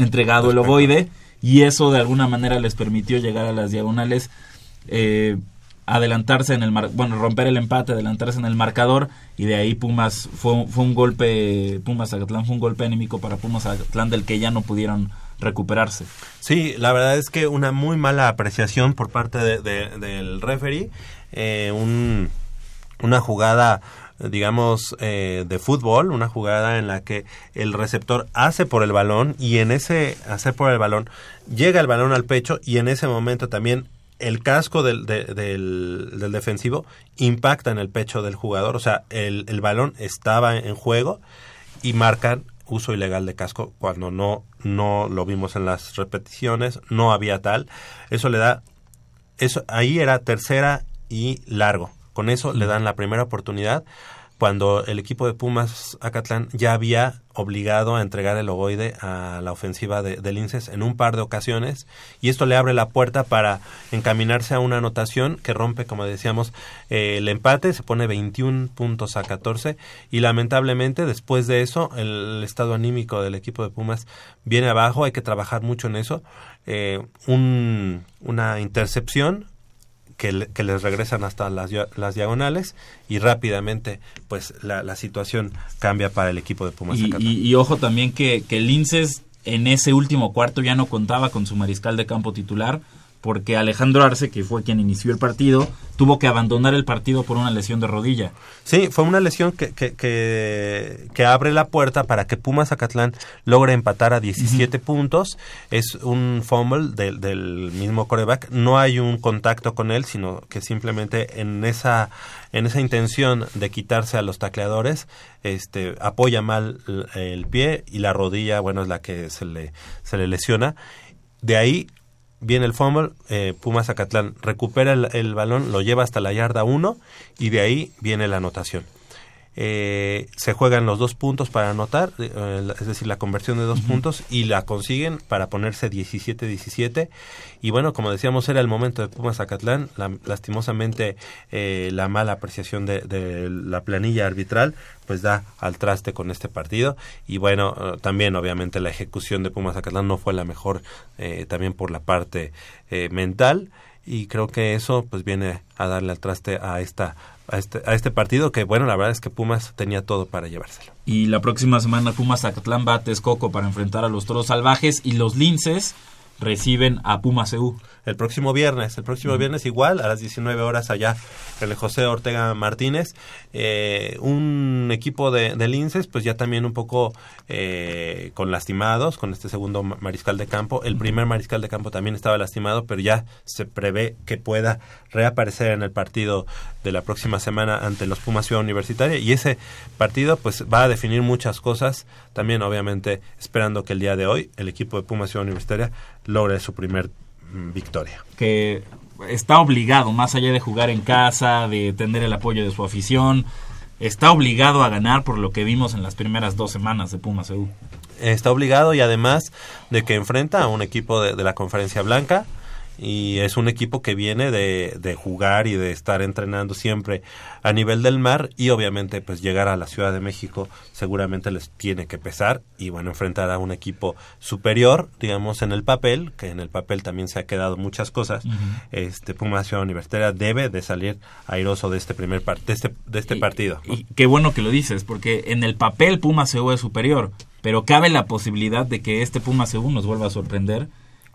entregado 0.00 0.50
el 0.50 0.58
ovoide 0.58 1.08
y 1.42 1.62
eso 1.62 1.90
de 1.90 2.00
alguna 2.00 2.28
manera 2.28 2.60
les 2.60 2.74
permitió 2.74 3.18
llegar 3.18 3.46
a 3.46 3.52
las 3.52 3.70
diagonales. 3.70 4.30
Eh, 4.88 5.36
adelantarse 5.86 6.54
en 6.54 6.62
el 6.62 6.70
mar 6.70 6.90
bueno 6.92 7.16
romper 7.16 7.48
el 7.48 7.56
empate 7.56 7.92
adelantarse 7.92 8.38
en 8.38 8.44
el 8.44 8.54
marcador 8.54 9.08
y 9.36 9.46
de 9.46 9.56
ahí 9.56 9.74
Pumas 9.74 10.28
fue, 10.32 10.66
fue 10.68 10.84
un 10.84 10.94
golpe 10.94 11.80
Pumas 11.84 12.14
Acatlán 12.14 12.46
fue 12.46 12.54
un 12.54 12.60
golpe 12.60 12.84
enemigo 12.84 13.18
para 13.18 13.36
Pumas 13.36 13.66
Acatlán 13.66 14.08
del 14.08 14.24
que 14.24 14.38
ya 14.38 14.52
no 14.52 14.62
pudieron 14.62 15.10
recuperarse 15.40 16.04
sí 16.38 16.74
la 16.78 16.92
verdad 16.92 17.18
es 17.18 17.28
que 17.28 17.48
una 17.48 17.72
muy 17.72 17.96
mala 17.96 18.28
apreciación 18.28 18.94
por 18.94 19.10
parte 19.10 19.38
de, 19.38 19.60
de, 19.60 19.98
del 19.98 20.40
referee 20.40 20.90
eh, 21.32 21.72
un, 21.74 22.28
una 23.02 23.20
jugada 23.20 23.80
digamos, 24.28 24.96
eh, 25.00 25.44
de 25.46 25.58
fútbol, 25.58 26.12
una 26.12 26.28
jugada 26.28 26.78
en 26.78 26.86
la 26.86 27.02
que 27.02 27.24
el 27.54 27.72
receptor 27.72 28.26
hace 28.32 28.66
por 28.66 28.82
el 28.82 28.92
balón 28.92 29.36
y 29.38 29.58
en 29.58 29.70
ese 29.70 30.16
hacer 30.28 30.54
por 30.54 30.70
el 30.70 30.78
balón 30.78 31.08
llega 31.54 31.80
el 31.80 31.86
balón 31.86 32.12
al 32.12 32.24
pecho 32.24 32.60
y 32.64 32.78
en 32.78 32.88
ese 32.88 33.06
momento 33.06 33.48
también 33.48 33.88
el 34.18 34.42
casco 34.42 34.82
del, 34.82 35.06
de, 35.06 35.24
del, 35.24 36.10
del, 36.18 36.32
defensivo 36.32 36.84
impacta 37.16 37.70
en 37.70 37.78
el 37.78 37.88
pecho 37.88 38.20
del 38.20 38.34
jugador, 38.34 38.76
o 38.76 38.80
sea, 38.80 39.04
el, 39.08 39.46
el, 39.48 39.62
balón 39.62 39.94
estaba 39.98 40.58
en 40.58 40.74
juego 40.74 41.20
y 41.82 41.94
marcan 41.94 42.44
uso 42.66 42.92
ilegal 42.92 43.26
de 43.26 43.34
casco 43.34 43.72
cuando 43.78 44.10
no, 44.10 44.44
no 44.62 45.08
lo 45.08 45.24
vimos 45.24 45.56
en 45.56 45.64
las 45.64 45.96
repeticiones, 45.96 46.80
no 46.88 47.12
había 47.12 47.42
tal. 47.42 47.68
Eso 48.10 48.28
le 48.28 48.38
da, 48.38 48.62
eso 49.38 49.64
ahí 49.68 49.98
era 49.98 50.20
tercera 50.20 50.84
y 51.08 51.42
largo. 51.46 51.90
Con 52.20 52.28
eso 52.28 52.52
le 52.52 52.66
dan 52.66 52.84
la 52.84 52.96
primera 52.96 53.22
oportunidad 53.22 53.82
cuando 54.36 54.84
el 54.84 54.98
equipo 54.98 55.26
de 55.26 55.32
Pumas 55.32 55.96
Acatlán 56.02 56.50
ya 56.52 56.74
había 56.74 57.22
obligado 57.32 57.96
a 57.96 58.02
entregar 58.02 58.36
el 58.36 58.50
ovoide 58.50 58.92
a 59.00 59.40
la 59.42 59.52
ofensiva 59.52 60.02
de, 60.02 60.16
de 60.16 60.32
Linces 60.34 60.68
en 60.68 60.82
un 60.82 60.98
par 60.98 61.16
de 61.16 61.22
ocasiones 61.22 61.86
y 62.20 62.28
esto 62.28 62.44
le 62.44 62.56
abre 62.56 62.74
la 62.74 62.90
puerta 62.90 63.24
para 63.24 63.60
encaminarse 63.90 64.52
a 64.52 64.58
una 64.58 64.76
anotación 64.76 65.38
que 65.42 65.54
rompe, 65.54 65.86
como 65.86 66.04
decíamos, 66.04 66.52
eh, 66.90 67.16
el 67.16 67.28
empate, 67.28 67.72
se 67.72 67.82
pone 67.82 68.06
21 68.06 68.68
puntos 68.74 69.16
a 69.16 69.22
14 69.22 69.78
y 70.10 70.20
lamentablemente 70.20 71.06
después 71.06 71.46
de 71.46 71.62
eso 71.62 71.88
el 71.96 72.42
estado 72.44 72.74
anímico 72.74 73.22
del 73.22 73.34
equipo 73.34 73.62
de 73.62 73.70
Pumas 73.70 74.06
viene 74.44 74.68
abajo, 74.68 75.04
hay 75.04 75.12
que 75.12 75.22
trabajar 75.22 75.62
mucho 75.62 75.86
en 75.86 75.96
eso, 75.96 76.22
eh, 76.66 77.02
un, 77.26 78.04
una 78.20 78.60
intercepción 78.60 79.49
que, 80.20 80.48
que, 80.52 80.64
les 80.64 80.82
regresan 80.82 81.24
hasta 81.24 81.48
las, 81.48 81.70
las, 81.96 82.14
diagonales 82.14 82.74
y 83.08 83.20
rápidamente 83.20 84.00
pues 84.28 84.52
la, 84.62 84.82
la, 84.82 84.94
situación 84.94 85.52
cambia 85.78 86.10
para 86.10 86.28
el 86.28 86.36
equipo 86.36 86.66
de 86.66 86.72
Pumas. 86.72 86.98
Y, 86.98 87.10
y, 87.18 87.48
y 87.48 87.54
ojo 87.54 87.78
también 87.78 88.12
que, 88.12 88.44
que 88.46 88.60
Linces 88.60 89.22
en 89.46 89.66
ese 89.66 89.94
último 89.94 90.34
cuarto 90.34 90.60
ya 90.60 90.74
no 90.74 90.84
contaba 90.84 91.30
con 91.30 91.46
su 91.46 91.56
mariscal 91.56 91.96
de 91.96 92.04
campo 92.04 92.34
titular 92.34 92.82
porque 93.20 93.56
Alejandro 93.56 94.02
Arce, 94.02 94.30
que 94.30 94.44
fue 94.44 94.62
quien 94.62 94.80
inició 94.80 95.12
el 95.12 95.18
partido, 95.18 95.68
tuvo 95.96 96.18
que 96.18 96.26
abandonar 96.26 96.72
el 96.72 96.86
partido 96.86 97.24
por 97.24 97.36
una 97.36 97.50
lesión 97.50 97.78
de 97.78 97.86
rodilla. 97.86 98.32
Sí, 98.64 98.88
fue 98.90 99.04
una 99.04 99.20
lesión 99.20 99.52
que, 99.52 99.72
que, 99.72 99.92
que, 99.94 101.08
que 101.12 101.26
abre 101.26 101.52
la 101.52 101.68
puerta 101.68 102.04
para 102.04 102.26
que 102.26 102.38
Pumas 102.38 102.72
Acatlán 102.72 103.12
logre 103.44 103.74
empatar 103.74 104.14
a 104.14 104.20
17 104.20 104.78
uh 104.78 104.80
-huh. 104.80 104.84
puntos. 104.84 105.36
Es 105.70 105.96
un 105.96 106.42
fumble 106.42 106.92
del, 106.94 107.20
del 107.20 107.70
mismo 107.72 108.08
coreback. 108.08 108.48
No 108.50 108.78
hay 108.78 108.98
un 108.98 109.18
contacto 109.18 109.74
con 109.74 109.90
él, 109.90 110.06
sino 110.06 110.40
que 110.48 110.62
simplemente 110.62 111.42
en 111.42 111.62
esa, 111.66 112.08
en 112.52 112.64
esa 112.64 112.80
intención 112.80 113.44
de 113.54 113.70
quitarse 113.70 114.16
a 114.16 114.22
los 114.22 114.38
tacleadores, 114.38 115.06
este, 115.42 115.96
apoya 116.00 116.40
mal 116.40 116.78
el 117.14 117.46
pie 117.46 117.84
y 117.86 117.98
la 117.98 118.14
rodilla, 118.14 118.60
bueno, 118.60 118.80
es 118.80 118.88
la 118.88 119.00
que 119.02 119.28
se 119.28 119.44
le, 119.44 119.74
se 120.02 120.16
le 120.16 120.26
lesiona. 120.26 120.76
De 121.42 121.58
ahí 121.58 121.88
viene 122.40 122.66
el 122.66 122.74
fumble, 122.74 123.10
eh, 123.28 123.54
Pumas 123.60 123.88
Acatlán 123.88 124.34
recupera 124.42 124.92
el, 124.92 125.08
el, 125.12 125.34
balón, 125.34 125.72
lo 125.72 125.82
lleva 125.82 126.02
hasta 126.02 126.20
la 126.20 126.32
yarda 126.32 126.64
1 126.64 126.96
y 127.38 127.50
de 127.50 127.60
ahí 127.60 127.92
viene 128.00 128.28
la 128.28 128.38
anotación. 128.38 128.84
Eh, 129.56 130.28
se 130.36 130.52
juegan 130.52 130.86
los 130.86 130.98
dos 130.98 131.14
puntos 131.14 131.50
para 131.50 131.70
anotar, 131.70 132.12
eh, 132.18 132.72
es 132.80 132.86
decir, 132.86 133.08
la 133.08 133.18
conversión 133.18 133.58
de 133.58 133.64
dos 133.64 133.80
uh 133.80 133.82
-huh. 133.82 133.86
puntos 133.86 134.22
y 134.30 134.44
la 134.44 134.64
consiguen 134.64 135.18
para 135.28 135.48
ponerse 135.48 135.90
17-17. 135.90 137.08
Y 137.62 137.70
bueno, 137.70 137.92
como 137.92 138.10
decíamos, 138.10 138.48
era 138.48 138.60
el 138.60 138.68
momento 138.68 139.02
de 139.02 139.08
Pumas 139.08 139.40
Acatlán. 139.40 139.90
La, 139.96 140.10
lastimosamente, 140.24 141.16
eh, 141.50 141.90
la 141.92 142.08
mala 142.08 142.32
apreciación 142.32 142.86
de, 142.86 143.00
de, 143.00 143.50
la 143.50 143.82
planilla 143.82 144.26
arbitral 144.26 144.74
pues 145.10 145.22
da 145.22 145.42
al 145.58 145.76
traste 145.76 146.12
con 146.12 146.30
este 146.30 146.48
partido. 146.48 146.96
Y 147.26 147.38
bueno, 147.38 147.74
uh, 147.76 147.96
también 147.96 148.36
obviamente 148.36 148.78
la 148.78 148.90
ejecución 148.90 149.42
de 149.42 149.50
Pumas 149.50 149.76
Acatlán 149.76 150.06
no 150.06 150.18
fue 150.18 150.32
la 150.32 150.44
mejor 150.44 150.82
eh, 151.18 151.46
también 151.48 151.72
por 151.72 151.90
la 151.90 151.98
parte 151.98 152.52
eh, 152.92 153.08
mental. 153.10 153.70
Y 154.06 154.28
creo 154.28 154.46
que 154.46 154.74
eso 154.74 155.04
pues 155.10 155.24
viene 155.24 155.62
a 155.76 155.88
darle 155.88 156.12
al 156.12 156.20
traste 156.20 156.60
a 156.62 156.80
esta 156.80 157.16
a 157.50 157.58
este, 157.58 157.82
a 157.86 157.94
este 157.94 158.10
partido 158.10 158.52
que, 158.52 158.64
bueno, 158.64 158.86
la 158.86 158.96
verdad 158.96 159.12
es 159.12 159.20
que 159.20 159.30
Pumas 159.30 159.72
tenía 159.76 160.04
todo 160.04 160.26
para 160.26 160.48
llevárselo. 160.48 160.92
Y 161.04 161.26
la 161.26 161.40
próxima 161.40 161.80
semana 161.80 162.12
Pumas 162.12 162.42
Zacatlán 162.42 162.84
va 162.86 162.94
a 162.94 163.04
para 163.50 163.66
enfrentar 163.66 164.04
a 164.04 164.08
los 164.08 164.26
Toros 164.26 164.46
Salvajes 164.46 165.00
y 165.04 165.12
los 165.12 165.36
Linces 165.36 165.94
reciben 166.40 167.00
a 167.04 167.20
Pumas 167.20 167.52
EU. 167.52 167.76
El 168.06 168.16
próximo 168.16 168.52
viernes, 168.52 168.96
el 168.98 169.04
próximo 169.04 169.36
viernes 169.36 169.66
igual, 169.66 170.00
a 170.00 170.08
las 170.08 170.20
19 170.20 170.62
horas 170.62 170.90
allá 170.90 171.16
en 171.60 171.70
el 171.70 171.76
José 171.76 172.06
Ortega 172.06 172.52
Martínez. 172.54 173.14
Eh, 173.52 174.16
un 174.20 174.88
equipo 174.92 175.30
de, 175.30 175.54
de, 175.54 175.68
Linces, 175.68 176.06
pues 176.06 176.24
ya 176.24 176.36
también 176.36 176.64
un 176.64 176.72
poco 176.72 177.12
eh, 177.48 178.32
con 178.34 178.50
lastimados, 178.50 179.18
con 179.18 179.32
este 179.32 179.48
segundo 179.48 179.82
mariscal 179.82 180.38
de 180.38 180.46
campo. 180.46 180.82
El 180.82 180.96
primer 180.96 181.26
mariscal 181.26 181.60
de 181.60 181.68
campo 181.68 181.90
también 181.90 182.16
estaba 182.16 182.38
lastimado, 182.38 182.86
pero 182.86 183.00
ya 183.00 183.26
se 183.44 183.66
prevé 183.66 184.16
que 184.24 184.38
pueda 184.38 184.80
reaparecer 185.10 185.72
en 185.72 185.82
el 185.82 185.90
partido 185.90 186.46
de 186.82 186.92
la 186.92 187.02
próxima 187.02 187.38
semana 187.38 187.78
ante 187.78 188.06
los 188.06 188.18
Pumas 188.18 188.46
Ciudad 188.46 188.62
Universitaria. 188.62 189.18
Y 189.18 189.32
ese 189.32 189.58
partido 189.98 190.36
pues 190.36 190.64
va 190.72 190.84
a 190.84 190.88
definir 190.88 191.22
muchas 191.22 191.60
cosas. 191.60 192.06
También 192.32 192.62
obviamente 192.62 193.20
esperando 193.38 193.84
que 193.84 193.92
el 193.92 194.00
día 194.00 194.16
de 194.16 194.26
hoy 194.26 194.50
el 194.56 194.68
equipo 194.68 194.96
de 194.96 195.02
Pumas 195.02 195.30
Ciudad 195.30 195.44
Universitaria 195.44 195.90
logre 196.26 196.60
su 196.60 196.74
primer 196.74 197.10
victoria. 197.52 198.24
Que 198.36 198.84
está 199.28 199.60
obligado, 199.60 200.12
más 200.12 200.34
allá 200.34 200.52
de 200.52 200.60
jugar 200.60 200.90
en 200.90 201.00
casa, 201.00 201.68
de 201.68 201.92
tener 201.92 202.22
el 202.22 202.32
apoyo 202.32 202.64
de 202.64 202.70
su 202.70 202.84
afición, 202.84 203.44
está 203.98 204.30
obligado 204.30 204.82
a 204.82 204.88
ganar 204.88 205.24
por 205.24 205.38
lo 205.38 205.50
que 205.50 205.64
vimos 205.64 205.94
en 205.94 206.02
las 206.02 206.14
primeras 206.14 206.56
dos 206.56 206.70
semanas 206.70 207.10
de 207.10 207.18
Pumas 207.18 207.50
EU. 207.50 207.68
Está 208.20 208.50
obligado 208.50 208.94
y 208.94 209.00
además 209.00 209.52
de 209.90 210.04
que 210.04 210.14
enfrenta 210.14 210.62
a 210.62 210.68
un 210.68 210.82
equipo 210.82 211.20
de, 211.20 211.34
de 211.34 211.44
la 211.44 211.54
Conferencia 211.54 212.02
Blanca 212.02 212.46
y 213.00 213.38
es 213.38 213.56
un 213.56 213.68
equipo 213.68 214.02
que 214.02 214.14
viene 214.14 214.50
de, 214.50 214.96
de 215.00 215.14
jugar 215.14 215.66
y 215.66 215.74
de 215.74 215.90
estar 215.90 216.22
entrenando 216.22 216.74
siempre 216.74 217.22
a 217.62 217.72
nivel 217.72 218.02
del 218.02 218.18
mar 218.18 218.50
y 218.56 218.70
obviamente 218.70 219.20
pues 219.22 219.40
llegar 219.40 219.68
a 219.68 219.76
la 219.76 219.86
Ciudad 219.86 220.12
de 220.12 220.20
México 220.20 220.68
seguramente 220.92 221.50
les 221.50 221.70
tiene 221.70 222.06
que 222.06 222.18
pesar 222.18 222.62
y 222.78 222.90
bueno 222.90 223.10
enfrentar 223.10 223.50
a 223.50 223.58
un 223.58 223.72
equipo 223.72 224.16
superior 224.38 225.08
digamos 225.18 225.62
en 225.62 225.72
el 225.72 225.82
papel 225.82 226.32
que 226.36 226.50
en 226.50 226.60
el 226.60 226.68
papel 226.68 227.02
también 227.02 227.28
se 227.28 227.38
ha 227.38 227.46
quedado 227.46 227.76
muchas 227.76 228.10
cosas. 228.10 228.44
Este 228.92 229.34
Puma 229.34 229.64
Ciudad 229.64 229.82
Universitaria 229.82 230.32
debe 230.32 230.68
de 230.68 230.82
salir 230.82 231.18
airoso 231.46 231.90
de 231.90 231.98
este 231.98 232.14
primer 232.14 232.42
par 232.42 232.60
de 232.60 232.72
este, 232.72 232.94
de 233.06 233.18
este 233.18 233.36
partido 233.36 233.80
Y 233.84 234.04
qué 234.14 234.26
bueno 234.26 234.52
que 234.52 234.62
lo 234.62 234.70
dices, 234.70 235.04
porque 235.04 235.44
en 235.48 235.64
el 235.64 235.74
papel 235.76 236.18
Puma 236.18 236.44
CU 236.46 236.70
es 236.72 236.80
superior, 236.80 237.32
pero 237.62 237.84
cabe 237.84 238.08
la 238.08 238.26
posibilidad 238.26 238.86
de 238.86 239.00
que 239.00 239.22
este 239.22 239.40
Puma 239.40 239.66
CU 239.66 239.90
nos 239.90 240.06
vuelva 240.06 240.26
a 240.26 240.30
sorprender 240.30 240.88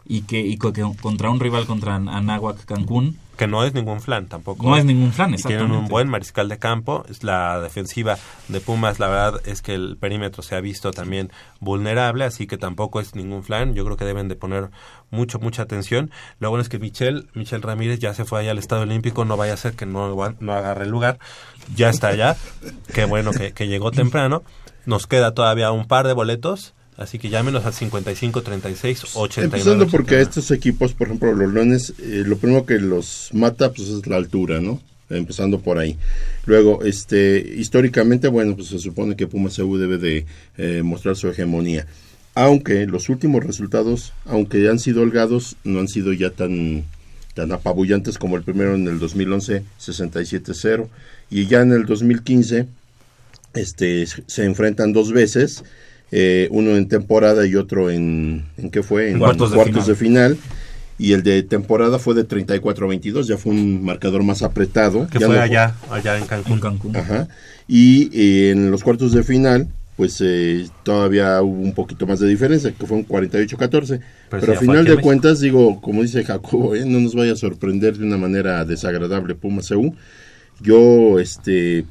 y 0.05 0.21
que, 0.21 0.39
y 0.39 0.57
contra 0.57 1.29
un 1.29 1.39
rival 1.39 1.65
contra 1.65 1.95
Anáhuac 1.95 2.65
Cancún 2.65 3.17
que 3.35 3.47
no 3.47 3.63
es 3.63 3.73
ningún 3.73 3.99
flan 3.99 4.27
tampoco 4.27 4.67
no 4.67 4.77
es 4.77 4.85
ningún 4.85 5.11
flan, 5.11 5.33
Y 5.33 5.37
tienen 5.37 5.55
exactamente. 5.57 5.77
un 5.77 5.87
buen 5.87 6.07
mariscal 6.07 6.47
de 6.49 6.57
campo. 6.57 7.03
Es 7.09 7.23
La 7.23 7.59
defensiva 7.59 8.17
de 8.47 8.61
Pumas, 8.61 8.99
la 8.99 9.07
verdad 9.07 9.41
es 9.45 9.61
que 9.61 9.73
el 9.73 9.97
perímetro 9.97 10.41
se 10.41 10.55
ha 10.55 10.61
visto 10.61 10.91
también 10.91 11.31
vulnerable, 11.59 12.23
así 12.23 12.47
que 12.47 12.57
tampoco 12.57 12.99
es 12.99 13.15
ningún 13.15 13.43
flan. 13.43 13.73
Yo 13.73 13.83
creo 13.83 13.97
que 13.97 14.05
deben 14.05 14.27
de 14.27 14.35
poner 14.35 14.69
mucho, 15.11 15.39
mucha 15.39 15.63
atención. 15.63 16.11
Lo 16.39 16.49
bueno 16.49 16.61
es 16.61 16.69
que 16.69 16.79
Michel, 16.79 17.27
Michel 17.33 17.61
Ramírez 17.61 17.99
ya 17.99 18.13
se 18.13 18.25
fue 18.25 18.39
allá 18.39 18.51
al 18.51 18.57
Estadio 18.57 18.83
Olímpico, 18.83 19.25
no 19.25 19.37
vaya 19.37 19.53
a 19.53 19.57
ser 19.57 19.73
que 19.73 19.85
no, 19.85 20.15
no 20.39 20.53
agarre 20.53 20.85
el 20.85 20.91
lugar. 20.91 21.19
Ya 21.75 21.89
está 21.89 22.09
allá. 22.09 22.37
Qué 22.93 23.05
bueno 23.05 23.31
que, 23.31 23.51
que 23.51 23.67
llegó 23.67 23.91
temprano. 23.91 24.43
Nos 24.85 25.07
queda 25.07 25.33
todavía 25.33 25.71
un 25.71 25.87
par 25.87 26.07
de 26.07 26.13
boletos. 26.13 26.73
Así 26.97 27.19
que 27.19 27.29
llámenos 27.29 27.65
al 27.65 27.73
55 27.73 28.41
36 28.41 29.15
89. 29.15 29.45
Empezando 29.45 29.87
porque 29.87 30.15
a 30.15 30.21
estos 30.21 30.49
equipos, 30.51 30.93
por 30.93 31.07
ejemplo, 31.07 31.33
los 31.33 31.53
Leones, 31.53 31.93
eh, 31.99 32.23
lo 32.25 32.37
primero 32.37 32.65
que 32.65 32.79
los 32.79 33.29
mata 33.33 33.71
pues 33.73 33.89
es 33.89 34.07
la 34.07 34.15
altura, 34.15 34.61
¿no? 34.61 34.81
Empezando 35.09 35.59
por 35.59 35.77
ahí. 35.77 35.97
Luego, 36.45 36.83
este, 36.83 37.37
históricamente, 37.57 38.27
bueno, 38.27 38.55
pues 38.55 38.69
se 38.69 38.79
supone 38.79 39.15
que 39.15 39.27
Pumas 39.27 39.57
CU 39.57 39.77
debe 39.77 39.97
de 39.97 40.25
eh, 40.57 40.81
mostrar 40.83 41.15
su 41.15 41.27
hegemonía. 41.27 41.85
Aunque 42.33 42.85
los 42.85 43.09
últimos 43.09 43.43
resultados, 43.43 44.13
aunque 44.25 44.67
han 44.69 44.79
sido 44.79 45.01
holgados, 45.01 45.57
no 45.63 45.79
han 45.79 45.87
sido 45.87 46.13
ya 46.13 46.31
tan 46.31 46.85
tan 47.35 47.51
apabullantes 47.51 48.17
como 48.17 48.37
el 48.37 48.43
primero 48.43 48.75
en 48.75 48.87
el 48.87 48.97
2011, 48.97 49.63
67-0, 49.77 50.87
y 51.29 51.45
ya 51.47 51.61
en 51.61 51.73
el 51.73 51.85
2015 51.85 52.65
este, 53.53 54.05
se 54.07 54.45
enfrentan 54.45 54.93
dos 54.93 55.11
veces, 55.11 55.63
eh, 56.11 56.47
uno 56.51 56.77
en 56.77 56.87
temporada 56.87 57.45
y 57.45 57.55
otro 57.55 57.89
en, 57.89 58.45
¿en 58.57 58.69
qué 58.69 58.83
fue? 58.83 59.11
En 59.11 59.19
Cuartos 59.19 59.87
de 59.87 59.95
final. 59.95 60.37
Y 60.97 61.11
el 61.11 61.23
de 61.23 61.43
temporada 61.43 61.99
fue 61.99 62.15
de 62.15 62.25
34-22, 62.25 63.23
ya 63.23 63.37
fue 63.37 63.51
un 63.51 63.83
marcador 63.83 64.23
más 64.23 64.41
apretado. 64.43 65.07
Que 65.07 65.19
ya 65.19 65.27
fue 65.27 65.35
no- 65.35 65.41
allá, 65.41 65.75
allá 65.89 66.17
en 66.17 66.25
Cancún. 66.25 66.53
En 66.53 66.59
Cancún. 66.59 66.95
Ajá. 66.95 67.27
Y 67.67 68.09
eh, 68.17 68.51
en 68.51 68.71
los 68.71 68.81
cuartos 68.81 69.11
de 69.11 69.23
final, 69.23 69.67
pues 69.97 70.21
eh, 70.21 70.67
todavía 70.83 71.41
hubo 71.41 71.61
un 71.61 71.73
poquito 71.73 72.07
más 72.07 72.21
de 72.21 72.27
diferencia, 72.29 72.71
que 72.71 72.85
fue 72.85 72.97
un 72.97 73.05
48-14. 73.05 73.99
Pero, 74.29 74.47
ya 74.47 74.53
a 74.53 74.61
final 74.61 74.85
de 74.85 74.97
cuentas, 74.97 75.41
digo, 75.41 75.81
como 75.81 76.01
dice 76.01 76.23
Jacobo, 76.23 76.75
eh, 76.75 76.85
no 76.85 77.01
nos 77.01 77.13
vaya 77.13 77.33
a 77.33 77.37
sorprender 77.37 77.97
de 77.97 78.05
una 78.05 78.17
manera 78.17 78.63
desagradable 78.63 79.35
Puma 79.35 79.61
CU. 79.67 79.95
Yo 80.61 81.19
este, 81.19 81.83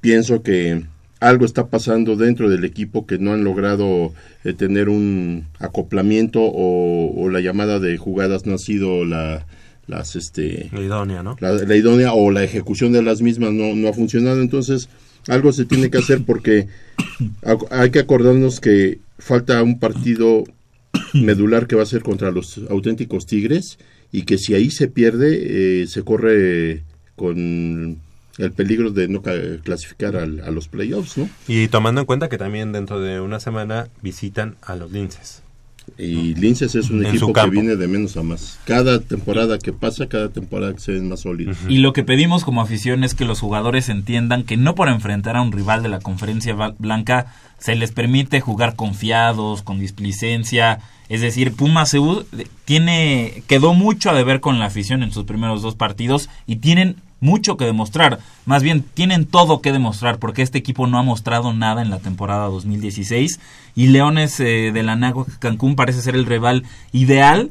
pienso 0.00 0.42
que 0.42 0.84
algo 1.20 1.44
está 1.44 1.68
pasando 1.68 2.16
dentro 2.16 2.50
del 2.50 2.64
equipo 2.64 3.06
que 3.06 3.18
no 3.18 3.32
han 3.32 3.44
logrado 3.44 4.12
eh, 4.44 4.52
tener 4.52 4.88
un 4.88 5.46
acoplamiento 5.58 6.40
o, 6.42 7.12
o 7.16 7.30
la 7.30 7.40
llamada 7.40 7.78
de 7.80 7.96
jugadas 7.96 8.46
no 8.46 8.54
ha 8.54 8.58
sido 8.58 9.04
la 9.04 9.46
las 9.86 10.16
este 10.16 10.68
La 10.72 10.80
idónea, 10.80 11.22
¿no? 11.22 11.36
la, 11.40 11.52
la 11.52 11.76
idónea 11.76 12.12
o 12.12 12.30
la 12.30 12.42
ejecución 12.42 12.92
de 12.92 13.02
las 13.02 13.22
mismas 13.22 13.52
no, 13.52 13.74
no 13.74 13.88
ha 13.88 13.92
funcionado, 13.92 14.40
entonces 14.40 14.88
algo 15.28 15.52
se 15.52 15.64
tiene 15.64 15.90
que 15.90 15.98
hacer 15.98 16.22
porque 16.24 16.68
hay 17.70 17.90
que 17.90 18.00
acordarnos 18.00 18.60
que 18.60 18.98
falta 19.18 19.62
un 19.62 19.78
partido 19.78 20.44
medular 21.14 21.66
que 21.66 21.76
va 21.76 21.82
a 21.82 21.86
ser 21.86 22.02
contra 22.02 22.30
los 22.30 22.60
auténticos 22.68 23.26
Tigres 23.26 23.78
y 24.12 24.22
que 24.22 24.38
si 24.38 24.54
ahí 24.54 24.70
se 24.70 24.88
pierde 24.88 25.82
eh, 25.82 25.86
se 25.86 26.02
corre 26.02 26.82
con 27.14 27.98
el 28.38 28.52
peligro 28.52 28.90
de 28.90 29.08
no 29.08 29.22
ca- 29.22 29.32
clasificar 29.64 30.16
al- 30.16 30.40
a 30.40 30.50
los 30.50 30.68
playoffs, 30.68 31.16
¿no? 31.18 31.28
Y 31.48 31.68
tomando 31.68 32.00
en 32.02 32.06
cuenta 32.06 32.28
que 32.28 32.38
también 32.38 32.72
dentro 32.72 33.00
de 33.00 33.20
una 33.20 33.40
semana 33.40 33.88
visitan 34.02 34.56
a 34.62 34.76
los 34.76 34.92
linces. 34.92 35.42
Y 35.98 36.34
Linces 36.34 36.74
es 36.74 36.90
un 36.90 36.98
En 37.06 37.10
equipo 37.10 37.32
que 37.32 37.48
viene 37.48 37.76
de 37.76 37.86
menos 37.86 38.16
a 38.16 38.22
más. 38.24 38.58
Cada 38.64 38.98
temporada 38.98 39.56
que 39.58 39.72
pasa, 39.72 40.08
cada 40.08 40.30
temporada 40.30 40.74
que 40.74 40.80
se 40.80 40.90
ven 40.90 41.08
más 41.08 41.20
sólidos. 41.20 41.56
Y 41.68 41.78
lo 41.78 41.92
que 41.92 42.02
pedimos 42.02 42.42
como 42.44 42.60
afición 42.60 43.04
es 43.04 43.14
que 43.14 43.24
los 43.24 43.38
jugadores 43.38 43.88
entiendan 43.88 44.42
que 44.42 44.56
no 44.56 44.74
por 44.74 44.88
enfrentar 44.88 45.36
a 45.36 45.42
un 45.42 45.52
rival 45.52 45.84
de 45.84 45.88
la 45.88 46.00
conferencia 46.00 46.56
blanca 46.78 47.32
se 47.58 47.74
les 47.74 47.92
permite 47.92 48.40
jugar 48.40 48.76
confiados, 48.76 49.62
con 49.62 49.78
displicencia. 49.78 50.80
Es 51.08 51.20
decir, 51.20 51.54
Puma 51.54 51.84
CU 51.90 52.24
tiene, 52.64 53.42
quedó 53.46 53.74
mucho 53.74 54.10
a 54.10 54.14
deber 54.14 54.40
con 54.40 54.58
la 54.58 54.66
afición 54.66 55.02
en 55.02 55.12
sus 55.12 55.24
primeros 55.24 55.62
dos 55.62 55.74
partidos 55.76 56.28
y 56.46 56.56
tienen 56.56 56.96
mucho 57.20 57.56
que 57.56 57.64
demostrar. 57.64 58.18
Más 58.44 58.62
bien, 58.62 58.82
tienen 58.94 59.24
todo 59.24 59.60
que 59.62 59.72
demostrar 59.72 60.18
porque 60.18 60.42
este 60.42 60.58
equipo 60.58 60.86
no 60.86 60.98
ha 60.98 61.02
mostrado 61.02 61.52
nada 61.54 61.80
en 61.80 61.90
la 61.90 61.98
temporada 61.98 62.46
2016 62.46 63.40
y 63.74 63.86
Leones 63.88 64.38
eh, 64.40 64.70
de 64.72 64.82
la 64.82 64.96
Náhuac 64.96 65.38
Cancún 65.38 65.76
parece 65.76 66.02
ser 66.02 66.14
el 66.14 66.26
rival 66.26 66.64
ideal 66.92 67.50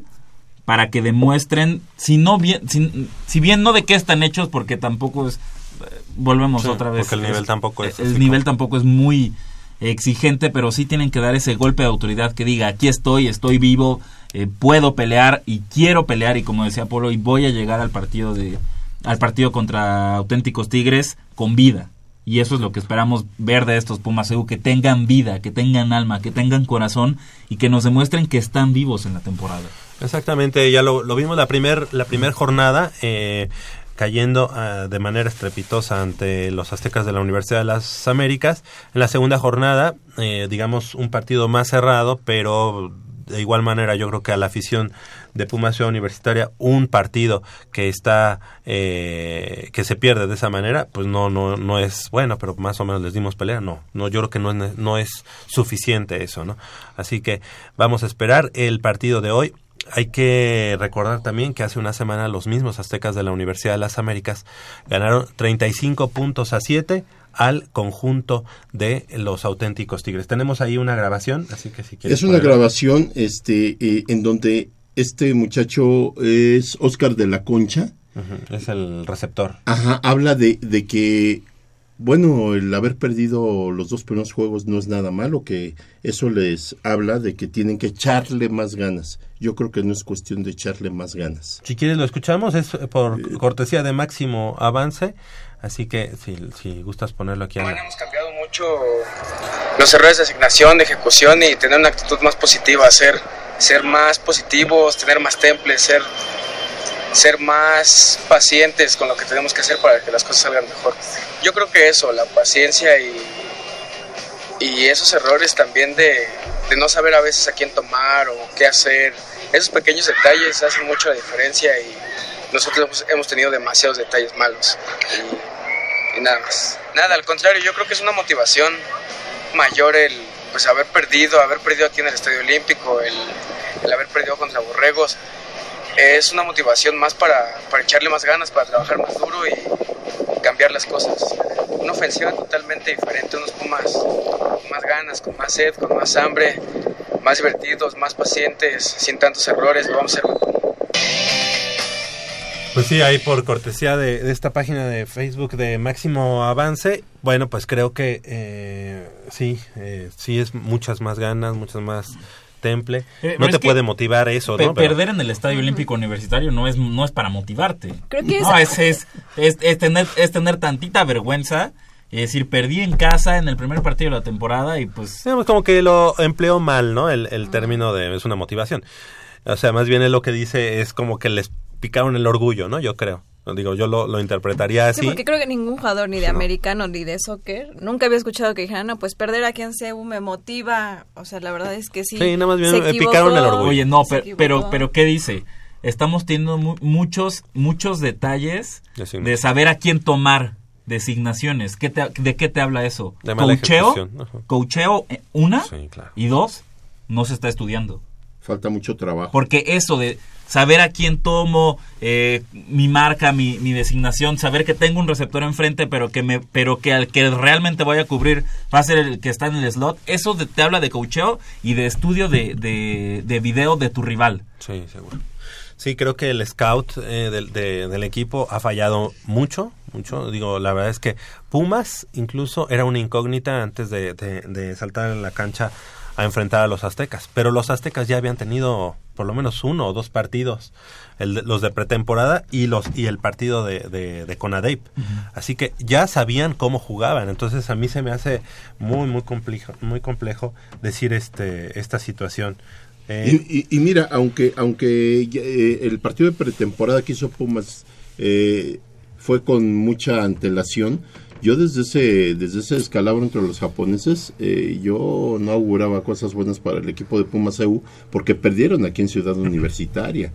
para 0.64 0.90
que 0.90 1.00
demuestren, 1.02 1.80
si 1.96 2.16
no 2.16 2.38
bien, 2.38 2.68
si, 2.68 3.08
si 3.26 3.40
bien 3.40 3.62
no 3.62 3.72
de 3.72 3.84
qué 3.84 3.94
están 3.94 4.22
hechos, 4.22 4.48
porque 4.48 4.76
tampoco 4.76 5.28
es, 5.28 5.36
eh, 5.36 6.02
volvemos 6.16 6.62
Sí, 6.62 6.68
otra 6.68 6.90
vez. 6.90 7.06
porque 7.06 7.14
el 7.16 7.22
nivel 7.22 7.40
es- 7.42 7.46
tampoco 7.46 7.84
es 7.84 7.98
El 8.00 8.18
nivel 8.18 8.44
tampoco 8.44 8.76
es 8.76 8.84
muy 8.84 9.32
exigente, 9.80 10.50
pero 10.50 10.72
sí 10.72 10.86
tienen 10.86 11.10
que 11.10 11.20
dar 11.20 11.34
ese 11.34 11.54
golpe 11.54 11.82
de 11.82 11.88
autoridad 11.88 12.32
que 12.32 12.44
diga, 12.44 12.68
aquí 12.68 12.88
estoy, 12.88 13.26
estoy 13.26 13.58
vivo, 13.58 14.00
eh, 14.32 14.46
puedo 14.46 14.94
pelear 14.94 15.42
y 15.46 15.60
quiero 15.60 16.06
pelear 16.06 16.36
y 16.36 16.42
como 16.42 16.64
decía 16.64 16.86
Polo, 16.86 17.10
y 17.10 17.16
voy 17.16 17.46
a 17.46 17.50
llegar 17.50 17.80
al 17.80 17.90
partido 17.90 18.34
de 18.34 18.58
al 19.04 19.18
partido 19.18 19.52
contra 19.52 20.16
auténticos 20.16 20.68
Tigres 20.68 21.16
con 21.34 21.54
vida. 21.54 21.90
Y 22.24 22.40
eso 22.40 22.56
es 22.56 22.60
lo 22.60 22.72
que 22.72 22.80
esperamos 22.80 23.24
ver 23.38 23.66
de 23.66 23.76
estos 23.76 24.00
Pumas 24.00 24.30
EU, 24.32 24.46
que 24.46 24.56
tengan 24.56 25.06
vida, 25.06 25.40
que 25.40 25.52
tengan 25.52 25.92
alma, 25.92 26.20
que 26.20 26.32
tengan 26.32 26.64
corazón 26.64 27.18
y 27.48 27.56
que 27.56 27.68
nos 27.68 27.84
demuestren 27.84 28.26
que 28.26 28.36
están 28.36 28.72
vivos 28.72 29.06
en 29.06 29.14
la 29.14 29.20
temporada. 29.20 29.62
Exactamente, 30.00 30.70
ya 30.72 30.82
lo, 30.82 31.04
lo 31.04 31.14
vimos 31.14 31.36
la 31.36 31.46
primer, 31.46 31.86
la 31.92 32.04
primer 32.04 32.32
jornada, 32.32 32.90
eh, 33.00 33.48
cayendo 33.96 34.50
ah, 34.52 34.86
de 34.88 34.98
manera 34.98 35.28
estrepitosa 35.28 36.02
ante 36.02 36.50
los 36.50 36.72
aztecas 36.72 37.04
de 37.06 37.12
la 37.12 37.20
Universidad 37.20 37.60
de 37.60 37.64
las 37.64 38.06
Américas. 38.06 38.62
En 38.94 39.00
la 39.00 39.08
segunda 39.08 39.38
jornada, 39.38 39.94
eh, 40.18 40.46
digamos, 40.48 40.94
un 40.94 41.10
partido 41.10 41.48
más 41.48 41.68
cerrado, 41.68 42.20
pero 42.24 42.92
de 43.26 43.40
igual 43.40 43.62
manera 43.62 43.96
yo 43.96 44.08
creo 44.08 44.22
que 44.22 44.32
a 44.32 44.36
la 44.36 44.46
afición 44.46 44.92
de 45.34 45.46
Puma 45.46 45.72
Ciudad 45.72 45.88
Universitaria 45.88 46.52
un 46.58 46.86
partido 46.86 47.42
que 47.72 47.88
está 47.88 48.40
eh, 48.64 49.70
que 49.72 49.84
se 49.84 49.96
pierde 49.96 50.28
de 50.28 50.34
esa 50.34 50.48
manera 50.48 50.86
pues 50.92 51.06
no 51.06 51.28
no 51.28 51.56
no 51.56 51.78
es 51.78 52.08
bueno 52.10 52.38
pero 52.38 52.54
más 52.54 52.78
o 52.80 52.84
menos 52.84 53.02
les 53.02 53.14
dimos 53.14 53.34
pelea. 53.34 53.60
No 53.60 53.82
no 53.92 54.08
yo 54.08 54.20
creo 54.20 54.30
que 54.30 54.38
no 54.38 54.52
es, 54.64 54.78
no 54.78 54.96
es 54.96 55.24
suficiente 55.46 56.22
eso 56.22 56.44
no 56.44 56.56
así 56.96 57.20
que 57.20 57.40
vamos 57.76 58.04
a 58.04 58.06
esperar 58.06 58.50
el 58.54 58.80
partido 58.80 59.20
de 59.20 59.32
hoy 59.32 59.52
hay 59.92 60.06
que 60.06 60.76
recordar 60.78 61.22
también 61.22 61.54
que 61.54 61.62
hace 61.62 61.78
una 61.78 61.92
semana 61.92 62.28
los 62.28 62.46
mismos 62.46 62.78
aztecas 62.78 63.14
de 63.14 63.22
la 63.22 63.32
Universidad 63.32 63.74
de 63.74 63.78
las 63.78 63.98
Américas 63.98 64.44
ganaron 64.88 65.26
35 65.36 66.08
puntos 66.08 66.52
a 66.52 66.60
7 66.60 67.04
al 67.32 67.68
conjunto 67.70 68.44
de 68.72 69.06
los 69.16 69.44
auténticos 69.44 70.02
Tigres. 70.02 70.26
Tenemos 70.26 70.60
ahí 70.60 70.78
una 70.78 70.96
grabación, 70.96 71.46
así 71.50 71.68
que 71.70 71.82
si 71.82 71.96
quieres 71.96 72.18
Es 72.18 72.28
una 72.28 72.38
grabación 72.38 73.12
este, 73.14 73.76
eh, 73.78 74.04
en 74.08 74.22
donde 74.22 74.70
este 74.96 75.34
muchacho 75.34 76.14
es 76.22 76.76
Oscar 76.80 77.14
de 77.16 77.26
la 77.26 77.44
Concha. 77.44 77.92
Es 78.50 78.68
el 78.68 79.06
receptor. 79.06 79.56
Ajá, 79.66 80.00
habla 80.02 80.34
de, 80.34 80.58
de 80.62 80.86
que, 80.86 81.42
bueno, 81.98 82.54
el 82.54 82.72
haber 82.72 82.96
perdido 82.96 83.70
los 83.70 83.90
dos 83.90 84.04
primeros 84.04 84.32
juegos 84.32 84.64
no 84.64 84.78
es 84.78 84.88
nada 84.88 85.10
malo, 85.10 85.44
que 85.44 85.74
eso 86.02 86.30
les 86.30 86.76
habla 86.82 87.18
de 87.18 87.34
que 87.34 87.46
tienen 87.46 87.76
que 87.76 87.88
echarle 87.88 88.48
más 88.48 88.74
ganas. 88.74 89.20
Yo 89.38 89.54
creo 89.54 89.70
que 89.70 89.82
no 89.82 89.92
es 89.92 90.02
cuestión 90.02 90.42
de 90.42 90.50
echarle 90.52 90.90
más 90.90 91.14
ganas. 91.14 91.60
Si 91.64 91.76
quieres 91.76 91.98
lo 91.98 92.04
escuchamos, 92.04 92.54
es 92.54 92.68
por 92.90 93.36
cortesía 93.38 93.82
de 93.82 93.92
máximo 93.92 94.56
avance, 94.58 95.14
así 95.60 95.86
que 95.86 96.12
si, 96.22 96.36
si 96.60 96.82
gustas 96.82 97.12
ponerlo 97.12 97.44
aquí. 97.44 97.58
en 97.58 97.66
la- 97.66 97.72
Hemos 97.78 97.96
cambiado 97.96 98.30
mucho 98.32 98.64
los 99.78 99.92
errores 99.92 100.16
de 100.16 100.22
asignación, 100.22 100.78
de 100.78 100.84
ejecución 100.84 101.42
y 101.42 101.54
tener 101.56 101.78
una 101.78 101.88
actitud 101.88 102.18
más 102.20 102.34
positiva, 102.36 102.90
ser, 102.90 103.20
ser 103.58 103.82
más 103.82 104.18
positivos, 104.18 104.96
tener 104.96 105.20
más 105.20 105.36
temples, 105.38 105.82
ser, 105.82 106.00
ser 107.12 107.38
más 107.38 108.18
pacientes 108.28 108.96
con 108.96 109.06
lo 109.08 109.16
que 109.16 109.26
tenemos 109.26 109.52
que 109.52 109.60
hacer 109.60 109.78
para 109.82 110.00
que 110.00 110.10
las 110.10 110.24
cosas 110.24 110.42
salgan 110.42 110.64
mejor. 110.64 110.94
Yo 111.42 111.52
creo 111.52 111.70
que 111.70 111.88
eso, 111.90 112.10
la 112.12 112.24
paciencia 112.24 112.98
y, 112.98 113.12
y 114.60 114.86
esos 114.86 115.12
errores 115.12 115.54
también 115.54 115.94
de, 115.96 116.28
no 116.76 116.88
saber 116.88 117.14
a 117.14 117.20
veces 117.20 117.46
a 117.48 117.52
quién 117.52 117.70
tomar 117.70 118.28
o 118.28 118.48
qué 118.56 118.66
hacer 118.66 119.14
Esos 119.52 119.68
pequeños 119.70 120.06
detalles 120.06 120.62
hacen 120.62 120.84
mucho 120.86 121.08
la 121.08 121.14
diferencia 121.14 121.78
y 121.78 121.96
nosotros 122.52 123.04
hemos 123.08 123.26
tenido 123.26 123.50
demasiados 123.50 123.98
detalles 123.98 124.34
malos. 124.36 124.78
Y, 126.14 126.18
y 126.18 126.20
nada 126.20 126.38
más. 126.40 126.78
Nada, 126.94 127.14
al 127.14 127.24
contrario, 127.24 127.62
yo 127.62 127.74
creo 127.74 127.86
que 127.86 127.94
es 127.94 128.00
una 128.00 128.12
motivación 128.12 128.76
mayor 129.54 129.96
el 129.96 130.12
pues 130.50 130.66
haber 130.66 130.86
perdido, 130.86 131.40
haber 131.40 131.58
perdido 131.60 131.86
aquí 131.86 132.00
en 132.00 132.08
el 132.08 132.14
Estadio 132.14 132.40
Olímpico, 132.40 133.00
el, 133.00 133.14
el 133.82 133.92
haber 133.92 134.06
perdido 134.08 134.36
contra 134.36 134.60
Borregos. 134.60 135.16
Es 135.96 136.32
una 136.32 136.42
motivación 136.42 136.96
más 136.98 137.14
para, 137.14 137.56
para 137.70 137.82
echarle 137.82 138.10
más 138.10 138.24
ganas, 138.24 138.50
para 138.50 138.66
trabajar 138.66 138.98
más 138.98 139.14
duro 139.18 139.46
y 139.46 140.40
cambiar 140.42 140.70
las 140.70 140.84
cosas. 140.84 141.34
Una 141.68 141.92
ofensiva 141.92 142.32
totalmente 142.32 142.90
diferente, 142.90 143.36
unos 143.36 143.50
Pumas 143.52 143.92
con 143.92 144.70
más 144.70 144.82
ganas, 144.82 145.20
con 145.20 145.36
más 145.36 145.52
sed, 145.54 145.74
con 145.74 145.96
más 145.96 146.14
hambre, 146.16 146.60
más 147.22 147.38
divertidos, 147.38 147.96
más 147.96 148.14
pacientes, 148.14 148.84
sin 148.84 149.18
tantos 149.18 149.46
errores, 149.48 149.86
lo 149.88 149.96
vamos 149.96 150.16
a 150.16 150.20
hacer 150.20 150.30
Pues 152.74 152.86
sí, 152.86 153.00
ahí 153.00 153.18
por 153.18 153.44
cortesía 153.44 153.96
de, 153.96 154.30
esta 154.30 154.52
página 154.52 154.86
de 154.86 155.06
Facebook 155.06 155.56
de 155.56 155.78
Máximo 155.78 156.44
Avance, 156.44 157.04
bueno, 157.22 157.48
pues 157.48 157.66
creo 157.66 157.94
que 157.94 158.20
eh, 158.24 159.08
sí, 159.30 159.58
eh, 159.76 160.10
sí 160.16 160.38
es 160.38 160.54
muchas 160.54 161.00
más 161.00 161.18
ganas, 161.18 161.54
muchas 161.54 161.80
más 161.80 162.06
Eh, 163.22 163.36
no 163.38 163.46
te 163.46 163.56
es 163.56 163.58
puede 163.58 163.82
motivar 163.82 164.28
eso, 164.28 164.56
Pe- 164.56 164.66
¿no? 164.66 164.74
Pero- 164.74 164.88
Perder 164.90 165.08
en 165.10 165.20
el 165.20 165.30
Estadio 165.30 165.58
Olímpico 165.58 165.94
Universitario 165.94 166.50
no 166.52 166.66
es, 166.68 166.76
no 166.76 167.04
es 167.04 167.12
para 167.12 167.28
motivarte. 167.28 167.94
Creo 168.08 168.24
que 168.24 168.40
no, 168.40 168.56
es- 168.58 168.78
es, 168.78 169.06
es, 169.36 169.56
es, 169.56 169.58
es 169.60 169.78
tener, 169.78 170.06
es 170.16 170.30
tener 170.32 170.56
tantita 170.58 171.04
vergüenza. 171.04 171.72
Es 172.10 172.20
decir, 172.20 172.48
perdí 172.48 172.82
en 172.82 172.96
casa 172.96 173.36
en 173.36 173.48
el 173.48 173.56
primer 173.56 173.82
partido 173.82 174.10
de 174.12 174.16
la 174.18 174.22
temporada 174.22 174.78
y 174.78 174.86
pues... 174.86 175.24
Digamos, 175.24 175.44
como 175.44 175.64
que 175.64 175.82
lo 175.82 176.14
empleó 176.18 176.60
mal, 176.60 176.94
¿no? 176.94 177.10
El, 177.10 177.28
el 177.32 177.50
término 177.50 177.92
de 177.92 178.14
es 178.14 178.24
una 178.24 178.36
motivación. 178.36 178.84
O 179.44 179.56
sea, 179.56 179.72
más 179.72 179.88
bien 179.88 180.02
él 180.02 180.12
lo 180.12 180.22
que 180.22 180.30
dice 180.30 180.80
es 180.80 180.92
como 180.92 181.18
que 181.18 181.28
les 181.28 181.50
picaron 181.80 182.14
el 182.14 182.26
orgullo, 182.28 182.68
¿no? 182.68 182.78
Yo 182.78 182.94
creo. 182.96 183.22
Digo, 183.54 183.74
yo 183.74 183.86
lo, 183.86 184.08
lo 184.08 184.18
interpretaría 184.20 184.88
así. 184.88 185.02
Sí, 185.02 185.06
porque 185.06 185.24
creo 185.24 185.38
que 185.38 185.46
ningún 185.46 185.76
jugador 185.76 186.08
ni 186.08 186.18
de 186.18 186.26
americano 186.26 186.88
ni 186.88 187.04
de 187.04 187.16
soccer 187.20 187.68
nunca 187.80 188.06
había 188.06 188.18
escuchado 188.18 188.54
que 188.54 188.62
dijeran, 188.62 188.88
no, 188.88 188.98
pues 188.98 189.14
perder 189.14 189.44
aquí 189.44 189.62
en 189.62 189.72
CEU 189.72 190.02
me 190.04 190.18
motiva. 190.20 191.06
O 191.14 191.24
sea, 191.24 191.38
la 191.40 191.52
verdad 191.52 191.74
es 191.74 191.88
que 191.88 192.04
sí. 192.04 192.18
Sí, 192.18 192.32
nada 192.36 192.46
más 192.48 192.58
bien, 192.58 192.70
se 192.72 192.78
equivocó. 192.90 193.10
picaron 193.12 193.32
el 193.36 193.44
orgullo. 193.44 193.68
Oye, 193.70 193.84
no, 193.84 194.04
Se 194.04 194.20
pero, 194.22 194.36
pero, 194.36 194.68
pero 194.70 194.90
¿qué 194.92 195.04
dice? 195.04 195.44
Estamos 195.82 196.26
teniendo 196.26 196.58
mu- 196.58 196.74
muchos, 196.80 197.44
muchos 197.54 198.00
detalles 198.00 198.82
de 198.96 199.36
saber 199.36 199.68
a 199.68 199.76
quién 199.76 200.00
tomar 200.00 200.56
designaciones. 200.86 201.76
¿Qué 201.76 201.90
te- 201.90 202.08
¿De 202.18 202.34
qué 202.34 202.48
te 202.48 202.60
habla 202.60 202.84
eso? 202.84 203.14
De. 203.22 203.34
¿Coacheo? 204.46 205.06
eh, 205.08 205.20
¿Una? 205.32 205.62
Sí, 205.62 205.88
claro. 205.90 206.10
Y 206.16 206.26
dos, 206.26 206.64
no 207.08 207.24
se 207.24 207.34
está 207.34 207.48
estudiando. 207.48 208.00
Falta 208.40 208.68
mucho 208.70 208.96
trabajo. 208.96 209.30
Porque 209.32 209.64
eso 209.68 209.96
de 209.96 210.18
saber 210.46 210.80
a 210.80 210.90
quién 210.90 211.18
tomo, 211.18 211.78
eh, 212.00 212.42
mi 212.52 212.88
marca, 212.88 213.32
mi, 213.32 213.58
designación, 213.72 214.38
saber 214.38 214.64
que 214.64 214.74
tengo 214.74 215.00
un 215.00 215.08
receptor 215.08 215.42
enfrente, 215.42 215.86
pero 215.86 216.10
que 216.10 216.22
me, 216.22 216.40
pero 216.40 216.78
que 216.78 216.92
al 216.92 217.08
que 217.08 217.28
realmente 217.30 217.84
voy 217.84 217.98
a 217.98 218.04
cubrir 218.06 218.44
va 218.74 218.78
a 218.78 218.82
ser 218.84 218.98
el 218.98 219.20
que 219.20 219.28
está 219.28 219.46
en 219.46 219.56
el 219.56 219.70
slot, 219.72 219.98
eso 220.06 220.34
de- 220.34 220.46
te 220.46 220.62
habla 220.62 220.80
de 220.80 220.90
coacheo 220.90 221.38
y 221.62 221.74
de 221.74 221.86
estudio 221.86 222.28
de, 222.28 222.54
de, 222.54 223.22
de 223.24 223.40
video 223.40 223.76
de 223.76 223.90
tu 223.90 224.02
rival. 224.02 224.42
Sí, 224.60 224.84
seguro. 224.92 225.18
Sí, 225.78 225.94
creo 225.94 226.16
que 226.16 226.30
el 226.30 226.46
scout 226.46 226.92
eh, 226.96 227.28
del, 227.30 227.52
de- 227.52 227.88
del 227.88 228.02
equipo 228.02 228.46
ha 228.50 228.60
fallado 228.60 229.12
mucho, 229.24 229.72
mucho. 229.92 230.30
Digo, 230.30 230.58
la 230.58 230.72
verdad 230.72 230.90
es 230.90 230.98
que 231.00 231.16
Pumas 231.50 232.06
incluso 232.14 232.68
era 232.70 232.84
una 232.86 232.98
incógnita 232.98 233.62
antes 233.62 233.90
de- 233.90 234.14
de 234.14 234.74
saltar 234.76 235.10
en 235.10 235.20
la 235.22 235.32
cancha 235.32 235.70
a 236.16 236.24
enfrentar 236.24 236.62
a 236.62 236.66
los 236.66 236.82
aztecas. 236.84 237.28
Pero 237.34 237.50
los 237.50 237.70
aztecas 237.70 238.08
ya 238.08 238.16
habían 238.16 238.36
tenido 238.36 238.96
por 239.14 239.26
lo 239.26 239.34
menos 239.34 239.64
uno 239.64 239.86
o 239.86 239.92
dos 239.92 240.10
partidos, 240.10 240.72
el 241.18 241.34
de- 241.34 241.42
los 241.42 241.62
de 241.62 241.70
pretemporada 241.70 242.44
y 242.50 242.66
los 242.66 242.86
y 242.94 243.06
el 243.06 243.18
partido 243.18 243.64
de, 243.64 243.80
de, 243.80 244.26
de 244.26 244.36
Conadeip. 244.36 244.80
Así 245.34 245.54
que 245.56 245.72
ya 245.78 246.06
sabían 246.06 246.52
cómo 246.54 246.78
jugaban. 246.78 247.28
Entonces 247.28 247.70
a 247.70 247.74
mí 247.74 247.88
se 247.88 248.02
me 248.02 248.10
hace 248.10 248.40
muy 248.78 249.06
muy 249.08 249.22
complejo, 249.22 249.72
muy 249.80 250.00
complejo 250.00 250.52
decir 250.82 251.12
este 251.12 251.78
esta 251.78 251.98
situación. 251.98 252.56
Eh, 253.08 253.40
Y, 253.48 253.58
y- 253.58 253.66
y 253.70 253.78
mira, 253.80 254.08
aunque 254.10 254.52
aunque 254.56 255.22
eh, 255.22 255.78
el 255.82 255.98
partido 255.98 256.30
de 256.30 256.36
pretemporada 256.36 257.02
que 257.02 257.12
hizo 257.12 257.30
Pumas 257.30 257.84
eh, 258.18 258.80
fue 259.16 259.42
con 259.44 259.74
mucha 259.74 260.24
antelación, 260.24 261.00
yo 261.42 261.56
desde 261.56 261.82
ese 261.82 262.34
desde 262.34 262.60
ese 262.60 262.76
escalabro 262.76 263.22
entre 263.22 263.42
los 263.42 263.58
japoneses, 263.60 264.32
eh, 264.38 264.80
yo 264.82 265.36
no 265.40 265.52
auguraba 265.52 266.02
cosas 266.02 266.34
buenas 266.34 266.60
para 266.60 266.78
el 266.78 266.88
equipo 266.88 267.18
de 267.18 267.24
Pumas 267.24 267.60
EU 267.60 267.82
porque 268.10 268.34
perdieron 268.34 268.84
aquí 268.84 269.02
en 269.02 269.08
Ciudad 269.08 269.36
Universitaria. 269.36 270.32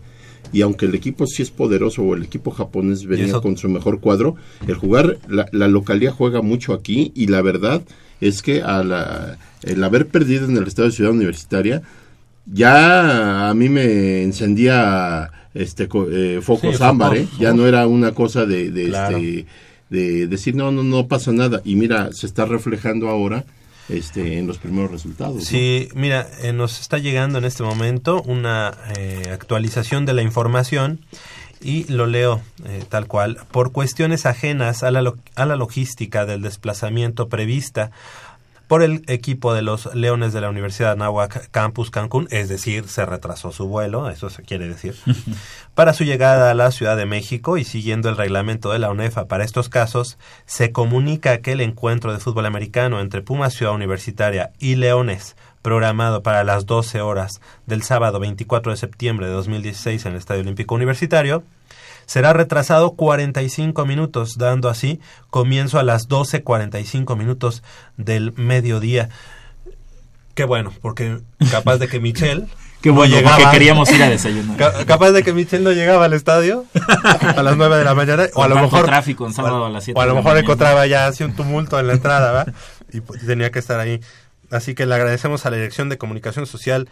Y 0.54 0.62
aunque 0.62 0.86
el 0.86 0.96
equipo 0.96 1.28
sí 1.28 1.44
es 1.44 1.52
poderoso 1.52 2.02
o 2.04 2.14
el 2.16 2.24
equipo 2.24 2.52
japonés 2.52 3.06
venía 3.06 3.40
con 3.40 3.56
su 3.58 3.70
mejor 3.70 4.00
cuadro, 4.02 4.36
el 4.68 4.76
jugar, 4.76 5.18
la, 5.30 5.48
la 5.52 5.68
localidad 5.68 6.14
juega 6.14 6.42
mucho 6.42 6.74
aquí 6.74 7.12
y 7.16 7.28
la 7.28 7.42
verdad 7.42 7.82
es 8.20 8.42
que 8.42 8.62
a 8.62 8.84
la- 8.84 9.38
el 9.64 9.82
haber 9.84 10.08
perdido 10.08 10.46
en 10.46 10.58
el 10.58 10.68
estado 10.68 10.90
de 10.90 10.94
Ciudad 10.96 11.12
Universitaria, 11.14 11.84
ya 12.46 13.50
a 13.50 13.54
mí 13.54 13.70
me 13.70 14.24
encendía 14.24 15.30
este 15.54 15.88
eh, 16.12 16.40
focos 16.42 16.78
Sí, 16.78 16.84
ámbar, 16.84 17.18
¿eh? 17.18 17.28
ya 17.40 17.54
no 17.54 17.68
era 17.68 17.88
una 17.88 18.14
cosa 18.14 18.46
de, 18.46 18.72
de, 18.72 18.88
Claro. 18.90 19.18
este, 19.18 19.46
de 19.92 20.26
decir 20.26 20.56
no, 20.56 20.72
no, 20.72 20.84
no 20.84 21.08
pasa 21.08 21.32
nada. 21.32 21.62
Y 21.64 21.76
mira, 21.76 22.12
se 22.14 22.26
está 22.26 22.46
reflejando 22.46 23.10
ahora 23.10 23.46
este, 23.90 24.40
en 24.40 24.48
los 24.48 24.58
primeros 24.58 24.90
resultados. 24.90 25.44
Sí, 25.44 25.90
mira, 25.94 26.28
eh, 26.42 26.54
nos 26.54 26.80
está 26.80 26.98
llegando 26.98 27.38
en 27.38 27.46
este 27.46 27.62
momento 27.62 28.24
una 28.24 28.74
eh, 28.98 29.30
actualización 29.32 30.06
de 30.06 30.14
la 30.14 30.22
información 30.22 31.02
y 31.60 31.84
lo 31.92 32.08
leo 32.08 32.42
eh, 32.66 32.84
tal 32.88 33.08
cual. 33.08 33.40
Por 33.52 33.74
cuestiones 33.74 34.26
ajenas 34.26 34.82
a 34.84 34.92
la, 34.92 35.14
a 35.36 35.46
la 35.46 35.56
logística 35.58 36.26
del 36.26 36.42
desplazamiento 36.42 37.28
prevista 37.28 37.92
por 38.72 38.84
el 38.84 39.04
equipo 39.08 39.54
de 39.54 39.62
los 39.62 39.94
Leones 39.96 40.32
de 40.32 40.40
la 40.40 40.50
Universidad 40.50 40.94
Anáhuac 40.94 41.52
Campus 41.52 41.92
Cancún, 41.92 42.30
es 42.32 42.48
decir, 42.48 42.88
se 42.88 43.06
retrasó 43.06 43.52
su 43.52 43.68
vuelo, 43.68 44.10
eso 44.10 44.30
se 44.30 44.44
quiere 44.44 44.66
decir, 44.66 44.96
para 45.76 45.92
su 45.92 46.06
llegada 46.06 46.50
a 46.50 46.54
la 46.54 46.72
Ciudad 46.72 46.96
de 46.96 47.06
México 47.06 47.58
y 47.58 47.66
siguiendo 47.66 48.08
el 48.08 48.16
reglamento 48.16 48.72
de 48.72 48.80
la 48.80 48.90
UNEFA 48.90 49.28
para 49.28 49.44
estos 49.44 49.68
casos, 49.68 50.18
se 50.46 50.72
comunica 50.72 51.40
que 51.40 51.52
el 51.52 51.60
encuentro 51.60 52.14
de 52.14 52.20
fútbol 52.20 52.46
americano 52.46 53.02
entre 53.02 53.22
Pumas 53.22 53.54
Ciudad 53.54 53.76
Universitaria 53.76 54.54
y 54.58 54.76
Leones, 54.76 55.36
programado 55.62 56.24
para 56.24 56.46
las 56.46 56.66
12 56.66 57.02
horas 57.02 57.42
del 57.66 57.84
sábado 57.84 58.22
24 58.22 58.72
de 58.72 58.78
septiembre 58.78 59.28
de 59.28 59.34
2016 59.34 60.06
en 60.06 60.14
el 60.14 60.18
Estadio 60.18 60.44
Olímpico 60.44 60.76
Universitario, 60.76 61.44
será 62.06 62.34
retrasado 62.34 62.92
45 62.92 63.86
minutos, 63.86 64.38
dando 64.38 64.70
así 64.70 65.00
comienzo 65.30 65.80
a 65.80 65.84
las 65.84 66.08
12.45 66.10 67.16
minutos 67.18 67.64
del 67.98 68.34
mediodía. 68.34 69.10
Qué 70.34 70.46
bueno, 70.46 70.72
porque 70.82 71.20
capaz 71.52 71.78
de 71.78 71.88
que 71.88 72.00
Michelle 72.00 72.46
Qué 72.82 72.90
no 72.90 72.96
bueno, 72.96 73.16
llegaba- 73.16 73.38
porque 73.38 73.52
queríamos 73.52 73.92
ir 73.92 74.02
a 74.02 74.10
desayunar. 74.10 74.58
Ca- 74.58 74.86
capaz 74.86 75.12
de 75.12 75.22
que 75.24 75.34
Michelle 75.34 75.64
no 75.64 75.72
llegaba 75.72 76.06
al 76.06 76.14
estadio 76.14 76.66
a 77.36 77.44
las 77.44 77.56
9 77.58 77.78
de 77.78 77.84
la 77.84 77.94
mañana 77.94 78.24
o 78.34 78.42
a 78.44 78.48
lo 78.48 78.56
mejor 78.56 78.86
tráfico 78.86 79.28
en 79.28 79.34
sábado 79.34 79.62
o 79.62 79.66
a 79.66 79.70
las 79.70 79.84
7 79.84 80.00
o 80.00 80.02
a 80.02 80.06
lo 80.08 80.16
mejor 80.16 80.38
encontraba 80.38 80.88
ya 80.88 81.06
así 81.08 81.24
un 81.24 81.36
tumulto 81.36 81.80
en 81.80 81.88
la 81.88 81.94
entrada, 81.94 82.32
¿va? 82.32 82.46
Y 82.92 83.02
pues, 83.02 83.24
tenía 83.26 83.52
que 83.52 83.60
estar 83.60 83.80
ahí. 83.80 84.02
Así 84.50 84.74
que 84.74 84.86
le 84.86 84.96
agradecemos 84.96 85.46
a 85.46 85.50
la 85.52 85.58
Dirección 85.58 85.90
de 85.90 85.98
Comunicación 85.98 86.46
Social 86.48 86.90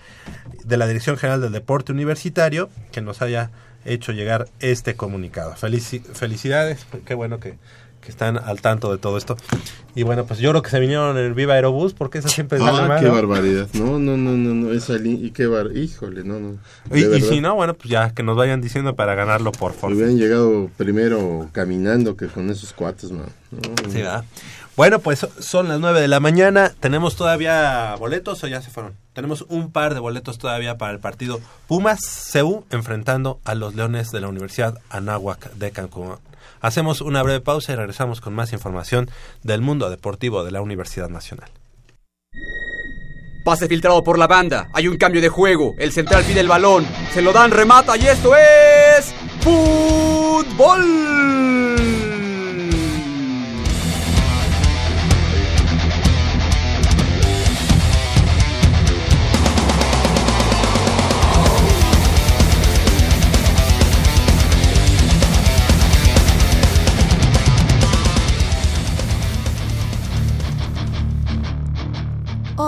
de 0.63 0.77
la 0.77 0.85
Dirección 0.87 1.17
General 1.17 1.41
del 1.41 1.51
Deporte 1.53 1.91
Universitario 1.91 2.69
que 2.91 3.01
nos 3.01 3.21
haya 3.21 3.49
hecho 3.85 4.11
llegar 4.11 4.47
este 4.59 4.95
comunicado. 4.95 5.53
Felici- 5.55 6.01
felicidades, 6.03 6.85
qué 7.05 7.13
bueno 7.13 7.39
que, 7.39 7.57
que 8.01 8.09
están 8.09 8.37
al 8.37 8.61
tanto 8.61 8.91
de 8.91 8.97
todo 8.97 9.17
esto. 9.17 9.35
Y 9.95 10.03
bueno, 10.03 10.25
pues 10.25 10.39
yo 10.39 10.51
creo 10.51 10.61
que 10.61 10.69
se 10.69 10.79
vinieron 10.79 11.17
en 11.17 11.25
el 11.25 11.33
Viva 11.33 11.55
Aerobús 11.55 11.93
porque 11.93 12.19
eso 12.19 12.29
siempre 12.29 12.59
sale 12.59 12.83
Ah, 12.83 12.87
mal, 12.87 12.99
qué 13.01 13.07
¿no? 13.07 13.13
barbaridad. 13.13 13.67
No, 13.73 13.99
no, 13.99 14.15
no, 14.17 14.31
no, 14.37 14.53
no, 14.53 14.71
esa 14.71 14.95
y 15.03 15.31
qué 15.31 15.47
bar, 15.47 15.75
híjole, 15.75 16.23
no, 16.23 16.39
no. 16.39 16.57
Y, 16.95 17.03
y 17.05 17.21
si 17.21 17.41
no, 17.41 17.55
bueno, 17.55 17.73
pues 17.73 17.89
ya 17.89 18.11
que 18.13 18.21
nos 18.23 18.37
vayan 18.37 18.61
diciendo 18.61 18.95
para 18.95 19.15
ganarlo 19.15 19.51
por 19.51 19.73
favor. 19.73 19.95
Hubieran 19.95 20.17
llegado 20.17 20.69
primero 20.77 21.49
caminando 21.51 22.15
que 22.15 22.27
con 22.27 22.49
esos 22.49 22.71
cuates, 22.73 23.11
man. 23.11 23.25
No, 23.51 23.59
Sí, 23.89 23.97
¿verdad? 23.97 24.23
Bueno, 24.79 24.99
pues 24.99 25.27
son 25.41 25.67
las 25.67 25.81
9 25.81 25.99
de 25.99 26.07
la 26.07 26.21
mañana. 26.21 26.71
¿Tenemos 26.79 27.17
todavía 27.17 27.93
boletos 27.99 28.41
o 28.45 28.47
ya 28.47 28.61
se 28.61 28.71
fueron? 28.71 28.95
Tenemos 29.11 29.41
un 29.49 29.73
par 29.73 29.93
de 29.93 29.99
boletos 29.99 30.37
todavía 30.37 30.77
para 30.77 30.93
el 30.93 30.99
partido 30.99 31.41
Pumas 31.67 31.99
CU 32.31 32.63
enfrentando 32.69 33.41
a 33.43 33.55
los 33.55 33.75
Leones 33.75 34.11
de 34.11 34.21
la 34.21 34.29
Universidad 34.29 34.79
Anáhuac 34.89 35.51
de 35.55 35.71
Cancún. 35.71 36.15
Hacemos 36.61 37.01
una 37.01 37.21
breve 37.23 37.41
pausa 37.41 37.73
y 37.73 37.75
regresamos 37.75 38.21
con 38.21 38.33
más 38.33 38.53
información 38.53 39.09
del 39.43 39.59
mundo 39.59 39.89
deportivo 39.89 40.45
de 40.45 40.51
la 40.51 40.61
Universidad 40.61 41.09
Nacional. 41.09 41.49
Pase 43.43 43.67
filtrado 43.67 44.01
por 44.01 44.17
la 44.17 44.27
banda. 44.27 44.69
Hay 44.71 44.87
un 44.87 44.95
cambio 44.95 45.19
de 45.19 45.27
juego. 45.27 45.75
El 45.77 45.91
central 45.91 46.23
pide 46.23 46.39
el 46.39 46.47
balón. 46.47 46.87
Se 47.13 47.21
lo 47.21 47.33
dan, 47.33 47.51
remata 47.51 47.97
y 47.97 48.07
esto 48.07 48.31
es. 48.33 49.13
¡Fútbol! 49.41 51.09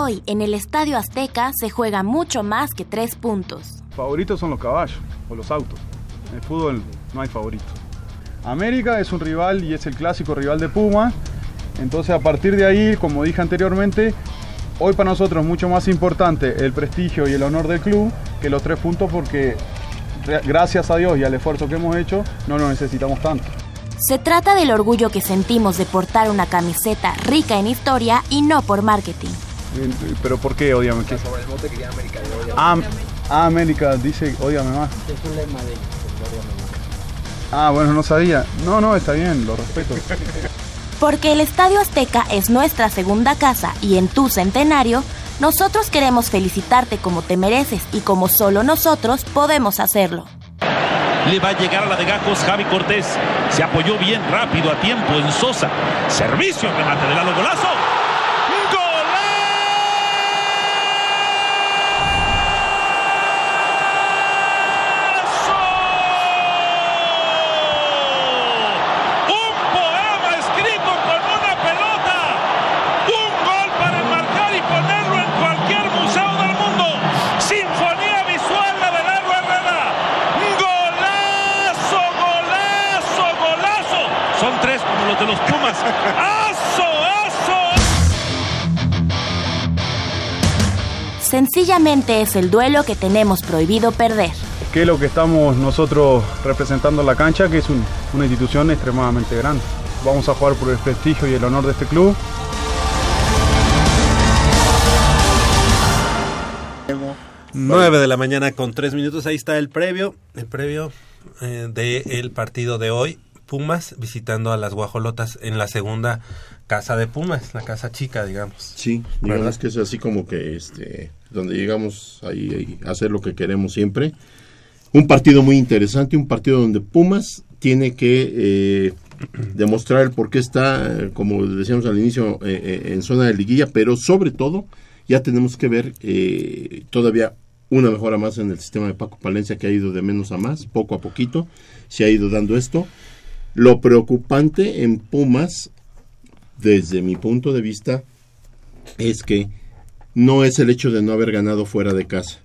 Hoy, 0.04 0.20
en 0.26 0.42
el 0.42 0.52
Estadio 0.52 0.98
Azteca, 0.98 1.52
se 1.54 1.70
juega 1.70 2.02
mucho 2.02 2.42
más 2.42 2.74
que 2.74 2.84
tres 2.84 3.14
puntos. 3.14 3.84
Favoritos 3.94 4.40
son 4.40 4.50
los 4.50 4.58
caballos 4.58 4.98
o 5.30 5.36
los 5.36 5.48
autos. 5.52 5.78
En 6.30 6.38
el 6.38 6.42
fútbol 6.42 6.82
no 7.14 7.20
hay 7.20 7.28
favoritos. 7.28 7.68
América 8.42 8.98
es 8.98 9.12
un 9.12 9.20
rival 9.20 9.62
y 9.62 9.74
es 9.74 9.86
el 9.86 9.94
clásico 9.94 10.34
rival 10.34 10.58
de 10.58 10.68
Puma. 10.68 11.12
Entonces 11.80 12.10
a 12.10 12.18
partir 12.18 12.56
de 12.56 12.66
ahí, 12.66 12.96
como 12.96 13.22
dije 13.22 13.40
anteriormente, 13.42 14.12
hoy 14.80 14.92
para 14.94 15.10
nosotros 15.10 15.44
es 15.44 15.48
mucho 15.48 15.68
más 15.68 15.86
importante 15.86 16.64
el 16.64 16.72
prestigio 16.72 17.28
y 17.28 17.34
el 17.34 17.42
honor 17.44 17.68
del 17.68 17.78
club 17.78 18.10
que 18.40 18.50
los 18.50 18.60
tres 18.60 18.80
puntos 18.80 19.08
porque 19.08 19.56
gracias 20.44 20.90
a 20.90 20.96
Dios 20.96 21.16
y 21.16 21.22
al 21.22 21.34
esfuerzo 21.34 21.68
que 21.68 21.76
hemos 21.76 21.94
hecho 21.94 22.24
no 22.48 22.58
lo 22.58 22.68
necesitamos 22.68 23.20
tanto. 23.20 23.44
Se 24.00 24.18
trata 24.18 24.56
del 24.56 24.72
orgullo 24.72 25.10
que 25.10 25.20
sentimos 25.20 25.78
de 25.78 25.84
portar 25.84 26.28
una 26.28 26.46
camiseta 26.46 27.14
rica 27.22 27.60
en 27.60 27.68
historia 27.68 28.24
y 28.30 28.42
no 28.42 28.62
por 28.62 28.82
marketing. 28.82 29.30
¿Pero 30.22 30.38
por 30.38 30.54
qué 30.54 30.74
odiame? 30.74 31.04
¿Qué? 31.04 31.18
Sobre 31.18 31.42
el 31.42 31.48
mote 31.48 31.68
que 31.68 31.84
América 31.84 32.20
de 32.20 32.52
Ah, 32.56 32.76
ah, 33.30 33.46
América 33.46 33.96
dice 33.96 34.34
odiame 34.40 34.76
más. 34.76 34.90
Es 34.90 35.30
un 35.30 35.36
lema 35.36 35.62
de 35.62 35.74
Ah, 37.52 37.70
bueno, 37.70 37.92
no 37.92 38.02
sabía. 38.02 38.46
No, 38.64 38.80
no, 38.80 38.96
está 38.96 39.12
bien, 39.12 39.46
lo 39.46 39.56
respeto. 39.56 39.94
Porque 41.00 41.32
el 41.32 41.40
Estadio 41.40 41.80
Azteca 41.80 42.24
es 42.30 42.48
nuestra 42.48 42.88
segunda 42.88 43.34
casa 43.34 43.74
y 43.82 43.96
en 43.98 44.08
tu 44.08 44.28
centenario, 44.28 45.02
nosotros 45.40 45.90
queremos 45.90 46.30
felicitarte 46.30 46.98
como 46.98 47.22
te 47.22 47.36
mereces 47.36 47.82
y 47.92 48.00
como 48.00 48.28
solo 48.28 48.62
nosotros 48.62 49.24
podemos 49.24 49.80
hacerlo. 49.80 50.24
Le 51.28 51.38
va 51.40 51.50
a 51.50 51.58
llegar 51.58 51.84
a 51.84 51.86
la 51.86 51.96
de 51.96 52.04
Gajos 52.04 52.38
Javi 52.40 52.64
Cortés. 52.64 53.06
Se 53.50 53.62
apoyó 53.62 53.98
bien 53.98 54.22
rápido 54.30 54.70
a 54.72 54.80
tiempo 54.80 55.12
en 55.14 55.30
Sosa. 55.32 55.68
Servicio, 56.08 56.70
remate 56.76 57.06
de 57.06 57.14
Lalo 57.14 57.34
Golazo. 57.34 57.68
Sencillamente 91.32 92.20
es 92.20 92.36
el 92.36 92.50
duelo 92.50 92.84
que 92.84 92.94
tenemos 92.94 93.40
prohibido 93.40 93.90
perder. 93.90 94.32
¿Qué 94.70 94.82
es 94.82 94.86
lo 94.86 94.98
que 94.98 95.06
estamos 95.06 95.56
nosotros 95.56 96.22
representando 96.44 97.00
en 97.00 97.06
la 97.06 97.16
cancha? 97.16 97.48
Que 97.48 97.56
es 97.56 97.64
una 97.70 98.26
institución 98.26 98.70
extremadamente 98.70 99.34
grande. 99.38 99.62
Vamos 100.04 100.28
a 100.28 100.34
jugar 100.34 100.56
por 100.56 100.68
el 100.68 100.76
prestigio 100.76 101.26
y 101.26 101.32
el 101.32 101.42
honor 101.42 101.64
de 101.64 101.72
este 101.72 101.86
club. 101.86 102.14
Nueve 107.54 107.98
de 107.98 108.08
la 108.08 108.18
mañana 108.18 108.52
con 108.52 108.74
tres 108.74 108.92
minutos. 108.92 109.24
Ahí 109.24 109.36
está 109.36 109.56
el 109.56 109.70
previo, 109.70 110.14
el 110.34 110.44
previo 110.44 110.92
eh, 111.40 111.66
del 111.72 112.30
partido 112.30 112.76
de 112.76 112.90
hoy. 112.90 113.18
Pumas 113.52 113.96
visitando 113.98 114.50
a 114.50 114.56
las 114.56 114.72
guajolotas 114.72 115.38
en 115.42 115.58
la 115.58 115.68
segunda 115.68 116.20
casa 116.68 116.96
de 116.96 117.06
Pumas, 117.06 117.52
la 117.52 117.60
casa 117.60 117.92
chica, 117.92 118.24
digamos. 118.24 118.72
Sí, 118.76 119.02
verdad 119.20 119.50
es 119.50 119.58
que 119.58 119.66
es 119.66 119.76
así 119.76 119.98
como 119.98 120.24
que 120.24 120.56
este 120.56 121.10
donde 121.28 121.54
llegamos 121.54 122.20
ahí, 122.22 122.78
a 122.86 122.92
hacer 122.92 123.10
lo 123.10 123.20
que 123.20 123.34
queremos 123.34 123.74
siempre. 123.74 124.14
Un 124.94 125.06
partido 125.06 125.42
muy 125.42 125.58
interesante, 125.58 126.16
un 126.16 126.28
partido 126.28 126.62
donde 126.62 126.80
Pumas 126.80 127.44
tiene 127.58 127.94
que 127.94 128.32
eh, 128.34 128.94
demostrar 129.52 130.00
el 130.00 130.12
por 130.12 130.30
qué 130.30 130.38
está, 130.38 131.10
como 131.12 131.46
decíamos 131.46 131.84
al 131.84 131.98
inicio, 131.98 132.38
eh, 132.42 132.58
eh, 132.86 132.92
en 132.94 133.02
zona 133.02 133.24
de 133.24 133.34
liguilla, 133.34 133.66
pero 133.66 133.98
sobre 133.98 134.30
todo 134.30 134.64
ya 135.06 135.22
tenemos 135.22 135.58
que 135.58 135.68
ver 135.68 135.92
todavía 136.88 137.34
una 137.68 137.90
mejora 137.90 138.16
más 138.16 138.38
en 138.38 138.50
el 138.50 138.58
sistema 138.58 138.86
de 138.86 138.94
Paco 138.94 139.18
Palencia 139.20 139.58
que 139.58 139.66
ha 139.66 139.70
ido 139.70 139.92
de 139.92 140.00
menos 140.00 140.32
a 140.32 140.38
más, 140.38 140.64
poco 140.64 140.94
a 140.94 141.02
poquito, 141.02 141.46
se 141.88 142.04
ha 142.04 142.08
ido 142.08 142.30
dando 142.30 142.56
esto. 142.56 142.86
Lo 143.54 143.80
preocupante 143.80 144.82
en 144.82 144.98
Pumas, 144.98 145.70
desde 146.58 147.02
mi 147.02 147.16
punto 147.16 147.52
de 147.52 147.60
vista, 147.60 148.02
es 148.98 149.22
que 149.22 149.48
no 150.14 150.44
es 150.44 150.58
el 150.58 150.70
hecho 150.70 150.90
de 150.90 151.02
no 151.02 151.12
haber 151.12 151.32
ganado 151.32 151.66
fuera 151.66 151.92
de 151.92 152.06
casa, 152.06 152.40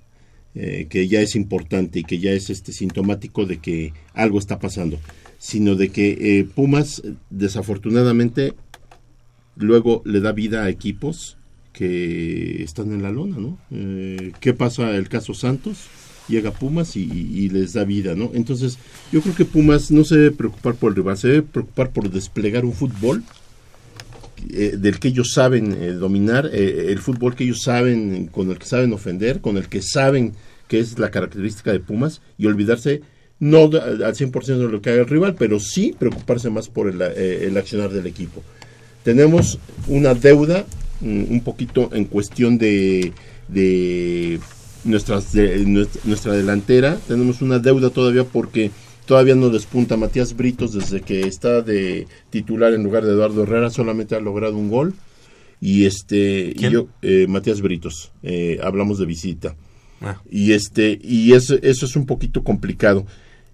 eh, 0.55 0.87
que 0.89 1.07
ya 1.07 1.21
es 1.21 1.35
importante 1.35 1.99
y 1.99 2.03
que 2.03 2.19
ya 2.19 2.31
es 2.31 2.49
este 2.49 2.71
sintomático 2.73 3.45
de 3.45 3.57
que 3.59 3.93
algo 4.13 4.39
está 4.39 4.59
pasando, 4.59 4.99
sino 5.37 5.75
de 5.75 5.89
que 5.89 6.39
eh, 6.39 6.43
Pumas 6.43 7.03
desafortunadamente 7.29 8.53
luego 9.55 10.01
le 10.05 10.19
da 10.19 10.31
vida 10.31 10.63
a 10.63 10.69
equipos 10.69 11.37
que 11.73 12.63
están 12.63 12.91
en 12.91 13.03
la 13.03 13.11
lona, 13.11 13.37
¿no? 13.37 13.59
Eh, 13.71 14.31
¿Qué 14.39 14.53
pasa 14.53 14.95
el 14.95 15.09
caso 15.09 15.33
Santos? 15.33 15.87
Llega 16.27 16.51
Pumas 16.51 16.95
y, 16.95 17.49
les 17.49 17.73
da 17.73 17.83
vida, 17.83 18.15
¿no? 18.15 18.31
Entonces, 18.33 18.77
yo 19.11 19.21
creo 19.21 19.35
que 19.35 19.45
Pumas 19.45 19.91
no 19.91 20.03
se 20.03 20.17
debe 20.17 20.31
preocupar 20.31 20.75
por 20.75 20.91
el 20.91 20.97
rival, 20.97 21.17
se 21.17 21.27
debe 21.29 21.41
preocupar 21.43 21.91
por 21.91 22.11
desplegar 22.11 22.65
un 22.65 22.73
fútbol 22.73 23.23
eh, 24.49 24.75
del 24.77 24.99
que 24.99 25.07
ellos 25.07 25.31
saben 25.33 25.71
eh, 25.73 25.91
dominar, 25.93 26.49
eh, 26.53 26.87
el 26.89 26.99
fútbol 26.99 27.35
que 27.35 27.43
ellos 27.43 27.61
saben, 27.63 28.27
con 28.27 28.51
el 28.51 28.59
que 28.59 28.65
saben 28.65 28.93
ofender, 28.93 29.41
con 29.41 29.57
el 29.57 29.67
que 29.67 29.81
saben 29.81 30.33
que 30.67 30.79
es 30.79 30.99
la 30.99 31.11
característica 31.11 31.71
de 31.71 31.79
Pumas, 31.79 32.21
y 32.37 32.45
olvidarse 32.45 33.01
no 33.39 33.65
al 33.65 34.15
100% 34.15 34.45
de 34.45 34.67
lo 34.67 34.81
que 34.81 34.89
haga 34.89 35.01
el 35.01 35.07
rival, 35.07 35.35
pero 35.37 35.59
sí 35.59 35.95
preocuparse 35.97 36.49
más 36.49 36.69
por 36.69 36.89
el, 36.89 37.57
accionar 37.57 37.91
del 37.91 38.07
equipo. 38.07 38.43
Tenemos 39.03 39.59
una 39.87 40.13
deuda 40.13 40.65
mm, 41.01 41.31
un 41.31 41.41
poquito 41.41 41.89
en 41.93 42.05
cuestión 42.05 42.57
de, 42.57 43.13
de, 43.47 44.39
nuestras, 44.87 45.33
de 45.33 45.87
nuestra 46.03 46.33
delantera, 46.33 46.97
tenemos 47.07 47.41
una 47.41 47.59
deuda 47.59 47.89
todavía 47.89 48.23
porque 48.23 48.71
Todavía 49.07 49.35
no 49.35 49.49
despunta 49.49 49.95
Matías 49.95 50.35
Britos 50.35 50.73
desde 50.73 50.99
que 50.99 51.21
está 51.21 51.61
de 51.61 52.07
titular 52.29 52.73
en 52.73 52.83
lugar 52.83 53.05
de 53.05 53.13
Eduardo 53.13 53.43
Herrera, 53.43 53.69
solamente 53.69 54.15
ha 54.15 54.19
logrado 54.19 54.57
un 54.57 54.69
gol. 54.69 54.95
Y 55.61 55.85
este, 55.85 56.53
yo, 56.55 56.89
eh, 57.01 57.25
Matías 57.29 57.61
Britos, 57.61 58.11
eh, 58.21 58.59
hablamos 58.61 58.99
de 58.99 59.05
visita. 59.05 59.55
Ah. 60.01 60.21
Y 60.29 60.51
este, 60.51 60.99
y 61.01 61.31
eso, 61.31 61.55
eso 61.61 61.85
es 61.85 61.95
un 61.95 62.05
poquito 62.05 62.43
complicado. 62.43 63.05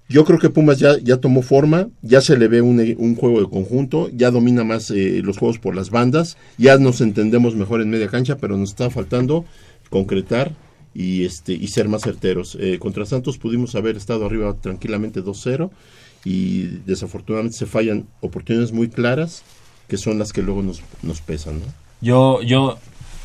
Yo 0.10 0.26
creo 0.26 0.40
que 0.40 0.50
Pumas 0.50 0.80
ya, 0.80 0.98
ya 0.98 1.18
tomó 1.18 1.44
forma, 1.44 1.88
ya 2.02 2.20
se 2.22 2.36
le 2.36 2.48
ve 2.48 2.62
un, 2.64 2.80
un 2.98 3.16
juego 3.16 3.40
de 3.40 3.48
conjunto, 3.48 4.10
ya 4.10 4.32
domina 4.32 4.64
más 4.64 4.90
eh, 4.90 5.22
los 5.24 5.38
juegos 5.38 5.60
por 5.60 5.76
las 5.76 5.92
bandas, 5.92 6.36
ya 6.58 6.80
nos 6.80 7.00
entendemos 7.00 7.56
mejor 7.56 7.82
en 7.82 7.92
media 7.92 8.08
cancha, 8.08 8.38
pero 8.38 8.58
nos 8.58 8.70
está 8.72 8.90
faltando 8.90 9.46
concretar 9.92 10.52
y 10.94 11.26
este 11.26 11.54
y 11.54 11.68
ser 11.68 11.90
más 11.90 12.02
certeros. 12.04 12.58
Eh, 12.60 12.80
contra 12.80 13.06
Santos 13.06 13.38
pudimos 13.38 13.76
haber 13.76 13.98
estado 13.98 14.26
arriba 14.26 14.54
tranquilamente 14.54 15.24
2-0 15.24 15.70
y 16.26 16.64
desafortunadamente 16.86 17.58
se 17.58 17.66
fallan 17.66 18.08
oportunidades 18.22 18.72
muy 18.72 18.90
claras 18.90 19.44
que 19.88 19.98
son 19.98 20.18
las 20.18 20.32
que 20.32 20.42
luego 20.42 20.64
nos, 20.64 21.22
pesan. 21.22 21.62
Yo, 22.02 22.42
yo, 22.42 22.78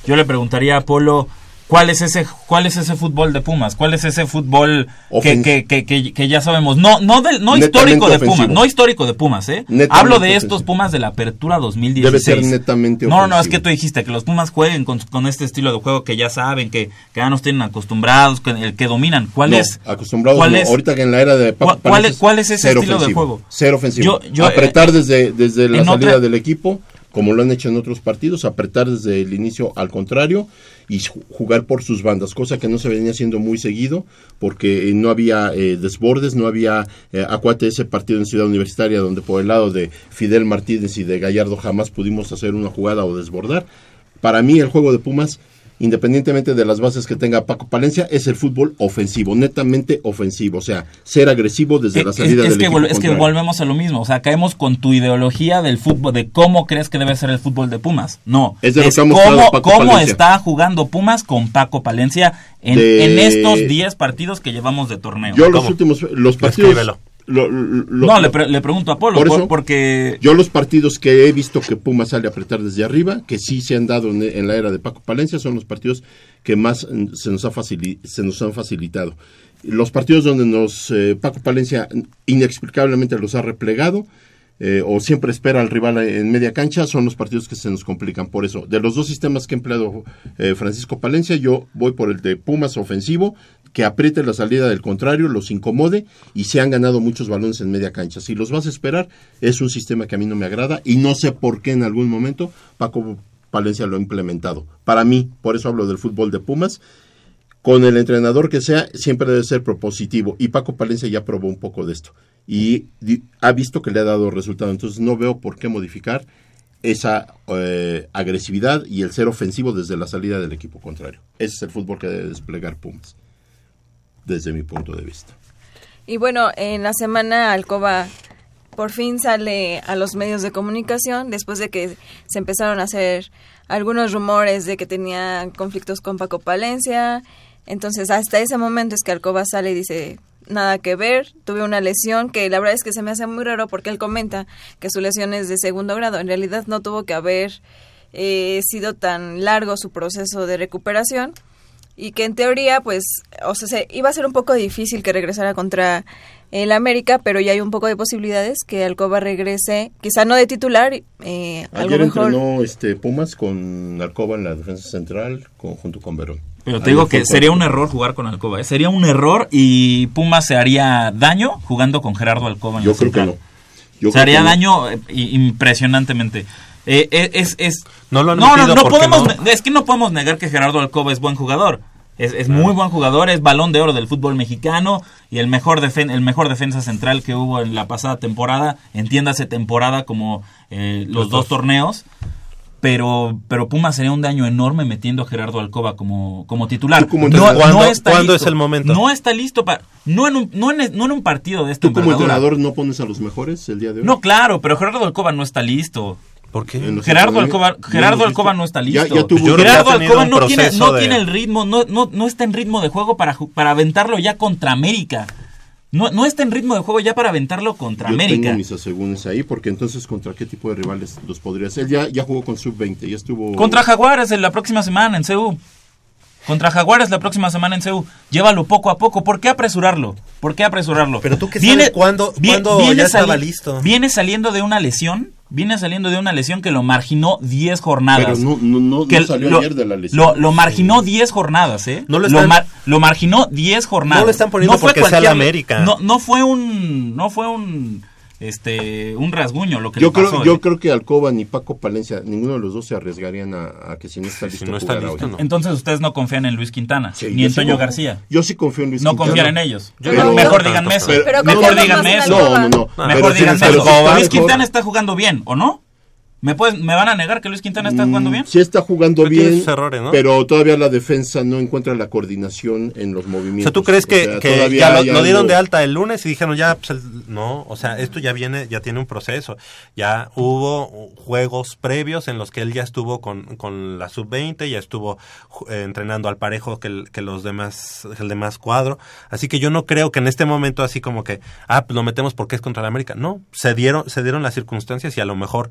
yo 0.06 0.16
le 0.16 0.24
preguntaría 0.24 0.76
a 0.76 0.80
Polo 0.82 1.28
¿Cuál 1.68 1.90
es 1.90 2.00
ese 2.00 2.26
cuál 2.46 2.64
es 2.64 2.78
ese 2.78 2.96
fútbol 2.96 3.34
de 3.34 3.42
Pumas? 3.42 3.76
¿Cuál 3.76 3.92
es 3.92 4.02
ese 4.04 4.26
fútbol 4.26 4.88
que, 5.22 5.42
que, 5.42 5.64
que, 5.66 6.12
que, 6.14 6.28
ya 6.28 6.40
sabemos? 6.40 6.78
No 6.78 7.00
no 7.00 7.20
del, 7.20 7.44
no 7.44 7.58
histórico 7.58 8.08
de 8.08 8.18
Pumas, 8.18 8.48
no 8.48 8.64
histórico 8.64 9.06
de 9.06 9.12
Pumas, 9.12 9.50
¿eh? 9.50 9.66
Hablo 9.90 10.18
de 10.18 10.34
estos 10.34 10.62
Pumas 10.62 10.92
de 10.92 10.98
la 10.98 11.08
Apertura 11.08 11.58
2016. 11.58 12.24
Debe 12.24 12.42
ser 12.42 12.50
netamente 12.50 13.06
No, 13.06 13.26
no, 13.26 13.38
es 13.38 13.48
que 13.48 13.60
tú 13.60 13.68
dijiste 13.68 14.02
que 14.02 14.10
los 14.10 14.24
Pumas 14.24 14.50
jueguen 14.50 14.86
con, 14.86 14.98
con 14.98 15.26
este 15.26 15.44
estilo 15.44 15.70
de 15.70 15.78
juego 15.78 16.04
que 16.04 16.16
ya 16.16 16.30
saben, 16.30 16.70
que, 16.70 16.88
que 17.12 17.20
ya 17.20 17.28
nos 17.28 17.42
tienen 17.42 17.60
acostumbrados, 17.60 18.40
que, 18.40 18.50
el 18.50 18.74
que 18.74 18.86
dominan. 18.86 19.28
¿Cuál 19.34 19.52
es? 19.52 19.78
Acostumbrados, 19.84 20.38
¿cuál 20.38 20.54
es? 20.54 20.68
ahorita 20.70 20.94
que 20.94 21.02
en 21.02 21.10
la 21.10 21.20
era 21.20 21.36
de 21.36 21.52
Paco 21.52 21.78
¿Cuál, 21.82 22.06
es, 22.06 22.16
¿Cuál 22.16 22.38
es 22.38 22.50
ese 22.50 22.72
estilo 22.72 22.98
de 22.98 23.12
juego? 23.12 23.42
Cero 23.50 23.76
ofensivo. 23.76 24.20
Yo, 24.32 24.46
Apretar 24.46 24.88
eh, 24.88 24.92
desde, 24.92 25.32
desde 25.32 25.68
la 25.68 25.84
salida 25.84 26.18
del 26.18 26.32
equipo 26.32 26.80
como 27.18 27.34
lo 27.34 27.42
han 27.42 27.50
hecho 27.50 27.68
en 27.68 27.76
otros 27.76 27.98
partidos, 27.98 28.44
apretar 28.44 28.88
desde 28.88 29.20
el 29.20 29.34
inicio 29.34 29.72
al 29.74 29.88
contrario 29.88 30.46
y 30.88 31.00
jugar 31.30 31.64
por 31.64 31.82
sus 31.82 32.04
bandas, 32.04 32.32
cosa 32.32 32.58
que 32.60 32.68
no 32.68 32.78
se 32.78 32.88
venía 32.88 33.10
haciendo 33.10 33.40
muy 33.40 33.58
seguido 33.58 34.06
porque 34.38 34.92
no 34.94 35.10
había 35.10 35.52
eh, 35.52 35.76
desbordes, 35.76 36.36
no 36.36 36.46
había 36.46 36.86
eh, 37.12 37.26
acuate 37.28 37.66
ese 37.66 37.84
partido 37.84 38.20
en 38.20 38.26
Ciudad 38.26 38.46
Universitaria 38.46 39.00
donde 39.00 39.20
por 39.20 39.40
el 39.40 39.48
lado 39.48 39.72
de 39.72 39.90
Fidel 40.10 40.44
Martínez 40.44 40.96
y 40.96 41.02
de 41.02 41.18
Gallardo 41.18 41.56
jamás 41.56 41.90
pudimos 41.90 42.30
hacer 42.30 42.54
una 42.54 42.68
jugada 42.68 43.04
o 43.04 43.16
desbordar. 43.16 43.66
Para 44.20 44.40
mí 44.40 44.60
el 44.60 44.68
juego 44.68 44.92
de 44.92 45.00
Pumas 45.00 45.40
independientemente 45.80 46.54
de 46.54 46.64
las 46.64 46.80
bases 46.80 47.06
que 47.06 47.16
tenga 47.16 47.46
Paco 47.46 47.68
Palencia, 47.68 48.06
es 48.10 48.26
el 48.26 48.36
fútbol 48.36 48.74
ofensivo, 48.78 49.34
netamente 49.34 50.00
ofensivo, 50.02 50.58
o 50.58 50.62
sea, 50.62 50.86
ser 51.04 51.28
agresivo 51.28 51.78
desde 51.78 52.04
la 52.04 52.10
Es, 52.10 52.16
salida 52.16 52.42
es 52.44 52.50
del 52.50 52.58
que, 52.58 52.64
equipo 52.66 52.80
es 52.86 52.98
que 52.98 53.10
volvemos 53.10 53.60
a 53.60 53.64
lo 53.64 53.74
mismo, 53.74 54.00
o 54.00 54.04
sea, 54.04 54.20
caemos 54.22 54.54
con 54.54 54.76
tu 54.76 54.92
ideología 54.92 55.62
del 55.62 55.78
fútbol, 55.78 56.12
de 56.12 56.28
cómo 56.30 56.66
crees 56.66 56.88
que 56.88 56.98
debe 56.98 57.14
ser 57.16 57.30
el 57.30 57.38
fútbol 57.38 57.70
de 57.70 57.78
Pumas. 57.78 58.20
No, 58.24 58.56
Es 58.62 58.74
de 58.74 58.84
lo 58.84 58.90
que 58.90 59.00
ha 59.00 59.04
cómo, 59.04 59.50
Paco 59.52 59.62
cómo 59.70 59.78
Palencia. 59.92 60.12
está 60.12 60.38
jugando 60.38 60.88
Pumas 60.88 61.22
con 61.24 61.48
Paco 61.50 61.82
Palencia 61.82 62.32
en, 62.60 62.76
De- 62.76 63.04
en 63.04 63.18
estos 63.18 63.58
10 63.68 63.94
partidos 63.94 64.40
que 64.40 64.52
llevamos 64.52 64.88
de 64.88 64.96
torneo. 64.98 65.34
Yo 65.36 65.48
los 65.50 65.68
últimos, 65.68 66.02
los 66.02 66.36
partidos... 66.36 66.70
Descríbelo. 66.70 66.98
Lo- 67.28 67.48
lo- 67.48 67.84
lo- 67.88 68.06
no, 68.06 68.20
le, 68.20 68.30
pre- 68.30 68.48
le 68.48 68.60
pregunto 68.60 68.90
a 68.90 68.98
Polo, 68.98 69.22
Por 69.22 69.46
porque... 69.48 70.18
Yo 70.20 70.34
los 70.34 70.48
partidos 70.48 70.98
que 70.98 71.28
he 71.28 71.32
visto 71.32 71.60
que 71.60 71.76
Pumas 71.76 72.08
sale 72.08 72.26
a 72.26 72.30
apretar 72.30 72.62
desde 72.62 72.82
arriba, 72.84 73.22
que 73.26 73.38
sí 73.38 73.60
se 73.60 73.76
han 73.76 73.86
dado 73.86 74.10
en, 74.10 74.22
en 74.22 74.46
la 74.48 74.56
era 74.56 74.70
de 74.72 74.78
Paco 74.78 75.00
Palencia, 75.04 75.38
son 75.38 75.54
los 75.54 75.64
partidos 75.64 76.02
que 76.42 76.56
más 76.56 76.86
mm, 76.90 77.14
se 77.14 77.30
nos, 77.30 77.44
ha 77.44 77.50
facili- 77.52 77.98
se 78.04 78.22
nos 78.22 78.42
han 78.42 78.52
facilitado. 78.52 79.14
Los 79.62 79.90
partidos 79.90 80.24
donde 80.24 80.46
nos 80.46 80.90
eh, 80.90 81.16
Paco 81.20 81.40
Palencia 81.40 81.88
inexplicablemente 82.26 83.18
los 83.18 83.34
ha 83.34 83.42
replegado, 83.42 84.06
eh, 84.60 84.82
o 84.84 84.98
siempre 84.98 85.30
espera 85.30 85.60
al 85.60 85.70
rival 85.70 85.98
en 85.98 86.32
media 86.32 86.52
cancha, 86.52 86.86
son 86.88 87.04
los 87.04 87.14
partidos 87.14 87.46
que 87.46 87.54
se 87.54 87.70
nos 87.70 87.84
complican. 87.84 88.26
Por 88.26 88.44
eso, 88.44 88.66
de 88.66 88.80
los 88.80 88.96
dos 88.96 89.06
sistemas 89.06 89.46
que 89.46 89.54
ha 89.54 89.58
empleado 89.58 90.02
eh, 90.36 90.54
Francisco 90.56 90.98
Palencia, 90.98 91.36
yo 91.36 91.66
voy 91.74 91.92
por 91.92 92.10
el 92.10 92.20
de 92.22 92.36
Pumas 92.36 92.76
ofensivo, 92.76 93.36
que 93.72 93.84
apriete 93.84 94.22
la 94.22 94.32
salida 94.32 94.68
del 94.68 94.82
contrario, 94.82 95.28
los 95.28 95.50
incomode 95.50 96.06
y 96.34 96.44
se 96.44 96.60
han 96.60 96.70
ganado 96.70 97.00
muchos 97.00 97.28
balones 97.28 97.60
en 97.60 97.70
media 97.70 97.92
cancha. 97.92 98.20
Si 98.20 98.34
los 98.34 98.50
vas 98.50 98.66
a 98.66 98.70
esperar, 98.70 99.08
es 99.40 99.60
un 99.60 99.70
sistema 99.70 100.06
que 100.06 100.14
a 100.14 100.18
mí 100.18 100.26
no 100.26 100.36
me 100.36 100.46
agrada 100.46 100.80
y 100.84 100.96
no 100.96 101.14
sé 101.14 101.32
por 101.32 101.62
qué 101.62 101.72
en 101.72 101.82
algún 101.82 102.08
momento 102.08 102.52
Paco 102.76 103.18
Palencia 103.50 103.86
lo 103.86 103.96
ha 103.96 104.00
implementado. 104.00 104.66
Para 104.84 105.04
mí, 105.04 105.30
por 105.42 105.56
eso 105.56 105.68
hablo 105.68 105.86
del 105.86 105.98
fútbol 105.98 106.30
de 106.30 106.40
Pumas, 106.40 106.80
con 107.62 107.84
el 107.84 107.96
entrenador 107.96 108.48
que 108.48 108.60
sea, 108.60 108.88
siempre 108.94 109.30
debe 109.30 109.44
ser 109.44 109.62
propositivo. 109.62 110.36
Y 110.38 110.48
Paco 110.48 110.76
Palencia 110.76 111.08
ya 111.08 111.24
probó 111.24 111.48
un 111.48 111.58
poco 111.58 111.84
de 111.84 111.92
esto. 111.92 112.14
Y 112.46 112.86
ha 113.40 113.52
visto 113.52 113.82
que 113.82 113.90
le 113.90 114.00
ha 114.00 114.04
dado 114.04 114.30
resultado. 114.30 114.70
Entonces 114.70 115.00
no 115.00 115.16
veo 115.16 115.38
por 115.38 115.58
qué 115.58 115.68
modificar 115.68 116.24
esa 116.82 117.34
eh, 117.48 118.08
agresividad 118.12 118.84
y 118.86 119.02
el 119.02 119.12
ser 119.12 119.28
ofensivo 119.28 119.72
desde 119.72 119.96
la 119.96 120.06
salida 120.06 120.40
del 120.40 120.52
equipo 120.52 120.80
contrario. 120.80 121.20
Ese 121.38 121.56
es 121.56 121.62
el 121.62 121.70
fútbol 121.70 121.98
que 121.98 122.06
debe 122.06 122.28
desplegar 122.28 122.76
Pumas, 122.76 123.16
desde 124.28 124.52
mi 124.52 124.62
punto 124.62 124.94
de 124.94 125.02
vista. 125.02 125.34
Y 126.06 126.16
bueno, 126.16 126.50
en 126.56 126.84
la 126.84 126.92
semana 126.92 127.52
Alcoba 127.52 128.06
por 128.76 128.92
fin 128.92 129.18
sale 129.18 129.80
a 129.80 129.96
los 129.96 130.14
medios 130.14 130.40
de 130.40 130.52
comunicación 130.52 131.30
después 131.30 131.58
de 131.58 131.68
que 131.68 131.96
se 132.26 132.38
empezaron 132.38 132.78
a 132.78 132.84
hacer 132.84 133.32
algunos 133.66 134.12
rumores 134.12 134.66
de 134.66 134.76
que 134.76 134.86
tenía 134.86 135.50
conflictos 135.56 136.00
con 136.00 136.16
Paco 136.16 136.38
Palencia. 136.38 137.24
Entonces, 137.66 138.08
hasta 138.10 138.38
ese 138.38 138.56
momento 138.56 138.94
es 138.94 139.02
que 139.02 139.10
Alcoba 139.10 139.42
sale 139.44 139.72
y 139.72 139.74
dice, 139.74 140.20
nada 140.46 140.78
que 140.78 140.94
ver, 140.94 141.32
tuve 141.44 141.64
una 141.64 141.80
lesión 141.80 142.30
que 142.30 142.48
la 142.48 142.60
verdad 142.60 142.74
es 142.74 142.84
que 142.84 142.92
se 142.92 143.02
me 143.02 143.10
hace 143.10 143.26
muy 143.26 143.42
raro 143.42 143.66
porque 143.66 143.90
él 143.90 143.98
comenta 143.98 144.46
que 144.78 144.90
su 144.90 145.00
lesión 145.00 145.34
es 145.34 145.48
de 145.48 145.56
segundo 145.58 145.96
grado. 145.96 146.20
En 146.20 146.28
realidad 146.28 146.64
no 146.68 146.80
tuvo 146.80 147.02
que 147.04 147.14
haber 147.14 147.60
eh, 148.12 148.60
sido 148.64 148.94
tan 148.94 149.44
largo 149.44 149.76
su 149.76 149.90
proceso 149.90 150.46
de 150.46 150.56
recuperación 150.56 151.34
y 152.00 152.12
que 152.12 152.24
en 152.24 152.34
teoría 152.36 152.80
pues 152.80 153.02
o 153.44 153.54
sea 153.56 153.66
se, 153.68 153.88
iba 153.90 154.08
a 154.08 154.12
ser 154.12 154.24
un 154.24 154.32
poco 154.32 154.54
difícil 154.54 155.02
que 155.02 155.12
regresara 155.12 155.52
contra 155.52 156.04
el 156.52 156.70
América 156.72 157.18
pero 157.18 157.40
ya 157.40 157.52
hay 157.52 157.60
un 157.60 157.70
poco 157.72 157.88
de 157.88 157.96
posibilidades 157.96 158.58
que 158.66 158.84
Alcoba 158.84 159.18
regrese 159.20 159.90
quizá 160.00 160.24
no 160.24 160.36
de 160.36 160.46
titular 160.46 160.92
eh, 161.24 161.66
algo 161.72 161.88
Ayer 161.88 162.00
mejor 162.06 162.26
entrenó 162.32 162.62
este 162.62 162.94
Pumas 162.96 163.34
con 163.34 164.00
Alcoba 164.00 164.36
en 164.36 164.44
la 164.44 164.54
defensa 164.54 164.88
central 164.88 165.48
con- 165.56 165.74
junto 165.74 166.00
con 166.00 166.16
Verón. 166.16 166.40
Pero 166.64 166.80
te 166.80 166.90
digo 166.90 167.08
que 167.08 167.24
sería 167.24 167.50
un 167.50 167.62
error 167.62 167.88
jugar 167.88 168.12
con 168.14 168.26
Alcoba. 168.26 168.60
¿eh? 168.60 168.64
Sería 168.64 168.90
un 168.90 169.04
error 169.06 169.48
y 169.50 170.08
Pumas 170.08 170.44
se 170.46 170.54
haría 170.56 171.10
daño 171.14 171.60
jugando 171.64 172.02
con 172.02 172.14
Gerardo 172.14 172.46
Alcoba. 172.46 172.78
En 172.80 172.84
Yo 172.84 172.90
la 172.92 172.96
creo 172.98 173.12
que 173.12 173.24
no. 173.24 173.36
Yo 174.00 174.10
se 174.10 174.12
creo 174.12 174.22
haría 174.22 174.38
que 174.38 174.42
no. 174.44 174.48
daño 174.50 174.90
eh, 174.90 174.98
impresionantemente. 175.08 176.44
Eh, 176.86 177.08
eh, 177.10 177.30
es, 177.34 177.54
es, 177.58 177.84
No 178.10 178.22
lo 178.22 178.32
han 178.32 178.38
no, 178.38 178.56
no, 178.56 178.66
metido 178.66 178.74
no 178.74 178.88
podemos, 178.88 179.24
no. 179.36 179.44
es 179.50 179.62
que 179.62 179.70
no 179.70 179.84
podemos 179.84 180.12
negar 180.12 180.38
que 180.38 180.48
Gerardo 180.48 180.80
Alcoba 180.80 181.12
es 181.12 181.20
buen 181.20 181.34
jugador. 181.34 181.80
Es, 182.16 182.32
es 182.34 182.48
muy 182.48 182.72
buen 182.72 182.88
jugador, 182.88 183.30
es 183.30 183.42
balón 183.42 183.70
de 183.70 183.80
oro 183.80 183.92
del 183.92 184.08
fútbol 184.08 184.34
mexicano 184.34 185.02
y 185.30 185.38
el 185.38 185.46
mejor, 185.46 185.80
defen- 185.80 186.10
el 186.10 186.20
mejor 186.20 186.48
defensa 186.48 186.82
central 186.82 187.22
que 187.22 187.36
hubo 187.36 187.60
en 187.60 187.76
la 187.76 187.86
pasada 187.86 188.16
temporada, 188.16 188.76
entiéndase 188.92 189.46
temporada 189.46 190.02
como 190.02 190.42
eh, 190.70 191.04
los, 191.06 191.14
Los 191.14 191.30
dos. 191.30 191.40
dos. 191.42 191.48
torneos. 191.48 192.04
Pero, 192.80 193.40
pero 193.48 193.68
Pumas 193.68 193.96
sería 193.96 194.12
un 194.12 194.20
daño 194.22 194.46
enorme 194.46 194.84
metiendo 194.84 195.24
a 195.24 195.26
Gerardo 195.26 195.58
Alcoba 195.58 195.96
como, 195.96 196.44
como 196.46 196.68
titular. 196.68 197.08
Como 197.08 197.28
no, 197.28 197.40
¿Cuándo- 197.40 197.84
está 197.86 198.12
cuándo 198.12 198.32
listo. 198.34 198.44
es 198.44 198.48
el 198.48 198.54
momento? 198.54 198.92
No 198.92 199.10
está 199.10 199.32
listo 199.32 199.64
para. 199.64 199.82
No 200.04 200.28
en 200.28 200.36
un, 200.36 200.50
no 200.54 200.70
en, 200.70 200.96
no 200.96 201.06
en 201.06 201.10
un 201.10 201.22
partido 201.24 201.64
de 201.66 201.72
esta 201.72 201.88
¿Tú 201.88 201.92
como 201.94 202.12
entrenador 202.12 202.56
no 202.56 202.74
pones 202.74 203.00
a 203.00 203.04
los 203.04 203.18
mejores 203.18 203.68
el 203.68 203.80
día 203.80 203.92
de 203.92 204.00
hoy? 204.00 204.06
No, 204.06 204.20
claro, 204.20 204.60
pero 204.60 204.76
Gerardo 204.76 205.04
Alcoba 205.04 205.32
no 205.32 205.42
está 205.42 205.60
listo. 205.60 206.18
¿Por 206.50 206.64
qué? 206.64 206.80
Gerardo 207.04 207.40
Alcoba, 207.40 207.76
ya 207.80 207.88
Gerardo 207.90 208.24
Alcoba 208.24 208.54
no 208.54 208.64
está 208.64 208.80
Ya- 208.80 209.02
listo. 209.02 209.14
ya 209.14 209.24
tuvo- 209.26 209.42
creo 209.44 209.56
que 209.56 209.62
Gerardo 209.64 209.90
Alcoba 209.90 210.24
no 210.24 210.46
tiene, 210.46 210.70
no 210.72 210.92
de- 210.92 211.00
tiene 211.00 211.16
el 211.16 211.26
ritmo, 211.26 211.64
no, 211.66 211.84
no, 211.84 212.08
no 212.10 212.26
está 212.26 212.44
en 212.44 212.52
ritmo 212.54 212.80
de 212.80 212.88
juego 212.88 213.16
para, 213.18 213.36
para 213.54 213.72
aventarlo 213.72 214.18
ya 214.18 214.36
contra 214.38 214.72
América. 214.72 215.26
No, 215.90 216.10
no 216.10 216.26
está 216.26 216.42
en 216.42 216.50
ritmo 216.50 216.74
de 216.74 216.80
juego 216.80 217.00
ya 217.00 217.14
para 217.14 217.30
aventarlo 217.30 217.74
contra 217.74 218.08
Yo 218.08 218.14
América. 218.14 218.42
tengo 218.42 218.56
mis 218.58 218.72
asegúnes 218.72 219.24
ahí, 219.26 219.42
porque 219.42 219.68
entonces 219.70 220.06
contra 220.06 220.34
qué 220.34 220.44
tipo 220.46 220.68
de 220.70 220.76
rivales 220.76 221.18
los 221.26 221.38
podría 221.38 221.68
hacer. 221.68 221.86
Ya, 221.88 222.08
ya 222.08 222.24
jugó 222.24 222.42
con 222.42 222.56
sub-20, 222.58 223.08
ya 223.08 223.16
estuvo... 223.16 223.54
Contra 223.54 223.82
Jaguares 223.82 224.30
en 224.30 224.42
la 224.42 224.50
próxima 224.50 224.82
semana 224.82 225.16
en 225.16 225.24
CU. 225.24 225.58
Contra 226.46 226.70
Jaguares 226.70 227.10
la 227.10 227.18
próxima 227.18 227.50
semana 227.50 227.76
en 227.76 227.82
CU. 227.82 228.06
Llévalo 228.30 228.64
poco 228.64 228.88
a 228.90 228.96
poco. 228.98 229.22
¿Por 229.24 229.38
qué 229.40 229.48
apresurarlo? 229.50 230.14
¿Por 230.40 230.54
qué 230.54 230.64
apresurarlo? 230.64 231.20
Pero 231.20 231.36
tú 231.36 231.50
qué 231.50 231.60
sabes 231.60 231.90
cuándo- 231.90 232.32
vi- 232.38 232.48
cuándo 232.50 232.92
ya 232.94 233.04
estaba 233.04 233.36
listo. 233.36 233.80
Viene 233.82 234.08
saliendo 234.08 234.50
de 234.50 234.62
una 234.62 234.80
lesión. 234.80 235.30
Viene 235.50 235.78
saliendo 235.78 236.10
de 236.10 236.18
una 236.18 236.32
lesión 236.32 236.60
que 236.60 236.70
lo 236.70 236.82
marginó 236.82 237.38
10 237.40 237.80
jornadas. 237.80 238.26
Pero 238.26 238.38
no, 238.38 238.58
no, 238.60 238.80
no, 238.80 238.98
no 239.00 239.08
que 239.08 239.24
salió 239.24 239.48
lo, 239.48 239.58
ayer 239.60 239.74
de 239.74 239.84
la 239.86 239.96
lesión. 239.96 240.18
Lo, 240.18 240.36
lo 240.36 240.52
marginó 240.52 241.00
10 241.02 241.30
jornadas, 241.30 241.88
¿eh? 241.88 242.04
No 242.06 242.18
lo 242.18 242.28
lo, 242.28 242.38
están- 242.38 242.48
mar- 242.48 242.66
lo 242.84 243.00
marginó 243.00 243.46
10 243.50 243.86
jornadas. 243.86 244.20
No 244.20 244.26
lo 244.26 244.30
están 244.30 244.50
poniendo 244.50 244.76
fue 244.78 244.92
porque 244.92 245.08
sea 245.08 245.20
la 245.20 245.30
América. 245.30 245.78
No, 245.80 245.96
no 246.00 246.18
fue 246.18 246.42
un 246.42 247.16
no 247.16 247.30
fue 247.30 247.48
un 247.48 248.02
este 248.40 249.16
un 249.16 249.32
rasguño 249.32 249.80
lo 249.80 249.90
que 249.92 250.00
Yo 250.00 250.08
le 250.08 250.12
pasó. 250.12 250.28
creo, 250.30 250.42
¿eh? 250.42 250.46
yo 250.46 250.60
creo 250.60 250.78
que 250.78 250.92
Alcoba 250.92 251.32
ni 251.32 251.44
Paco 251.44 251.78
Palencia, 251.78 252.22
ninguno 252.24 252.54
de 252.54 252.60
los 252.60 252.72
dos 252.74 252.86
se 252.86 252.94
arriesgarían 252.94 253.54
a, 253.54 253.72
a 253.92 253.96
que 253.98 254.08
si 254.08 254.20
no 254.20 254.28
está 254.28 254.46
listo 254.46 254.64
no 254.66 254.76
está 254.76 255.00
no. 255.00 255.16
Entonces 255.38 255.72
ustedes 255.72 256.00
no 256.00 256.12
confían 256.12 256.44
en 256.46 256.54
Luis 256.54 256.70
Quintana, 256.70 257.12
Sí, 257.14 257.28
ni 257.32 257.44
en 257.44 257.54
Toño 257.54 257.76
García. 257.76 258.20
Yo 258.30 258.42
sí 258.42 258.54
confío 258.54 258.84
en 258.84 258.90
Luis 258.90 259.02
No 259.02 259.10
Quintana. 259.10 259.26
confían 259.28 259.46
en 259.48 259.58
ellos. 259.58 259.92
Yo 259.98 260.10
Pero- 260.12 260.32
mejor 260.32 260.62
no, 260.62 260.68
díganme 260.68 260.94
eso. 260.96 261.10
No, 261.12 261.44
mejor 261.44 261.80
díganme 261.80 262.16
eso. 262.18 262.30
No, 262.30 262.68
no, 262.68 262.68
no. 262.96 263.06
Mejor 263.06 263.34
díganme 263.34 263.66
eso. 263.68 264.14
Luis 264.14 264.28
Quintana 264.28 264.64
está 264.64 264.82
jugando 264.82 265.16
bien, 265.16 265.42
¿o 265.44 265.56
no? 265.56 265.82
¿Me, 266.40 266.54
pueden- 266.54 266.86
¿Me 266.86 266.94
van 266.94 267.08
a 267.08 267.16
negar 267.16 267.40
que 267.40 267.48
Luis 267.48 267.62
Quintana 267.62 267.88
está 267.88 268.04
jugando 268.04 268.30
bien? 268.30 268.44
Mm, 268.44 268.46
Sí 268.46 268.60
está 268.60 268.80
jugando 268.80 269.24
Pero 269.24 269.30
bien, 269.30 269.58
sus 269.58 269.66
errores, 269.66 270.00
¿no? 270.00 270.12
pero 270.12 270.46
todavía 270.46 270.76
la 270.78 270.88
defensa 270.88 271.42
no 271.42 271.58
encuentra 271.58 271.96
la 271.96 272.08
coordinación 272.08 272.92
en 272.94 273.12
los 273.12 273.24
O 273.24 273.28
movimientos. 273.28 273.64
sea, 273.64 273.72
¿tú 273.72 273.82
crees 273.82 274.06
que, 274.06 274.24
sea, 274.24 274.38
que 274.38 274.54
todavía 274.54 275.02
ya 275.02 275.12
lo, 275.12 275.22
dieron 275.24 275.48
de 275.48 275.56
alta 275.56 275.82
el 275.82 275.94
lunes 275.94 276.24
y 276.26 276.28
dijeron 276.28 276.56
ya, 276.56 276.76
pues 276.76 276.90
el- 276.90 277.02
no, 277.26 277.64
o 277.68 277.74
sea, 277.76 277.98
esto 277.98 278.20
ya 278.20 278.32
viene, 278.32 278.68
ya 278.68 278.80
tiene 278.80 279.00
un 279.00 279.06
proceso. 279.06 279.56
Ya 279.96 280.30
hubo 280.36 281.10
juegos 281.16 281.74
previos 281.74 282.28
en 282.28 282.38
los 282.38 282.52
que 282.52 282.60
él 282.62 282.72
ya 282.72 282.84
estuvo 282.84 283.20
con, 283.20 283.56
con 283.56 283.98
la 283.98 284.08
sub-20, 284.08 284.70
ya 284.70 284.78
estuvo 284.78 285.18
eh, 285.68 285.82
entrenando 285.82 286.28
al 286.28 286.36
parejo 286.36 286.78
que, 286.78 286.86
el- 286.86 287.10
que 287.10 287.20
los 287.20 287.42
demás, 287.42 288.06
el 288.20 288.28
demás 288.28 288.58
cuadro. 288.58 289.00
Así 289.28 289.48
que 289.48 289.58
yo 289.58 289.70
no 289.70 289.86
creo 289.86 290.12
que 290.12 290.20
en 290.20 290.28
este 290.28 290.44
momento 290.44 290.84
así 290.84 291.00
como 291.00 291.24
que, 291.24 291.40
ah, 291.66 291.84
pues 291.86 291.96
lo 291.96 292.04
metemos 292.04 292.34
porque 292.34 292.54
es 292.54 292.60
contra 292.62 292.80
la 292.82 292.88
América. 292.88 293.14
No, 293.16 293.40
se 293.50 293.74
dieron, 293.74 294.08
se 294.08 294.22
dieron 294.22 294.44
las 294.44 294.54
circunstancias 294.54 295.16
y 295.16 295.20
a 295.20 295.24
lo 295.24 295.34
mejor 295.34 295.70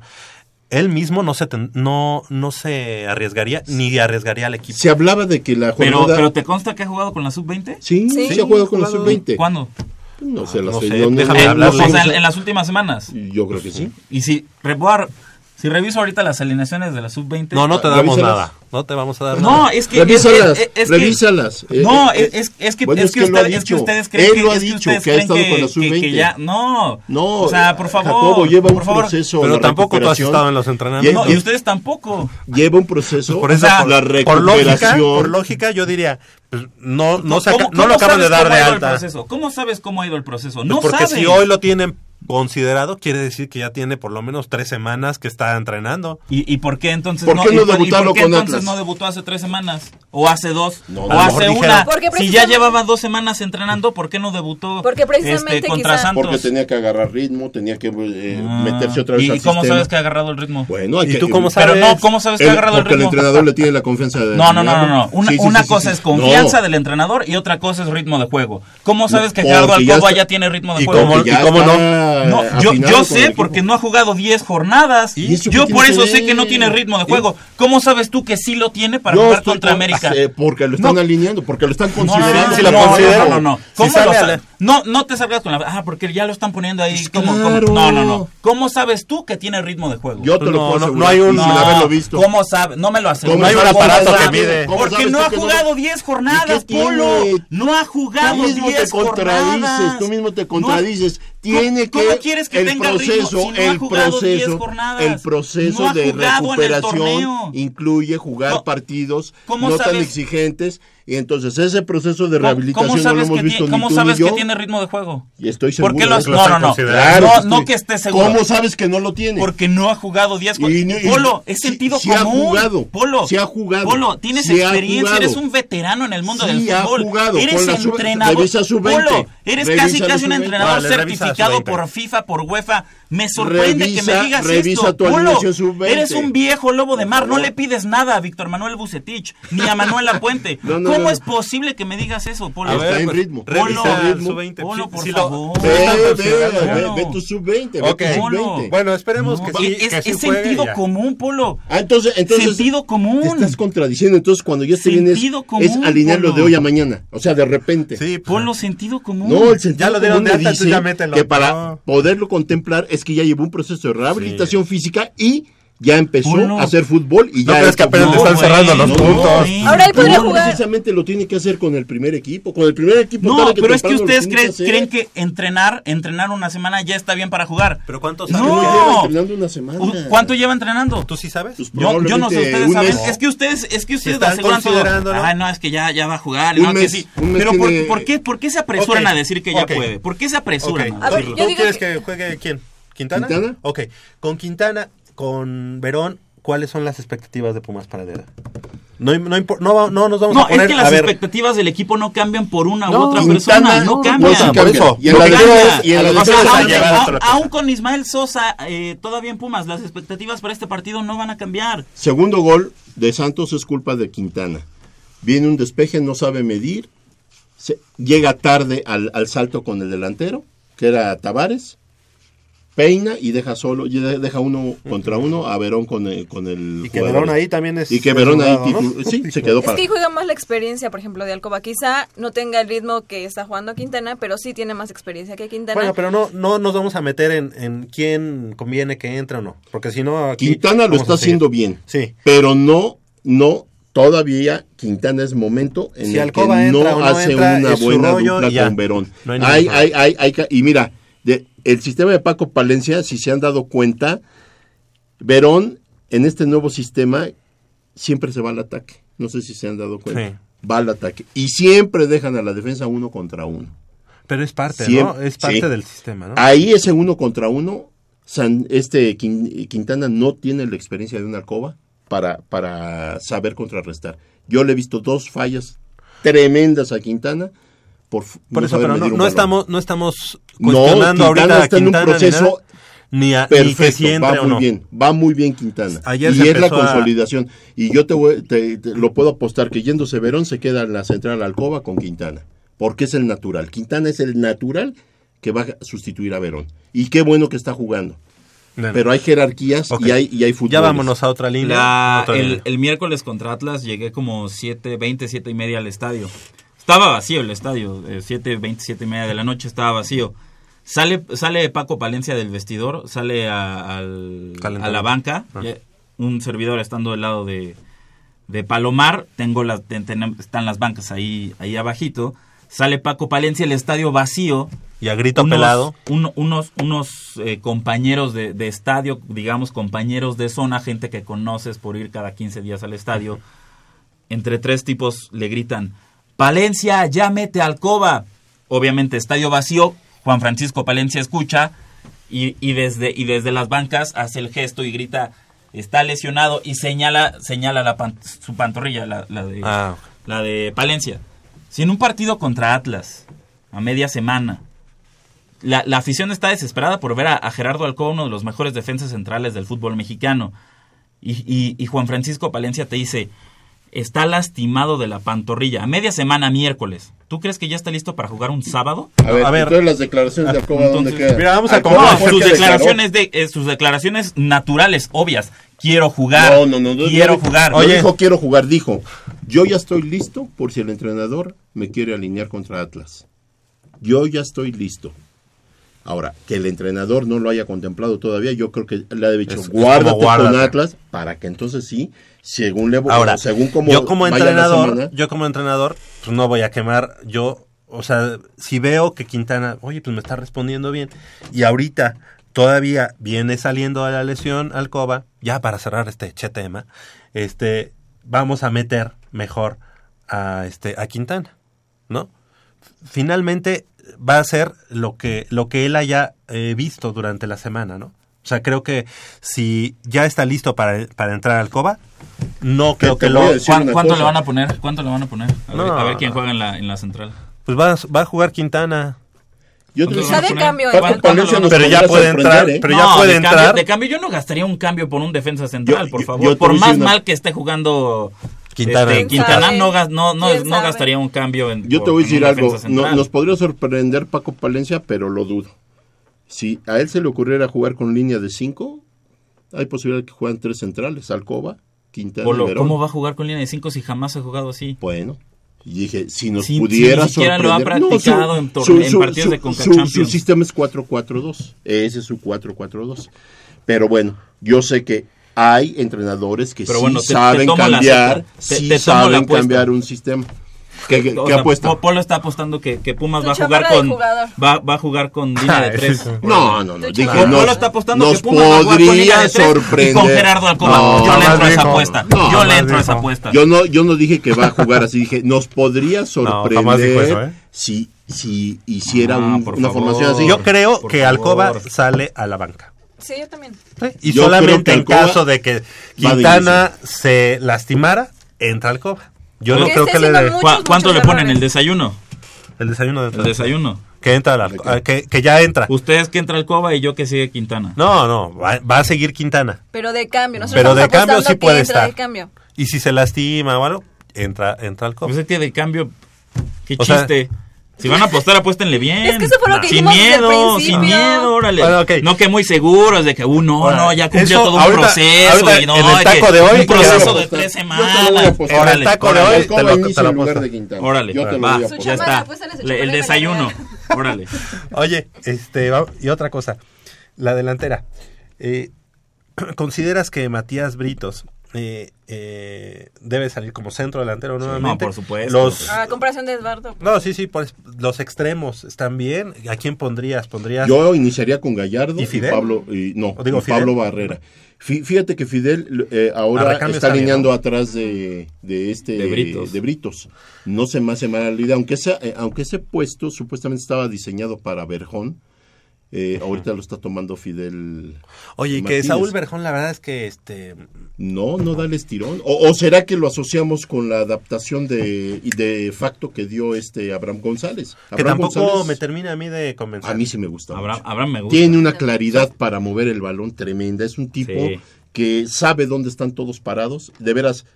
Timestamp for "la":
5.56-5.74, 7.24-7.30, 8.80-8.86, 10.62-10.72, 17.00-17.08, 25.60-25.66, 33.88-34.00, 63.72-63.82, 82.62-82.70, 84.12-84.40, 85.52-85.58, 205.18-205.24, 206.02-206.12, 230.26-230.32, 262.42-262.54, 270.66-270.76, 286.60-286.68, 290.92-291.04, 309.34-309.44, 314.88-315.02, 347.82-347.96, 349.04-349.26, 349.28-349.44, 350.26-350.40, 355.60-355.82, 355.86-355.96, 365.06-365.20, 404.12-404.24, 417.46-417.56, 426.58-426.78, 426.88-426.96, 467.66-467.74, 492.46-492.56, 504.56-505.00, 537.36-537.54, 561.50-561.60, 569.62-569.72, 574.08-574.20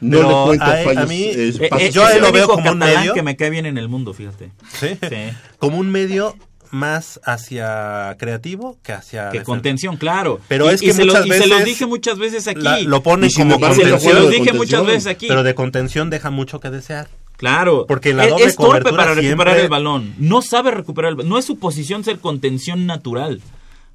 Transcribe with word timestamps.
no 0.00 0.18
Pero 0.18 0.28
le 0.28 0.46
cuento 0.46 0.64
a- 0.64 0.72
a 0.80 0.84
fallos. 0.84 1.08
mí- 1.08 1.24
eh, 1.24 1.52
Eh, 1.80 1.90
yo 1.92 2.02
lo 2.20 2.30
veo 2.32 2.46
como 2.46 2.70
un 2.70 2.78
medio. 2.78 3.12
que 3.14 3.22
me 3.22 3.36
cae 3.36 3.50
bien 3.50 3.66
en 3.66 3.76
el 3.78 3.88
mundo, 3.88 4.12
fíjate. 4.14 4.52
¿Sí? 4.78 4.86
Sí. 5.00 5.16
como 5.58 5.78
un 5.78 5.90
medio 5.90 6.36
más 6.72 7.20
hacia 7.24 8.16
creativo 8.18 8.78
que 8.82 8.92
hacia 8.92 9.24
Que 9.24 9.38
defensa. 9.38 9.44
contención, 9.44 9.96
claro. 9.96 10.40
Pero 10.48 10.70
Y- 10.70 10.74
es 10.74 10.82
y 10.82 10.86
que 10.86 10.92
se 10.94 11.04
lo- 11.04 11.12
muchas 11.12 11.26
y 11.26 11.30
se 11.30 11.38
los 11.46 11.48
veces 11.50 11.64
dije 11.66 11.86
muchas 11.86 12.18
veces 12.18 12.48
aquí. 12.48 12.60
La- 12.62 12.80
lo 12.80 13.02
ponen 13.02 13.28
Y 13.28 13.30
sin 13.30 13.44
como 13.44 13.54
embargo, 13.56 13.76
se, 13.76 13.82
lo- 13.82 13.86
se 13.86 13.90
contención, 13.92 14.14
los 14.22 14.24
de 14.24 14.30
dije 14.36 14.48
contención. 14.50 14.80
muchas 14.80 14.94
veces 14.94 15.06
aquí. 15.12 15.28
pero 15.28 15.42
de 15.42 15.54
contención 15.54 16.10
deja 16.10 16.30
mucho 16.30 16.58
que 16.60 16.70
desear. 16.70 17.08
Claro. 17.36 17.86
Porque 17.86 18.14
la 18.14 18.24
es, 18.24 18.30
doble 18.30 18.44
es 18.44 18.56
torpe 18.56 18.90
para 18.90 19.14
recuperar 19.14 19.58
el 19.58 19.68
balón. 19.68 20.14
No 20.18 20.42
sabe 20.42 20.70
recuperar 20.70 21.10
el 21.10 21.16
balón. 21.16 21.28
No 21.28 21.38
es 21.38 21.44
su 21.44 21.58
posición 21.58 22.04
ser 22.04 22.18
contención 22.20 22.86
natural. 22.86 23.40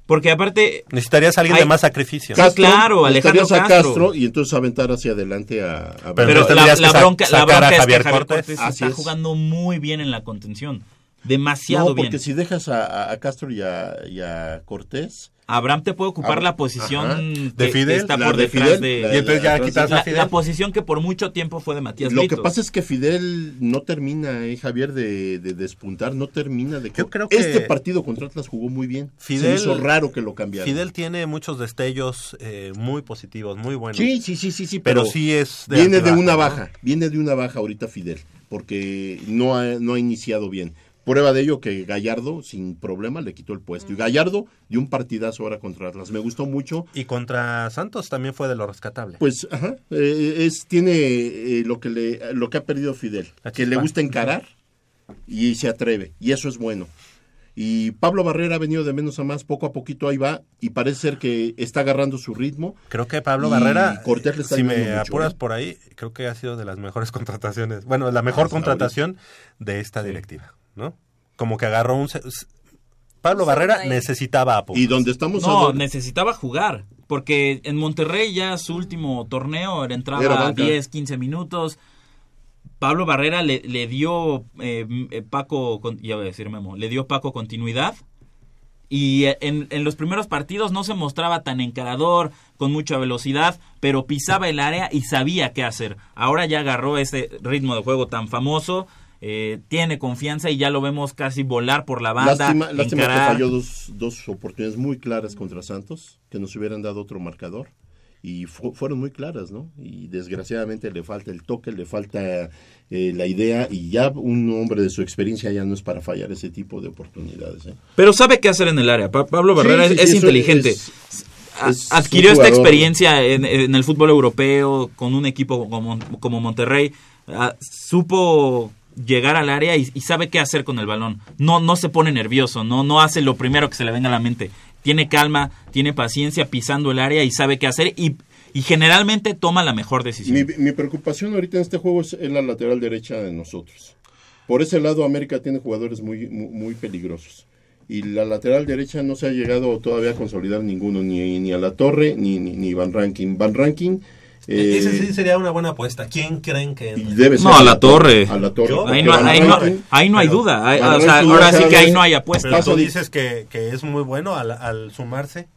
Porque 0.06 0.30
aparte, 0.30 0.84
Necesitarías 0.90 1.36
a 1.36 1.42
alguien 1.42 1.56
Hay- 1.56 1.62
de 1.62 1.66
más 1.68 1.82
sacrificio. 1.82 2.34
Cas- 2.34 2.54
claro, 2.54 3.04
Alejandro 3.04 3.42
estarías 3.42 3.64
a 3.64 3.68
Castro. 3.68 3.88
Castro 3.94 4.14
y 4.14 4.24
entonces 4.24 4.54
aventar 4.54 4.90
hacia 4.90 5.12
adelante 5.12 5.62
a, 5.62 5.88
a 6.02 6.14
Pero 6.14 6.46
pero 6.46 6.54
la, 6.54 6.76
la 6.76 6.92
bronca, 6.92 7.26
la 7.30 7.44
bronca 7.44 7.58
a 7.58 7.70
es 7.70 7.74
que 7.74 7.76
Javier 7.80 8.02
Cortés. 8.10 8.48
Está 8.48 8.86
es. 8.86 8.94
jugando 8.94 9.34
muy 9.34 9.78
bien 9.78 10.00
en 10.00 10.10
la 10.10 10.22
contención. 10.24 10.82
Demasiado 11.24 11.90
No, 11.90 11.94
porque 11.94 12.10
bien. 12.10 12.20
si 12.20 12.32
dejas 12.32 12.68
a, 12.68 13.16
Castro 13.20 13.50
y 13.50 13.60
a, 13.62 13.96
y 14.08 14.20
a 14.20 14.62
Cortés, 14.64 15.32
Abraham 15.50 15.82
te 15.82 15.94
puede 15.94 16.10
ocupar 16.10 16.42
la 16.42 16.56
posición 16.56 17.08
que 17.56 17.64
De 17.64 17.68
Fidel, 17.72 18.00
está 18.00 18.18
la 18.18 18.26
por 18.26 18.36
de 18.36 18.42
detrás 18.42 18.64
Fidel, 18.68 18.80
de 18.82 19.00
la 19.02 19.08
de 19.08 19.14
Y 19.14 19.18
entonces 19.18 19.42
ya 19.42 19.58
la- 19.58 19.64
quitas 19.64 19.92
a 19.92 20.02
Fidel. 20.02 20.18
la 20.18 20.28
posición 20.28 20.72
que 20.72 20.82
por 20.82 21.00
mucho 21.00 21.32
tiempo 21.32 21.58
fue 21.60 21.74
de 21.74 21.80
Matías 21.80 22.12
Lo 22.12 22.28
que 22.28 22.36
pasa 22.36 22.60
es 22.60 22.70
que 22.70 22.82
Fidel 22.82 23.54
no 23.58 23.80
termina, 23.80 24.44
eh, 24.44 24.58
Javier, 24.58 24.92
de, 24.92 25.38
de 25.38 25.54
despuntar, 25.54 26.14
no 26.14 26.26
termina 26.28 26.80
de... 26.80 26.92
Yo 26.94 27.08
creo 27.08 27.30
que- 27.30 27.36
Este 27.38 27.60
partido 27.62 28.04
contra 28.04 28.26
Atlas 28.26 28.46
jugó 28.46 28.68
muy 28.68 28.86
bien. 28.86 29.10
Fidel, 29.16 29.56
Se 29.58 29.62
hizo 29.64 29.78
raro 29.78 30.12
que 30.12 30.20
lo 30.20 30.34
cambiaran. 30.34 30.68
Fidel 30.70 30.92
tiene 30.92 31.24
muchos 31.24 31.58
destellos 31.58 32.36
eh, 32.40 32.72
muy 32.76 33.00
positivos, 33.00 33.56
muy 33.56 33.74
buenos. 33.74 33.96
Sí, 33.96 34.20
sí, 34.20 34.36
sí, 34.36 34.52
sí, 34.52 34.66
sí, 34.66 34.80
pero, 34.80 35.00
pero, 35.00 35.10
sí 35.12 35.32
es 35.32 35.64
viene 35.66 36.00
de 36.02 36.12
una 36.12 36.32
¿no? 36.32 36.38
baja, 36.38 36.70
viene 36.82 37.08
de 37.08 37.18
una 37.18 37.32
baja 37.34 37.58
ahorita 37.58 37.88
Fidel, 37.88 38.18
porque 38.50 39.18
no 39.26 39.56
ha, 39.56 39.64
no 39.80 39.94
ha 39.94 39.98
iniciado 39.98 40.50
bien. 40.50 40.74
Prueba 41.08 41.32
de 41.32 41.40
ello 41.40 41.60
que 41.60 41.84
Gallardo, 41.84 42.42
sin 42.42 42.76
problema, 42.76 43.20
le 43.20 43.34
quitó 43.34 43.52
el 43.52 43.60
puesto. 43.60 43.92
Y 43.92 43.96
Gallardo 43.96 44.46
dio 44.68 44.80
un 44.80 44.88
partidazo 44.88 45.42
ahora 45.42 45.58
contra 45.58 45.88
Atlas. 45.88 46.10
Me 46.10 46.18
gustó 46.18 46.46
mucho. 46.46 46.86
Y 46.94 47.04
contra 47.04 47.68
Santos 47.70 48.08
también 48.08 48.34
fue 48.34 48.48
de 48.48 48.56
lo 48.56 48.66
rescatable. 48.66 49.16
Pues, 49.18 49.48
ajá, 49.50 49.76
eh, 49.90 50.34
es, 50.38 50.66
tiene 50.66 50.92
eh, 50.92 51.62
lo, 51.64 51.80
que 51.80 51.90
le, 51.90 52.34
lo 52.34 52.50
que 52.50 52.58
ha 52.58 52.64
perdido 52.64 52.94
Fidel, 52.94 53.28
que 53.54 53.66
le 53.66 53.76
gusta 53.76 54.00
encarar 54.00 54.44
y 55.26 55.54
se 55.54 55.68
atreve, 55.68 56.12
y 56.20 56.32
eso 56.32 56.48
es 56.48 56.58
bueno. 56.58 56.86
Y 57.60 57.90
Pablo 57.90 58.22
Barrera 58.22 58.54
ha 58.54 58.58
venido 58.58 58.84
de 58.84 58.92
menos 58.92 59.18
a 59.18 59.24
más, 59.24 59.42
poco 59.42 59.66
a 59.66 59.72
poquito 59.72 60.06
ahí 60.06 60.16
va, 60.16 60.42
y 60.60 60.70
parece 60.70 61.00
ser 61.00 61.18
que 61.18 61.56
está 61.58 61.80
agarrando 61.80 62.16
su 62.16 62.32
ritmo. 62.32 62.76
Creo 62.88 63.08
que 63.08 63.20
Pablo 63.20 63.50
Barrera, 63.50 64.00
si 64.48 64.62
me 64.62 64.78
mucho, 64.78 65.00
apuras 65.00 65.32
¿eh? 65.32 65.36
por 65.36 65.50
ahí, 65.50 65.76
creo 65.96 66.12
que 66.12 66.28
ha 66.28 66.36
sido 66.36 66.56
de 66.56 66.64
las 66.64 66.78
mejores 66.78 67.10
contrataciones. 67.12 67.84
Bueno, 67.84 68.12
la 68.12 68.22
mejor 68.22 68.44
Hasta 68.44 68.54
contratación 68.54 69.16
de 69.58 69.80
esta 69.80 70.04
directiva, 70.04 70.54
¿no? 70.78 70.94
Como 71.36 71.56
que 71.58 71.66
agarró 71.66 71.96
un... 71.96 72.08
Pablo 73.20 73.44
Barrera 73.44 73.84
necesitaba 73.84 74.56
a 74.56 74.64
Pumas. 74.64 74.80
Y 74.80 74.86
donde 74.86 75.10
estamos 75.10 75.42
No, 75.42 75.48
ahora- 75.50 75.76
necesitaba 75.78 76.32
jugar. 76.32 76.84
Porque 77.06 77.60
en 77.64 77.76
Monterrey 77.76 78.32
ya 78.34 78.56
su 78.58 78.74
último 78.76 79.26
torneo 79.28 79.84
era 79.84 79.94
entraba 79.94 80.22
Era 80.24 80.38
a 80.40 80.44
banca. 80.44 80.62
10, 80.62 80.88
15 80.88 81.16
minutos. 81.18 81.78
Pablo 82.78 83.06
Barrera 83.06 83.42
le, 83.42 83.60
le 83.64 83.86
dio 83.88 84.44
eh, 84.60 84.86
eh, 85.10 85.22
Paco, 85.22 85.80
ya 86.00 86.14
voy 86.16 86.24
a 86.24 86.28
decir 86.28 86.48
Memo, 86.48 86.76
le 86.76 86.88
dio 86.88 87.06
Paco 87.08 87.32
continuidad. 87.32 87.96
Y 88.90 89.24
eh, 89.24 89.36
en, 89.40 89.66
en 89.70 89.84
los 89.84 89.96
primeros 89.96 90.28
partidos 90.28 90.70
no 90.70 90.84
se 90.84 90.94
mostraba 90.94 91.42
tan 91.42 91.60
encarador, 91.60 92.30
con 92.56 92.72
mucha 92.72 92.96
velocidad, 92.98 93.58
pero 93.80 94.06
pisaba 94.06 94.48
el 94.48 94.60
área 94.60 94.88
y 94.92 95.02
sabía 95.02 95.52
qué 95.52 95.64
hacer. 95.64 95.96
Ahora 96.14 96.46
ya 96.46 96.60
agarró 96.60 96.98
ese 96.98 97.30
ritmo 97.42 97.74
de 97.74 97.82
juego 97.82 98.06
tan 98.06 98.28
famoso, 98.28 98.86
eh, 99.20 99.60
tiene 99.68 99.98
confianza 99.98 100.50
y 100.50 100.56
ya 100.56 100.70
lo 100.70 100.80
vemos 100.80 101.12
casi 101.14 101.42
volar 101.42 101.84
por 101.84 102.02
la 102.02 102.12
banda. 102.12 102.34
Lástima, 102.36 102.72
lástima 102.72 103.02
que 103.02 103.08
falló 103.08 103.48
dos, 103.48 103.86
dos 103.94 104.28
oportunidades 104.28 104.78
muy 104.78 104.98
claras 104.98 105.34
contra 105.34 105.62
Santos, 105.62 106.20
que 106.30 106.38
nos 106.38 106.54
hubieran 106.56 106.82
dado 106.82 107.00
otro 107.00 107.18
marcador. 107.20 107.68
Y 108.20 108.46
fu- 108.46 108.72
fueron 108.74 108.98
muy 108.98 109.12
claras, 109.12 109.52
¿no? 109.52 109.70
Y 109.80 110.08
desgraciadamente 110.08 110.90
le 110.90 111.04
falta 111.04 111.30
el 111.30 111.44
toque, 111.44 111.70
le 111.70 111.86
falta 111.86 112.50
eh, 112.90 113.12
la 113.14 113.26
idea, 113.26 113.68
y 113.70 113.90
ya 113.90 114.08
un 114.10 114.50
hombre 114.60 114.82
de 114.82 114.90
su 114.90 115.02
experiencia 115.02 115.52
ya 115.52 115.64
no 115.64 115.72
es 115.72 115.82
para 115.82 116.00
fallar 116.00 116.32
ese 116.32 116.50
tipo 116.50 116.80
de 116.80 116.88
oportunidades. 116.88 117.66
¿eh? 117.66 117.74
Pero 117.94 118.12
sabe 118.12 118.40
qué 118.40 118.48
hacer 118.48 118.66
en 118.66 118.78
el 118.80 118.90
área. 118.90 119.08
Pa- 119.08 119.26
Pablo 119.26 119.54
Barrera 119.54 119.86
sí, 119.86 119.94
es, 119.94 120.00
sí, 120.00 120.04
es 120.04 120.08
eso 120.10 120.16
inteligente. 120.16 120.70
es- 120.70 120.90
A- 121.60 121.70
es 121.70 121.92
Adquirió 121.92 122.32
esta 122.32 122.48
experiencia 122.48 123.22
en, 123.24 123.44
en 123.44 123.74
el 123.76 123.84
fútbol 123.84 124.10
europeo 124.10 124.90
con 124.96 125.14
un 125.14 125.24
equipo 125.24 125.70
como, 125.70 125.98
como 126.18 126.40
Monterrey. 126.40 126.92
Ah, 127.28 127.54
supo 127.60 128.72
llegar 129.04 129.36
al 129.36 129.48
área 129.48 129.76
y, 129.76 129.86
sabe 130.00 130.28
qué 130.28 130.38
hacer 130.38 130.64
con 130.64 130.78
el 130.78 130.86
balón. 130.86 131.20
No, 131.38 131.60
no 131.60 131.76
se 131.76 131.88
pone 131.88 132.12
nervioso, 132.12 132.64
no, 132.64 132.84
no 132.84 133.00
hace 133.00 133.20
lo 133.20 133.36
primero 133.36 133.68
que 133.68 133.76
se 133.76 133.84
le 133.84 133.92
venga 133.92 134.08
a 134.08 134.12
la 134.12 134.20
mente. 134.20 134.50
Tiene 134.82 135.08
calma, 135.08 135.50
tiene 135.70 135.92
paciencia 135.92 136.46
pisando 136.46 136.90
el 136.90 136.98
área 136.98 137.24
y 137.24 137.30
sabe 137.30 137.58
qué 137.58 137.66
hacer 137.66 137.94
y, 137.96 138.16
generalmente 138.62 139.34
toma 139.34 139.62
la 139.62 139.72
mejor 139.72 140.02
decisión. 140.02 140.46
Mi, 140.58 140.72
preocupación 140.72 141.34
ahorita 141.34 141.58
en 141.58 141.62
este 141.62 141.78
juego 141.78 142.00
es, 142.00 142.16
la 142.20 142.42
lateral 142.42 142.80
derecha 142.80 143.16
de 143.22 143.32
nosotros. 143.32 143.94
Por 144.48 144.62
ese 144.62 144.80
lado, 144.80 145.04
América 145.04 145.40
tiene 145.40 145.60
jugadores 145.60 146.00
muy, 146.00 146.26
muy, 146.26 146.48
muy 146.48 146.74
peligrosos. 146.74 147.46
Y 147.88 148.02
la 148.02 148.24
lateral 148.24 148.66
derecha 148.66 149.02
no 149.02 149.14
se 149.14 149.28
ha 149.28 149.30
llegado 149.30 149.78
todavía 149.78 150.10
a 150.10 150.14
consolidar 150.14 150.62
ninguno, 150.62 151.02
ni, 151.02 151.38
ni 151.38 151.52
a 151.52 151.58
la 151.58 151.72
Torre, 151.72 152.16
ni, 152.16 152.38
ni, 152.38 152.56
ni 152.56 152.74
Van 152.74 152.92
Ranking. 152.92 153.38
Van 153.38 153.54
Ranking. 153.54 154.00
Eh, 154.48 154.78
Ese 154.78 154.98
sí 154.98 155.12
sería 155.12 155.36
una 155.38 155.50
buena 155.50 155.70
apuesta. 155.70 156.06
¿Quién 156.08 156.40
creen 156.40 156.74
que 156.74 156.90
entre? 156.90 157.14
debe 157.14 157.36
ser 157.38 157.46
No, 157.46 157.56
a 157.56 157.62
la 157.62 157.78
torre. 157.78 158.26
A 158.28 158.38
la 158.38 158.50
torre. 158.54 158.74
Ahí 158.88 159.02
no, 159.02 159.12
ahí 159.12 159.40
no- 159.40 159.58
ahí 159.90 160.08
no 160.08 160.18
hay 160.18 160.26
Pero- 160.28 160.38
duda. 160.40 160.68
Ahí- 160.68 160.80
Van 160.80 160.94
o 160.94 161.00
sea, 161.00 161.12
Ranking 161.16 161.30
ahora 161.32 161.52
sí 161.52 161.64
que 161.68 161.76
ahí 161.76 161.90
no 161.92 162.00
hay 162.00 162.14
apuesta. 162.14 162.48
Pero 162.50 162.64
tú 162.64 162.74
dices 162.76 163.10
que, 163.10 163.46
que 163.50 163.68
es 163.68 163.84
muy 163.84 164.02
bueno 164.02 164.34
al, 164.36 164.50
al 164.50 164.90
sumarse 164.92 165.48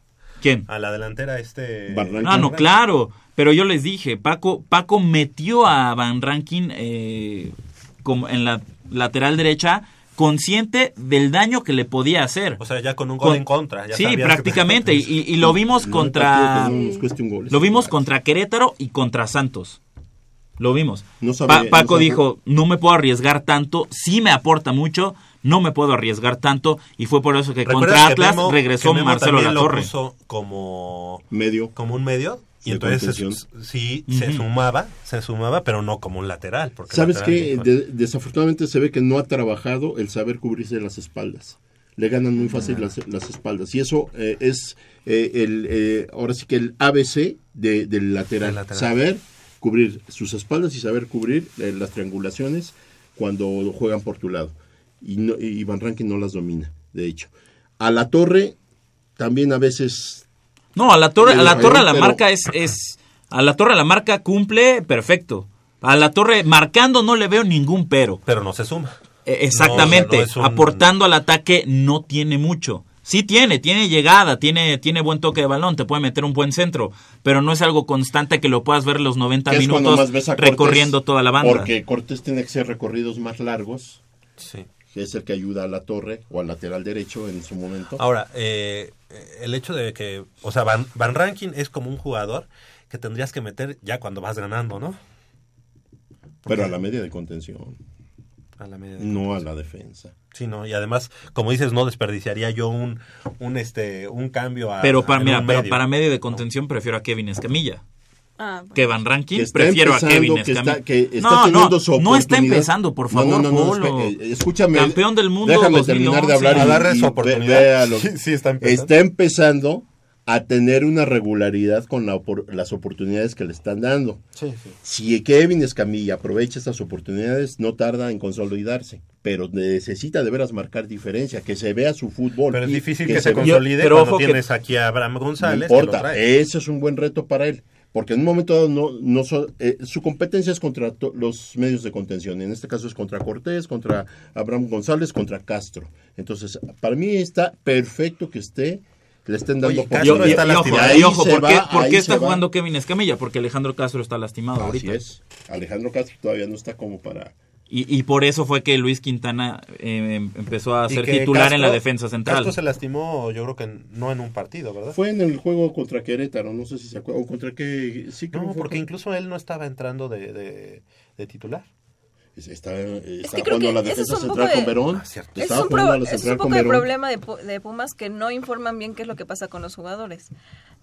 ¿Quién? 0.41 0.65
a 0.67 0.77
la 0.77 0.91
delantera 0.91 1.39
este... 1.39 1.93
Van 1.95 2.11
Ranking. 2.11 2.27
Ah, 2.29 2.37
no, 2.37 2.51
claro. 2.51 3.11
Pero 3.35 3.53
yo 3.53 3.63
les 3.63 3.81
dije, 3.83 4.17
Paco, 4.17 4.63
Paco 4.67 4.99
metió 4.99 5.65
a 5.65 5.95
Van 5.95 6.21
Rankin 6.21 6.71
eh, 6.75 7.51
como 8.03 8.27
en 8.27 8.43
la 8.43 8.61
lateral 8.91 9.37
derecha 9.37 9.83
consciente 10.21 10.93
del 10.97 11.31
daño 11.31 11.63
que 11.63 11.73
le 11.73 11.83
podía 11.85 12.23
hacer. 12.23 12.55
O 12.59 12.65
sea, 12.65 12.79
ya 12.79 12.95
con 12.95 13.09
un 13.11 13.17
gol 13.17 13.29
Con- 13.29 13.37
en 13.37 13.43
contra. 13.43 13.87
ya 13.87 13.95
sí, 13.95 14.05
que- 14.05 14.23
prácticamente. 14.23 14.93
Y, 14.93 15.01
y 15.27 15.35
lo 15.37 15.51
vimos 15.51 15.87
No, 15.87 15.91
contra... 15.93 16.69
no. 16.69 17.41
Lo 17.49 17.59
vimos 17.59 17.87
contra 17.87 18.21
Querétaro 18.21 18.75
y 18.77 18.89
contra 18.89 19.25
Santos. 19.27 19.81
Lo 20.59 20.73
vimos. 20.73 21.03
No 21.21 21.33
Pa- 21.47 21.63
no 21.63 21.69
Paco 21.71 21.97
dijo, 21.97 22.37
no 22.45 22.67
me 22.67 22.77
puedo 22.77 22.93
arriesgar 22.93 23.41
tanto, 23.41 23.87
sí 23.89 24.21
me 24.21 24.29
aporta 24.29 24.73
mucho, 24.73 25.15
no 25.41 25.59
me 25.59 25.71
puedo 25.71 25.93
arriesgar 25.93 26.35
tanto, 26.37 26.77
y 26.97 27.07
fue 27.07 27.23
por 27.23 27.35
eso 27.35 27.55
que 27.55 27.65
¿Recuerdas 27.65 27.95
contra 27.97 28.05
que 28.07 28.11
Atlas 28.13 28.35
Memo- 28.35 28.51
regresó 28.51 28.93
que 28.93 29.01
Marcelo 29.03 29.41
lo 29.41 29.53
Latorre. 29.53 29.81
puso 29.81 30.15
como 30.27 31.23
Medio. 31.31 31.71
como 31.73 31.95
un 31.95 32.03
medio 32.03 32.39
y 32.63 32.69
De 32.69 32.75
entonces 32.75 33.47
sí 33.63 34.05
se 34.09 34.33
sumaba, 34.33 34.87
se 35.03 35.21
sumaba, 35.21 35.63
pero 35.63 35.81
no 35.81 35.99
como 35.99 36.19
un 36.19 36.27
lateral. 36.27 36.71
Porque 36.75 36.95
¿Sabes 36.95 37.17
no- 37.17 37.25
De- 37.63 37.87
desafortunadamente 37.91 38.67
se 38.67 38.79
ve 38.79 38.91
que 38.91 39.01
no 39.01 39.17
ha 39.17 39.23
trabajado 39.23 39.97
el 39.97 40.09
saber 40.09 40.39
cubrirse 40.39 40.79
las 40.79 40.97
espaldas. 40.97 41.57
Le 41.95 42.07
ganan 42.09 42.37
muy 42.37 42.49
fácil 42.49 42.79
las, 42.79 43.05
las 43.07 43.29
espaldas. 43.29 43.75
Y 43.75 43.79
eso 43.79 44.09
eh, 44.15 44.37
es 44.39 44.77
eh, 45.05 45.31
el, 45.35 45.67
eh, 45.69 46.07
ahora 46.13 46.33
sí 46.33 46.45
que 46.45 46.55
el 46.55 46.75
ABC 46.79 47.37
de- 47.53 47.85
del 47.87 48.13
lateral. 48.13 48.49
Del 48.49 48.55
lateral. 48.55 48.79
Saber 48.79 49.17
cubrir 49.59 50.01
sus 50.07 50.33
espaldas 50.33 50.75
y 50.75 50.79
saber 50.79 51.07
cubrir 51.07 51.47
eh, 51.59 51.73
las 51.77 51.91
triangulaciones 51.91 52.73
cuando 53.15 53.71
juegan 53.73 54.01
por 54.01 54.17
tu 54.17 54.29
lado. 54.29 54.51
Y, 55.01 55.17
no, 55.17 55.33
y 55.39 55.63
Van 55.63 55.79
Rankin 55.79 56.07
no 56.07 56.17
las 56.17 56.31
domina, 56.33 56.71
de 56.93 57.05
hecho. 57.07 57.27
A 57.79 57.91
la 57.91 58.09
torre 58.09 58.55
también 59.17 59.51
a 59.51 59.57
veces 59.57 60.27
No, 60.75 60.91
a 60.91 60.97
la 60.97 61.09
torre, 61.11 61.33
a 61.33 61.43
la 61.43 61.59
torre 61.59 61.79
a 61.79 61.83
la 61.83 61.93
marca 61.93 62.29
es, 62.29 62.49
es, 62.53 62.97
a 63.29 63.41
la 63.41 63.55
torre 63.55 63.73
a 63.73 63.75
la 63.75 63.83
marca 63.83 64.19
cumple 64.23 64.81
perfecto. 64.81 65.47
A 65.81 65.95
la 65.95 66.11
torre 66.11 66.43
marcando 66.43 67.01
no 67.03 67.15
le 67.15 67.27
veo 67.27 67.43
ningún 67.43 67.87
pero. 67.87 68.19
Pero 68.25 68.43
no 68.43 68.53
se 68.53 68.65
suma. 68.65 68.91
Eh, 69.25 69.39
Exactamente, 69.41 70.17
No, 70.17 70.21
no 70.23 70.27
es 70.27 70.35
un- 70.37 70.45
aportando 70.45 71.05
al 71.05 71.13
ataque 71.13 71.63
no 71.67 72.01
tiene 72.03 72.37
mucho. 72.37 72.83
Sí 73.03 73.23
tiene, 73.23 73.57
tiene 73.57 73.89
llegada, 73.89 74.37
tiene, 74.37 74.77
tiene 74.77 75.01
buen 75.01 75.19
toque 75.19 75.41
de 75.41 75.47
balón, 75.47 75.75
te 75.75 75.85
puede 75.85 76.01
meter 76.03 76.23
un 76.23 76.33
buen 76.33 76.51
centro, 76.51 76.91
pero 77.23 77.41
no 77.41 77.51
es 77.51 77.61
algo 77.63 77.87
constante 77.87 78.39
que 78.39 78.47
lo 78.47 78.63
puedas 78.63 78.85
ver 78.85 79.01
los 79.01 79.17
90 79.17 79.51
que 79.51 79.57
es 79.57 79.67
cuando 79.67 79.89
minutos 79.89 80.05
más 80.05 80.11
ves 80.11 80.29
a 80.29 80.35
Cortés, 80.35 80.49
recorriendo 80.51 81.01
toda 81.01 81.23
la 81.23 81.31
banda. 81.31 81.51
Porque 81.51 81.83
Cortés 81.83 82.21
tiene 82.21 82.43
que 82.43 82.49
ser 82.49 82.67
recorridos 82.67 83.17
más 83.17 83.39
largos, 83.39 84.01
Sí. 84.37 84.65
Que 84.93 85.03
es 85.03 85.15
el 85.15 85.23
que 85.23 85.33
ayuda 85.33 85.63
a 85.63 85.67
la 85.67 85.81
torre 85.81 86.21
o 86.29 86.39
al 86.41 86.47
lateral 86.47 86.83
derecho 86.83 87.29
en 87.29 87.43
su 87.43 87.55
momento. 87.55 87.95
Ahora, 87.99 88.27
eh, 88.33 88.91
el 89.41 89.53
hecho 89.55 89.73
de 89.73 89.93
que, 89.93 90.23
o 90.41 90.51
sea, 90.51 90.63
Van, 90.63 90.85
Van 90.95 91.15
Rankin 91.15 91.53
es 91.55 91.69
como 91.69 91.89
un 91.89 91.97
jugador 91.97 92.47
que 92.89 92.97
tendrías 92.97 93.31
que 93.31 93.39
meter 93.41 93.77
ya 93.81 93.99
cuando 93.99 94.19
vas 94.21 94.37
ganando, 94.37 94.79
¿no? 94.79 94.95
pero 96.43 96.65
a 96.65 96.67
la 96.67 96.79
media 96.79 97.01
de 97.01 97.09
contención, 97.09 97.77
A 98.57 98.65
la 98.67 98.77
media 98.77 98.97
de- 98.97 99.05
no 99.05 99.33
a 99.35 99.39
la 99.39 99.53
defensa. 99.55 100.13
Sí, 100.33 100.47
no, 100.47 100.65
y 100.65 100.73
además, 100.73 101.11
como 101.33 101.51
dices, 101.51 101.71
no 101.73 101.85
desperdiciaría 101.85 102.49
yo 102.51 102.67
un, 102.69 102.99
un 103.39 103.57
este, 103.57 104.07
un 104.07 104.29
cambio 104.29 104.73
a. 104.73 104.81
pero 104.81 105.05
para, 105.05 105.23
mira, 105.23 105.39
un 105.39 105.45
pero 105.47 105.59
medio. 105.59 105.69
para 105.69 105.87
medio 105.87 106.09
de 106.09 106.19
contención 106.19 106.67
prefiero 106.67 106.97
a 106.97 107.03
Kevin 107.03 107.29
Escamilla. 107.29 107.83
Ah, 108.43 108.63
Que 108.73 108.87
Van 108.87 109.05
Rankin, 109.05 109.37
Que 109.37 109.43
está 109.43 109.59
prefiero 109.59 109.93
a 109.93 109.99
Kevin 109.99 110.33
que 110.35 110.41
Escamilla. 110.41 110.71
está- 110.71 110.83
que 110.83 111.09
está 111.13 111.47
no, 111.51 111.69
no, 111.69 111.79
su 111.79 112.01
no 112.01 112.15
está 112.15 112.37
empezando, 112.37 112.95
por 112.95 113.09
favor, 113.09 113.27
no, 113.39 113.39
no, 113.39 113.51
no, 113.51 113.67
Polo. 113.67 113.99
eh, 114.01 114.17
escúchame. 114.31 114.79
Campeón 114.79 115.13
del 115.13 115.29
mundo 115.29 115.53
Déjame 115.53 115.83
terminar 115.83 116.25
de 116.25 116.33
2011. 116.33 116.61
hablar 116.61 116.95
y, 116.95 116.99
su 116.99 117.01
ve- 117.05 117.07
oportunidad. 117.09 117.59
véalo. 117.59 117.97
Sí, 118.01 118.09
sí, 118.17 118.33
está 118.33 118.49
empezando. 118.49 118.81
Está 118.81 118.99
empezando 118.99 119.83
a 120.27 120.43
tener 120.45 120.85
una 120.85 121.03
regularidad 121.03 121.85
con 121.85 122.05
la 122.05 122.15
opor- 122.15 122.45
las 122.53 122.71
oportunidades 122.73 123.33
que 123.35 123.43
le 123.43 123.51
están 123.51 123.81
dando. 123.81 124.19
Sí, 124.29 124.53
sí. 124.63 124.69
Si 124.81 125.21
Kevin 125.23 125.61
Escamilla 125.63 126.13
aprovecha 126.15 126.59
estas 126.59 126.79
oportunidades, 126.79 127.59
no 127.59 127.73
tarda 127.73 128.11
en 128.11 128.19
consolidarse, 128.19 129.01
pero 129.23 129.49
necesita 129.51 130.23
de 130.23 130.29
veras 130.29 130.53
marcar 130.53 130.87
diferencia, 130.87 131.41
que 131.41 131.55
se 131.55 131.73
vea 131.73 131.93
su 131.93 132.11
fútbol. 132.11 132.53
Pero 132.53 132.65
es 132.65 132.71
difícil 132.71 133.07
que, 133.07 133.19
se 133.19 133.33
consolide 133.33 133.81
pero 133.83 133.95
cuando 133.97 134.11
ojo 134.11 134.17
que- 134.19 134.25
tienes 134.25 134.51
aquí 134.51 134.77
a 134.77 134.87
Abraham 134.87 135.17
González. 135.17 135.69
no 135.69 135.75
importa, 135.79 136.15
ese 136.15 136.59
es 136.59 136.67
un 136.67 136.79
buen 136.79 136.97
reto 136.97 137.25
para 137.25 137.47
él, 137.47 137.63
porque 137.93 138.13
en 138.13 138.19
un 138.19 138.25
momento 138.25 138.53
dado 138.53 138.69
no, 138.69 138.91
no 139.01 139.23
so- 139.23 139.47
eh, 139.59 139.77
su 139.83 140.01
competencia 140.01 140.51
es 140.51 140.59
contra 140.59 140.91
to- 140.91 141.11
los 141.15 141.57
medios 141.57 141.83
de 141.83 141.91
contención, 141.91 142.41
en 142.41 142.51
este 142.51 142.67
caso 142.67 142.87
es 142.87 142.93
contra 142.93 143.19
Cortés, 143.19 143.67
contra 143.67 144.05
Abraham 144.33 144.69
González, 144.69 145.11
contra 145.13 145.39
Castro. 145.39 145.87
Entonces, 146.17 146.59
para 146.79 146.95
mí 146.95 147.15
está 147.15 147.53
perfecto 147.63 148.29
que 148.29 148.39
esté 148.39 148.81
le 149.27 149.37
estén 149.37 149.61
dando 149.61 149.81
Y, 149.81 149.85
y 149.85 149.95
ahí 150.79 150.99
y 150.99 151.03
ojo, 151.03 151.23
se 151.23 151.29
¿por 151.29 151.47
qué, 151.47 151.55
va, 151.55 151.69
por 151.69 151.83
ahí 151.83 151.89
qué 151.91 151.97
se 151.97 152.01
está 152.01 152.13
va. 152.15 152.19
jugando 152.21 152.49
Kevin 152.49 152.75
Escamilla? 152.75 153.17
Porque 153.17 153.39
Alejandro 153.39 153.75
Castro 153.75 154.01
está 154.01 154.17
lastimado 154.17 154.57
Así 154.61 154.65
ahorita. 154.87 154.93
es. 154.93 155.21
Alejandro 155.47 155.91
Castro 155.91 156.15
todavía 156.21 156.47
no 156.47 156.55
está 156.55 156.75
como 156.75 156.99
para... 156.99 157.33
Y, 157.73 157.85
y 157.97 158.03
por 158.03 158.25
eso 158.25 158.45
fue 158.45 158.63
que 158.63 158.77
Luis 158.77 158.99
Quintana 158.99 159.61
eh, 159.79 160.15
em- 160.17 160.31
empezó 160.35 160.75
a 160.75 160.89
ser 160.89 161.05
que 161.05 161.19
titular 161.19 161.53
en 161.53 161.61
la 161.61 161.67
Castro- 161.67 161.73
defensa 161.73 162.09
central. 162.09 162.35
Castro 162.35 162.51
se 162.51 162.61
lastimó, 162.61 163.31
yo 163.31 163.43
creo 163.45 163.55
que 163.55 163.79
no 163.91 164.11
en 164.11 164.19
un 164.19 164.33
partido, 164.33 164.73
¿verdad? 164.73 164.91
Fue 164.91 165.09
en 165.09 165.21
el 165.21 165.37
juego 165.37 165.71
contra 165.71 166.03
Querétaro, 166.03 166.51
no 166.51 166.65
sé 166.65 166.77
si 166.77 166.89
se 166.89 166.97
acuerdan. 166.97 167.23
¿O 167.23 167.27
contra 167.27 167.51
qué? 167.53 168.07
Sí, 168.11 168.29
creo 168.29 168.41
No, 168.43 168.49
que 168.49 168.53
fue 168.55 168.61
porque 168.63 168.75
con- 168.75 168.83
incluso 168.83 169.13
él 169.13 169.29
no 169.29 169.37
estaba 169.37 169.65
entrando 169.67 170.09
de, 170.09 170.33
de, 170.33 170.83
de 171.17 171.27
titular. 171.27 171.63
Está, 172.35 172.73
está 172.77 173.37
que 173.37 173.43
creo 173.43 173.57
jugando 173.57 173.67
que 173.67 173.73
la 173.73 173.79
ese 173.81 173.89
defensa 173.89 174.13
es 174.15 174.19
central 174.21 174.47
poco 174.47 174.53
con 174.53 174.59
de- 174.59 174.65
Verón. 174.65 174.95
Ah, 174.97 175.03
es 175.05 175.17
Estaba 175.17 175.61
un, 175.61 175.67
jugando 175.69 175.69
pro- 175.69 175.81
a 175.93 175.97
la 175.97 176.09
es 176.11 176.25
un 176.25 176.37
poco 176.37 176.55
el 176.55 176.67
problema 176.67 177.09
de, 177.09 177.19
de 177.45 177.61
Pumas 177.61 177.93
que 177.93 178.09
no 178.09 178.31
informan 178.31 178.77
bien 178.79 178.95
qué 178.95 179.03
es 179.03 179.07
lo 179.07 179.15
que 179.15 179.25
pasa 179.25 179.47
con 179.47 179.61
los 179.61 179.75
jugadores. 179.75 180.27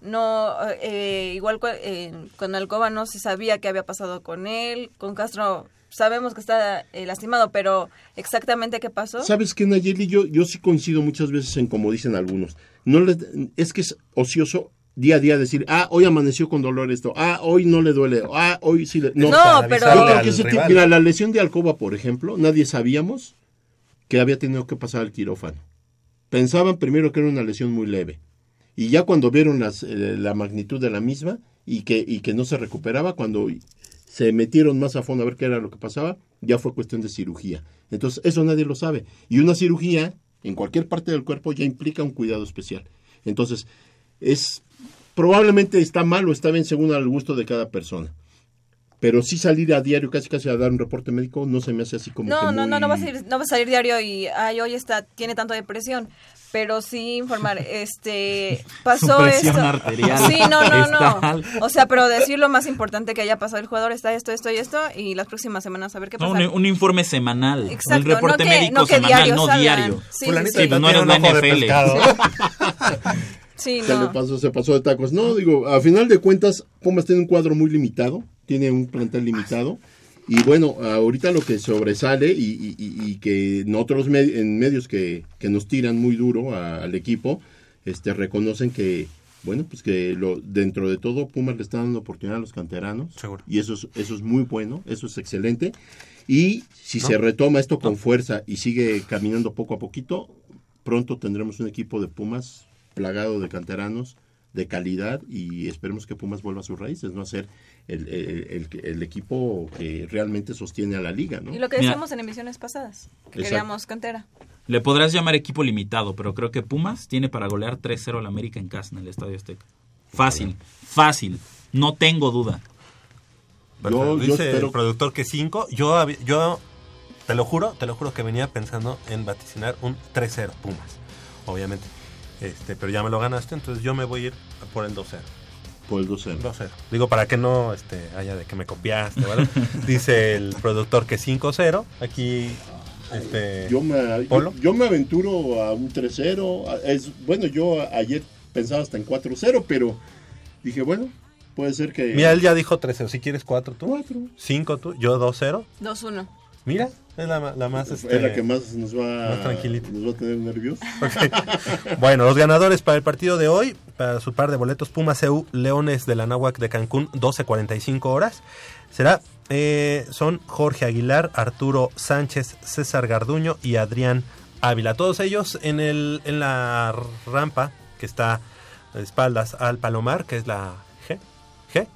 No, 0.01 0.55
eh, 0.81 1.33
igual 1.35 1.59
eh, 1.83 2.13
con 2.37 2.55
Alcoba 2.55 2.89
no 2.89 3.05
se 3.05 3.19
sabía 3.19 3.57
qué 3.59 3.67
había 3.67 3.83
pasado 3.83 4.21
con 4.23 4.47
él, 4.47 4.91
con 4.97 5.13
Castro 5.15 5.67
sabemos 5.89 6.33
que 6.33 6.39
está 6.39 6.81
eh, 6.93 7.05
lastimado, 7.05 7.51
pero 7.51 7.89
exactamente 8.15 8.79
qué 8.79 8.89
pasó. 8.89 9.23
¿Sabes 9.23 9.53
qué, 9.53 9.65
Nayeli? 9.65 10.07
Yo, 10.07 10.25
yo 10.25 10.45
sí 10.45 10.59
coincido 10.59 11.01
muchas 11.01 11.31
veces 11.31 11.55
en 11.57 11.67
como 11.67 11.91
dicen 11.91 12.15
algunos. 12.15 12.55
No 12.85 12.99
le, 12.99 13.17
es 13.57 13.73
que 13.73 13.81
es 13.81 13.97
ocioso 14.15 14.71
día 14.95 15.15
a 15.15 15.19
día 15.19 15.37
decir, 15.37 15.65
ah, 15.69 15.87
hoy 15.91 16.05
amaneció 16.05 16.49
con 16.49 16.61
dolor 16.61 16.91
esto, 16.91 17.13
ah, 17.15 17.39
hoy 17.41 17.65
no 17.65 17.81
le 17.81 17.93
duele, 17.93 18.23
ah, 18.33 18.57
hoy 18.61 18.85
sí 18.85 18.99
le... 18.99 19.11
No, 19.15 19.29
pero- 19.69 19.85
Yo 19.85 19.91
creo 20.05 20.17
al 20.17 20.21
que 20.23 20.29
ese 20.29 20.37
tipo- 20.43 20.49
rival. 20.51 20.67
mira, 20.69 20.87
la 20.87 20.99
lesión 20.99 21.31
de 21.31 21.39
Alcoba, 21.39 21.77
por 21.77 21.93
ejemplo, 21.93 22.35
nadie 22.37 22.65
sabíamos 22.65 23.35
que 24.09 24.19
había 24.19 24.37
tenido 24.39 24.67
que 24.67 24.75
pasar 24.75 25.01
al 25.01 25.11
quirófano. 25.13 25.57
Pensaban 26.29 26.77
primero 26.77 27.11
que 27.11 27.21
era 27.21 27.29
una 27.29 27.43
lesión 27.43 27.71
muy 27.71 27.87
leve. 27.87 28.19
Y 28.75 28.89
ya 28.89 29.03
cuando 29.03 29.31
vieron 29.31 29.59
las, 29.59 29.83
eh, 29.83 30.15
la 30.17 30.33
magnitud 30.33 30.79
de 30.81 30.89
la 30.89 30.99
misma 30.99 31.39
y 31.65 31.83
que, 31.83 32.03
y 32.05 32.19
que 32.19 32.33
no 32.33 32.43
se 32.45 32.57
recuperaba, 32.57 33.13
cuando 33.13 33.47
se 34.19 34.33
metieron 34.33 34.77
más 34.77 34.97
a 34.97 35.01
fondo 35.01 35.23
a 35.23 35.25
ver 35.25 35.37
qué 35.37 35.45
era 35.45 35.59
lo 35.59 35.69
que 35.69 35.77
pasaba, 35.77 36.17
ya 36.41 36.59
fue 36.59 36.73
cuestión 36.73 36.99
de 36.99 37.07
cirugía. 37.07 37.63
Entonces, 37.89 38.19
eso 38.25 38.43
nadie 38.43 38.65
lo 38.65 38.75
sabe. 38.75 39.05
Y 39.29 39.39
una 39.39 39.55
cirugía, 39.55 40.13
en 40.43 40.55
cualquier 40.55 40.89
parte 40.89 41.11
del 41.11 41.23
cuerpo, 41.23 41.53
ya 41.53 41.63
implica 41.63 42.03
un 42.03 42.11
cuidado 42.11 42.43
especial. 42.43 42.83
Entonces, 43.23 43.65
es 44.19 44.61
probablemente 45.15 45.79
está 45.79 46.03
mal 46.03 46.27
o 46.27 46.33
está 46.33 46.51
bien 46.51 46.65
según 46.65 46.93
al 46.93 47.07
gusto 47.07 47.33
de 47.33 47.45
cada 47.45 47.69
persona. 47.69 48.13
Pero 49.01 49.21
sí 49.21 49.37
salir 49.37 49.73
a 49.73 49.79
diario, 49.81 50.09
casi 50.11 50.27
casi 50.27 50.49
a 50.49 50.57
dar 50.57 50.71
un 50.71 50.77
reporte 50.79 51.11
médico, 51.11 51.45
no 51.45 51.61
se 51.61 51.71
me 51.71 51.83
hace 51.83 51.95
así 51.95 52.11
como 52.11 52.27
No, 52.29 52.39
que 52.39 52.45
no, 52.47 52.51
no, 52.51 52.67
muy- 52.67 52.79
no 52.81 52.87
va 52.89 52.95
a 52.95 52.97
salir, 52.97 53.23
no 53.29 53.37
va 53.37 53.43
a 53.43 53.47
salir 53.47 53.67
diario 53.67 53.97
y 54.01 54.27
ay, 54.27 54.59
hoy 54.59 54.73
está 54.73 55.03
tiene 55.03 55.35
tanto 55.35 55.53
depresión, 55.53 56.09
pero 56.51 56.81
sí 56.81 57.15
informar, 57.15 57.57
este 57.69 58.65
pasó 58.83 59.25
esto. 59.25 59.57
arterial 59.57 60.17
Sí, 60.27 60.39
no, 60.49 60.67
no, 60.67 60.87
no. 60.87 61.41
O 61.61 61.69
sea, 61.69 61.85
pero 61.85 62.09
decir 62.09 62.39
lo 62.39 62.49
más 62.49 62.65
importante 62.67 63.13
que 63.13 63.21
haya 63.21 63.39
pasado 63.39 63.61
el 63.61 63.67
jugador 63.67 63.93
está 63.93 64.13
esto, 64.13 64.33
esto 64.33 64.51
y 64.51 64.57
esto 64.57 64.77
y 64.93 65.15
las 65.15 65.27
próximas 65.27 65.63
semanas 65.63 65.95
a 65.95 65.99
ver 65.99 66.09
qué 66.09 66.17
No, 66.17 66.33
pasa. 66.33 66.49
un, 66.49 66.53
un 66.55 66.65
informe 66.65 67.05
semanal. 67.05 67.69
Exacto, 67.71 68.03
un 68.03 68.15
reporte 68.15 68.43
no 68.43 68.49
que- 68.51 68.57
médico 68.59 68.73
no 68.81 68.85
que 68.85 68.95
semanal, 68.95 69.15
diario 69.17 69.35
no 69.35 69.45
salgan. 69.45 69.61
diario. 69.61 70.01
Sí, 70.11 70.25
Fulanito 70.25 70.51
sí, 70.57 70.63
Sí, 70.63 70.67
pues 70.67 70.81
no 70.81 70.89
eres 70.89 71.01
un 71.03 71.07
la 71.07 71.19
NFL. 71.19 71.63
Sí, 73.55 73.81
se 73.81 73.93
no. 73.93 74.03
le 74.03 74.09
pasó, 74.09 74.37
se 74.37 74.51
pasó 74.51 74.73
de 74.73 74.79
tacos. 74.81 75.11
No, 75.11 75.35
digo, 75.35 75.67
a 75.67 75.81
final 75.81 76.07
de 76.07 76.17
cuentas, 76.19 76.65
Pumas 76.81 77.05
tiene 77.05 77.21
un 77.21 77.27
cuadro 77.27 77.55
muy 77.55 77.69
limitado, 77.69 78.23
tiene 78.49 78.71
un 78.71 78.87
plantel 78.87 79.25
limitado. 79.25 79.77
Y 80.27 80.41
bueno, 80.41 80.75
ahorita 80.81 81.31
lo 81.31 81.41
que 81.41 81.59
sobresale 81.59 82.33
y, 82.33 82.45
y- 82.45 82.75
y- 82.79 83.11
y 83.11 83.15
que 83.17 83.59
en 83.59 83.75
otros 83.75 84.07
med- 84.09 84.35
en 84.37 84.57
medios 84.57 84.87
que, 84.87 85.23
que 85.37 85.49
nos 85.49 85.67
tiran 85.67 85.97
muy 85.97 86.15
duro 86.15 86.55
a- 86.55 86.83
al 86.83 86.95
equipo, 86.95 87.41
este 87.85 88.11
reconocen 88.15 88.71
que, 88.71 89.05
bueno, 89.43 89.65
pues 89.69 89.83
que 89.83 90.15
lo, 90.15 90.39
dentro 90.39 90.89
de 90.89 90.97
todo 90.97 91.27
Pumas 91.27 91.57
le 91.57 91.61
está 91.61 91.77
dando 91.77 91.99
oportunidad 91.99 92.37
a 92.37 92.41
los 92.41 92.53
canteranos. 92.53 93.13
Seguro. 93.13 93.43
Y 93.47 93.59
eso 93.59 93.75
es, 93.75 93.87
eso 93.95 94.15
es 94.15 94.21
muy 94.23 94.41
bueno, 94.43 94.81
eso 94.87 95.05
es 95.05 95.19
excelente. 95.19 95.71
Y 96.27 96.63
si 96.73 96.99
¿No? 97.01 97.07
se 97.07 97.17
retoma 97.19 97.59
esto 97.59 97.77
con 97.77 97.97
fuerza 97.97 98.41
y 98.47 98.57
sigue 98.57 99.03
caminando 99.07 99.53
poco 99.53 99.75
a 99.75 99.79
poquito, 99.79 100.27
pronto 100.83 101.19
tendremos 101.19 101.59
un 101.59 101.67
equipo 101.67 102.01
de 102.01 102.07
Pumas 102.07 102.65
plagado 102.95 103.39
de 103.39 103.47
canteranos 103.47 104.17
de 104.53 104.67
calidad 104.67 105.21
y 105.29 105.67
esperemos 105.67 106.05
que 106.07 106.15
Pumas 106.15 106.41
vuelva 106.41 106.61
a 106.61 106.63
sus 106.63 106.79
raíces, 106.79 107.11
no 107.13 107.21
a 107.21 107.25
ser 107.25 107.47
el, 107.87 108.07
el- 108.07 108.67
el- 108.71 108.85
el 108.85 109.03
equipo 109.03 109.69
que 109.77 110.07
realmente 110.09 110.53
sostiene 110.53 110.95
a 110.95 111.01
la 111.01 111.11
liga, 111.11 111.39
¿no? 111.39 111.53
Y 111.53 111.59
lo 111.59 111.69
que 111.69 111.77
Mira. 111.77 111.89
decíamos 111.91 112.11
en 112.11 112.19
emisiones 112.21 112.57
pasadas, 112.57 113.09
que 113.25 113.39
Exacto. 113.39 113.43
queríamos 113.43 113.85
cantera. 113.85 114.25
Le 114.67 114.81
podrás 114.81 115.13
llamar 115.13 115.35
equipo 115.35 115.63
limitado, 115.63 116.15
pero 116.15 116.33
creo 116.33 116.51
que 116.51 116.61
Pumas 116.63 117.07
tiene 117.07 117.29
para 117.29 117.47
golear 117.47 117.77
3-0 117.77 118.17
al 118.19 118.25
América 118.25 118.59
en 118.59 118.69
casa 118.69 118.95
en 118.95 119.01
el 119.01 119.07
Estadio 119.07 119.35
Azteca. 119.35 119.65
Fácil, 120.11 120.55
fácil. 120.85 121.39
No 121.71 121.93
tengo 121.93 122.31
duda. 122.31 122.61
Yo 123.83 124.17
Dice 124.17 124.49
espero- 124.49 124.67
el 124.67 124.71
productor 124.73 125.13
que 125.13 125.23
5. 125.23 125.67
Yo, 125.71 126.07
yo 126.25 126.59
te 127.27 127.35
lo 127.35 127.45
juro, 127.45 127.71
te 127.79 127.85
lo 127.85 127.95
juro 127.95 128.13
que 128.13 128.23
venía 128.23 128.47
pensando 128.47 128.99
en 129.09 129.25
vaticinar 129.25 129.75
un 129.81 129.95
3-0 130.13 130.51
Pumas, 130.61 130.97
obviamente. 131.45 131.85
Este, 132.41 132.75
pero 132.75 132.91
ya 132.91 133.03
me 133.03 133.09
lo 133.09 133.19
ganaste, 133.19 133.55
entonces 133.55 133.83
yo 133.83 133.93
me 133.93 134.05
voy 134.05 134.23
a 134.23 134.27
ir 134.27 134.33
por 134.73 134.85
el 134.85 134.95
2-0. 134.95 135.05
Por 135.89 136.01
el 136.01 136.07
2-0. 136.07 136.39
2-0. 136.39 136.69
Digo, 136.91 137.07
para 137.07 137.27
que 137.27 137.35
no 137.35 137.73
este, 137.73 137.99
haya 138.15 138.35
de 138.35 138.45
que 138.45 138.55
me 138.55 138.65
copiaste, 138.65 139.21
¿vale? 139.21 139.47
Dice 139.87 140.35
el 140.35 140.55
productor 140.61 141.05
que 141.05 141.17
5-0. 141.17 141.83
Aquí, 141.99 142.49
este. 143.13 143.67
Yo 143.69 143.81
me, 143.81 144.23
Polo. 144.25 144.53
yo, 144.55 144.61
yo 144.61 144.73
me 144.73 144.85
aventuro 144.85 145.61
a 145.63 145.73
un 145.73 145.91
3-0. 145.91 146.67
a- 146.69 146.75
Es, 146.91 147.09
bueno, 147.25 147.47
yo 147.47 147.81
ayer 147.93 148.21
pensaba 148.53 148.81
hasta 148.83 148.97
en 148.97 149.05
4-0, 149.05 149.65
pero 149.67 149.97
dije, 150.63 150.81
bueno, 150.83 151.09
puede 151.55 151.73
ser 151.73 151.91
que... 151.91 152.13
Mira, 152.13 152.31
él 152.31 152.41
ya 152.41 152.53
dijo 152.53 152.79
3-0. 152.79 153.07
Si 153.09 153.19
quieres 153.19 153.43
4 153.43 153.73
tú. 153.73 153.87
4. 153.87 154.15
5 154.37 154.77
tú. 154.77 154.93
Yo 154.99 155.19
2-0. 155.19 155.65
2-1. 155.81 156.27
Mira, 156.65 156.89
es 157.19 157.27
la, 157.27 157.69
más. 157.69 157.91
Es 157.91 158.03
Este, 158.03 158.19
la 158.19 158.33
que 158.33 158.43
más 158.43 158.73
nos 158.73 158.95
va, 158.95 159.29
más 159.29 159.41
tranquilita. 159.41 159.89
nos 159.91 160.07
va 160.07 160.11
a 160.11 160.13
tener 160.13 160.37
nerviosos. 160.37 160.79
Bueno, 161.99 162.25
los 162.25 162.37
ganadores 162.37 162.81
para 162.81 162.97
el 162.97 163.03
partido 163.03 163.37
de 163.37 163.47
hoy, 163.47 163.75
para 163.97 164.19
su 164.19 164.33
par 164.33 164.51
de 164.51 164.57
boletos, 164.57 164.89
Pumas 164.89 165.21
EU 165.23 165.45
Leones 165.51 166.05
de 166.05 166.15
la 166.15 166.27
Náhuac 166.27 166.57
de 166.57 166.69
Cancún, 166.69 167.09
12.45 167.11 168.05
horas. 168.05 168.41
Será, 168.91 169.21
eh, 169.49 170.07
son 170.11 170.39
Jorge 170.45 170.85
Aguilar, 170.85 171.31
Arturo 171.33 171.91
Sánchez, 171.95 172.57
César 172.61 173.07
Garduño 173.07 173.57
y 173.61 173.75
Adrián 173.75 174.23
Ávila. 174.61 174.93
Todos 174.93 175.19
ellos 175.19 175.59
en, 175.61 175.79
el, 175.79 176.21
en 176.25 176.39
la 176.39 176.95
rampa 177.25 177.71
que 177.99 178.05
está 178.05 178.39
de 178.93 179.03
espaldas 179.03 179.55
al 179.59 179.77
Palomar, 179.77 180.25
que 180.25 180.37
es 180.37 180.47
la 180.47 180.73
G. 181.07 181.17
G. 181.73 181.87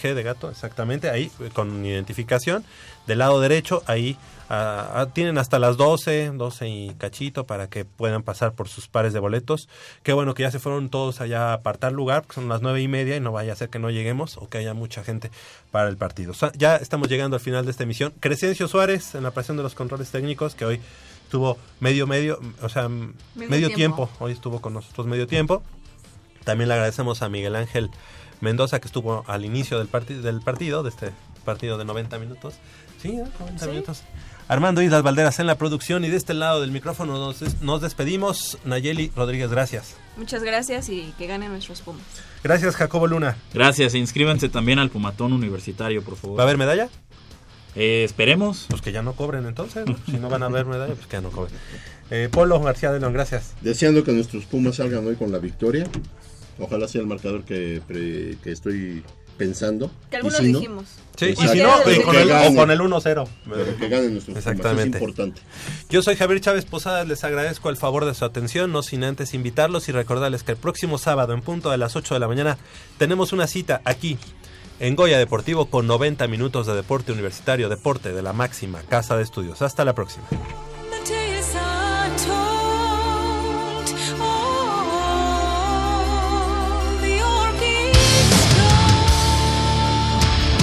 G 0.00 0.14
de 0.14 0.22
gato, 0.22 0.50
exactamente, 0.50 1.10
ahí 1.10 1.30
eh, 1.40 1.50
con 1.52 1.84
identificación. 1.84 2.64
Del 3.06 3.18
lado 3.18 3.40
derecho, 3.40 3.82
ahí 3.86 4.18
ah, 4.50 4.90
ah, 4.94 5.06
tienen 5.12 5.38
hasta 5.38 5.58
las 5.58 5.76
12, 5.78 6.32
12 6.34 6.68
y 6.68 6.94
cachito 6.98 7.44
para 7.44 7.68
que 7.68 7.84
puedan 7.86 8.22
pasar 8.22 8.52
por 8.52 8.68
sus 8.68 8.86
pares 8.86 9.12
de 9.12 9.20
boletos. 9.20 9.68
Qué 10.02 10.12
bueno 10.12 10.34
que 10.34 10.42
ya 10.42 10.50
se 10.50 10.58
fueron 10.58 10.90
todos 10.90 11.20
allá 11.20 11.50
a 11.50 11.52
apartar 11.54 11.92
lugar, 11.92 12.22
porque 12.22 12.34
son 12.34 12.48
las 12.48 12.60
nueve 12.60 12.82
y 12.82 12.88
media 12.88 13.16
y 13.16 13.20
no 13.20 13.32
vaya 13.32 13.54
a 13.54 13.56
ser 13.56 13.70
que 13.70 13.78
no 13.78 13.90
lleguemos 13.90 14.36
o 14.36 14.48
que 14.48 14.58
haya 14.58 14.74
mucha 14.74 15.02
gente 15.04 15.30
para 15.70 15.88
el 15.88 15.96
partido. 15.96 16.34
Ya 16.56 16.76
estamos 16.76 17.08
llegando 17.08 17.36
al 17.36 17.40
final 17.40 17.64
de 17.64 17.70
esta 17.70 17.84
emisión. 17.84 18.12
Crescencio 18.20 18.68
Suárez 18.68 19.14
en 19.14 19.22
la 19.22 19.30
presión 19.30 19.56
de 19.56 19.62
los 19.62 19.74
controles 19.74 20.10
técnicos, 20.10 20.54
que 20.54 20.66
hoy 20.66 20.80
estuvo 21.24 21.58
medio, 21.80 22.06
medio, 22.06 22.40
o 22.62 22.68
sea, 22.68 22.88
medio, 22.88 23.14
Medio 23.34 23.68
tiempo. 23.68 24.06
tiempo. 24.06 24.10
Hoy 24.18 24.32
estuvo 24.32 24.60
con 24.60 24.74
nosotros 24.74 25.06
medio 25.06 25.26
tiempo. 25.26 25.62
También 26.44 26.68
le 26.68 26.74
agradecemos 26.74 27.20
a 27.20 27.28
Miguel 27.28 27.56
Ángel 27.56 27.90
Mendoza, 28.40 28.80
que 28.80 28.86
estuvo 28.88 29.24
al 29.26 29.44
inicio 29.44 29.78
del, 29.78 29.88
parti- 29.88 30.14
del 30.14 30.40
partido, 30.40 30.82
de 30.82 30.90
este 30.90 31.10
partido 31.44 31.78
de 31.78 31.84
90 31.84 32.18
minutos. 32.18 32.54
Sí, 33.02 33.08
¿eh? 33.10 33.24
90 33.40 33.64
Sí. 33.64 33.70
minutos. 33.70 34.02
Armando 34.48 34.80
Islas 34.80 35.02
Valderas 35.02 35.38
en 35.40 35.46
la 35.46 35.58
producción 35.58 36.04
y 36.04 36.08
de 36.08 36.16
este 36.16 36.32
lado 36.34 36.60
del 36.62 36.70
micrófono 36.72 37.18
nos, 37.18 37.40
des- 37.40 37.60
nos 37.60 37.80
despedimos. 37.82 38.58
Nayeli 38.64 39.12
Rodríguez, 39.14 39.50
gracias. 39.50 39.96
Muchas 40.16 40.42
gracias 40.42 40.88
y 40.88 41.12
que 41.18 41.26
ganen 41.26 41.50
nuestros 41.50 41.80
Pumas. 41.82 42.02
Gracias, 42.42 42.74
Jacobo 42.76 43.06
Luna. 43.06 43.36
Gracias, 43.52 43.94
e 43.94 43.98
inscríbanse 43.98 44.48
también 44.48 44.78
al 44.78 44.90
Pumatón 44.90 45.32
Universitario, 45.32 46.02
por 46.02 46.16
favor. 46.16 46.38
¿Va 46.38 46.42
a 46.42 46.46
haber 46.46 46.56
medalla? 46.56 46.88
Eh, 47.74 48.04
esperemos. 48.04 48.66
Pues 48.70 48.80
que 48.80 48.90
ya 48.90 49.02
no 49.02 49.12
cobren 49.12 49.46
entonces. 49.46 49.86
¿no? 49.86 49.96
Si 50.06 50.12
no 50.12 50.28
van 50.30 50.42
a 50.42 50.46
haber 50.46 50.64
medalla, 50.66 50.94
pues 50.94 51.06
que 51.06 51.12
ya 51.16 51.20
no 51.20 51.30
cobren. 51.30 51.54
Eh, 52.10 52.28
Polo 52.32 52.58
García 52.60 52.90
de 52.90 53.00
León, 53.00 53.12
gracias. 53.12 53.52
Deseando 53.60 54.02
que 54.02 54.12
nuestros 54.12 54.46
Pumas 54.46 54.76
salgan 54.76 55.06
hoy 55.06 55.16
con 55.16 55.30
la 55.30 55.38
victoria. 55.38 55.86
Ojalá 56.58 56.88
sea 56.88 57.00
el 57.00 57.06
marcador 57.06 57.44
que, 57.44 57.80
pre- 57.86 58.36
que 58.42 58.52
estoy 58.52 59.02
pensando. 59.36 59.90
Que 60.10 60.16
Y 60.16 60.16
algunos 60.16 60.38
si 60.38 60.52
no, 60.52 60.58
dijimos. 60.58 60.84
Sí, 61.16 61.26
y 61.26 61.36
si 61.48 61.58
no, 61.60 61.70
Pero 61.84 62.02
con 62.04 62.14
que 62.14 62.22
el, 62.22 62.30
o 62.32 62.54
con 62.54 62.70
el 62.70 62.80
1-0. 62.80 63.28
Pero 63.48 63.76
que 63.76 63.88
ganen 63.88 64.12
nuestros 64.12 64.34
Pumas, 64.34 64.46
Exactamente. 64.46 64.98
es 64.98 65.02
importante. 65.02 65.40
Yo 65.90 66.02
soy 66.02 66.16
Javier 66.16 66.40
Chávez 66.40 66.64
Posadas, 66.64 67.06
les 67.08 67.22
agradezco 67.24 67.70
el 67.70 67.76
favor 67.76 68.04
de 68.04 68.14
su 68.14 68.24
atención, 68.24 68.72
no 68.72 68.82
sin 68.82 69.04
antes 69.04 69.34
invitarlos 69.34 69.88
y 69.88 69.92
recordarles 69.92 70.42
que 70.42 70.52
el 70.52 70.58
próximo 70.58 70.98
sábado 70.98 71.32
en 71.34 71.42
punto 71.42 71.70
de 71.70 71.78
las 71.78 71.94
8 71.96 72.14
de 72.14 72.20
la 72.20 72.28
mañana 72.28 72.58
tenemos 72.98 73.32
una 73.32 73.46
cita 73.46 73.80
aquí 73.84 74.18
en 74.80 74.94
Goya 74.96 75.18
Deportivo 75.18 75.66
con 75.70 75.86
90 75.88 76.26
minutos 76.28 76.66
de 76.68 76.74
deporte 76.74 77.10
universitario, 77.12 77.68
deporte 77.68 78.12
de 78.12 78.22
la 78.22 78.32
máxima 78.32 78.80
casa 78.82 79.16
de 79.16 79.22
estudios. 79.24 79.60
Hasta 79.62 79.84
la 79.84 79.94
próxima. 79.94 80.24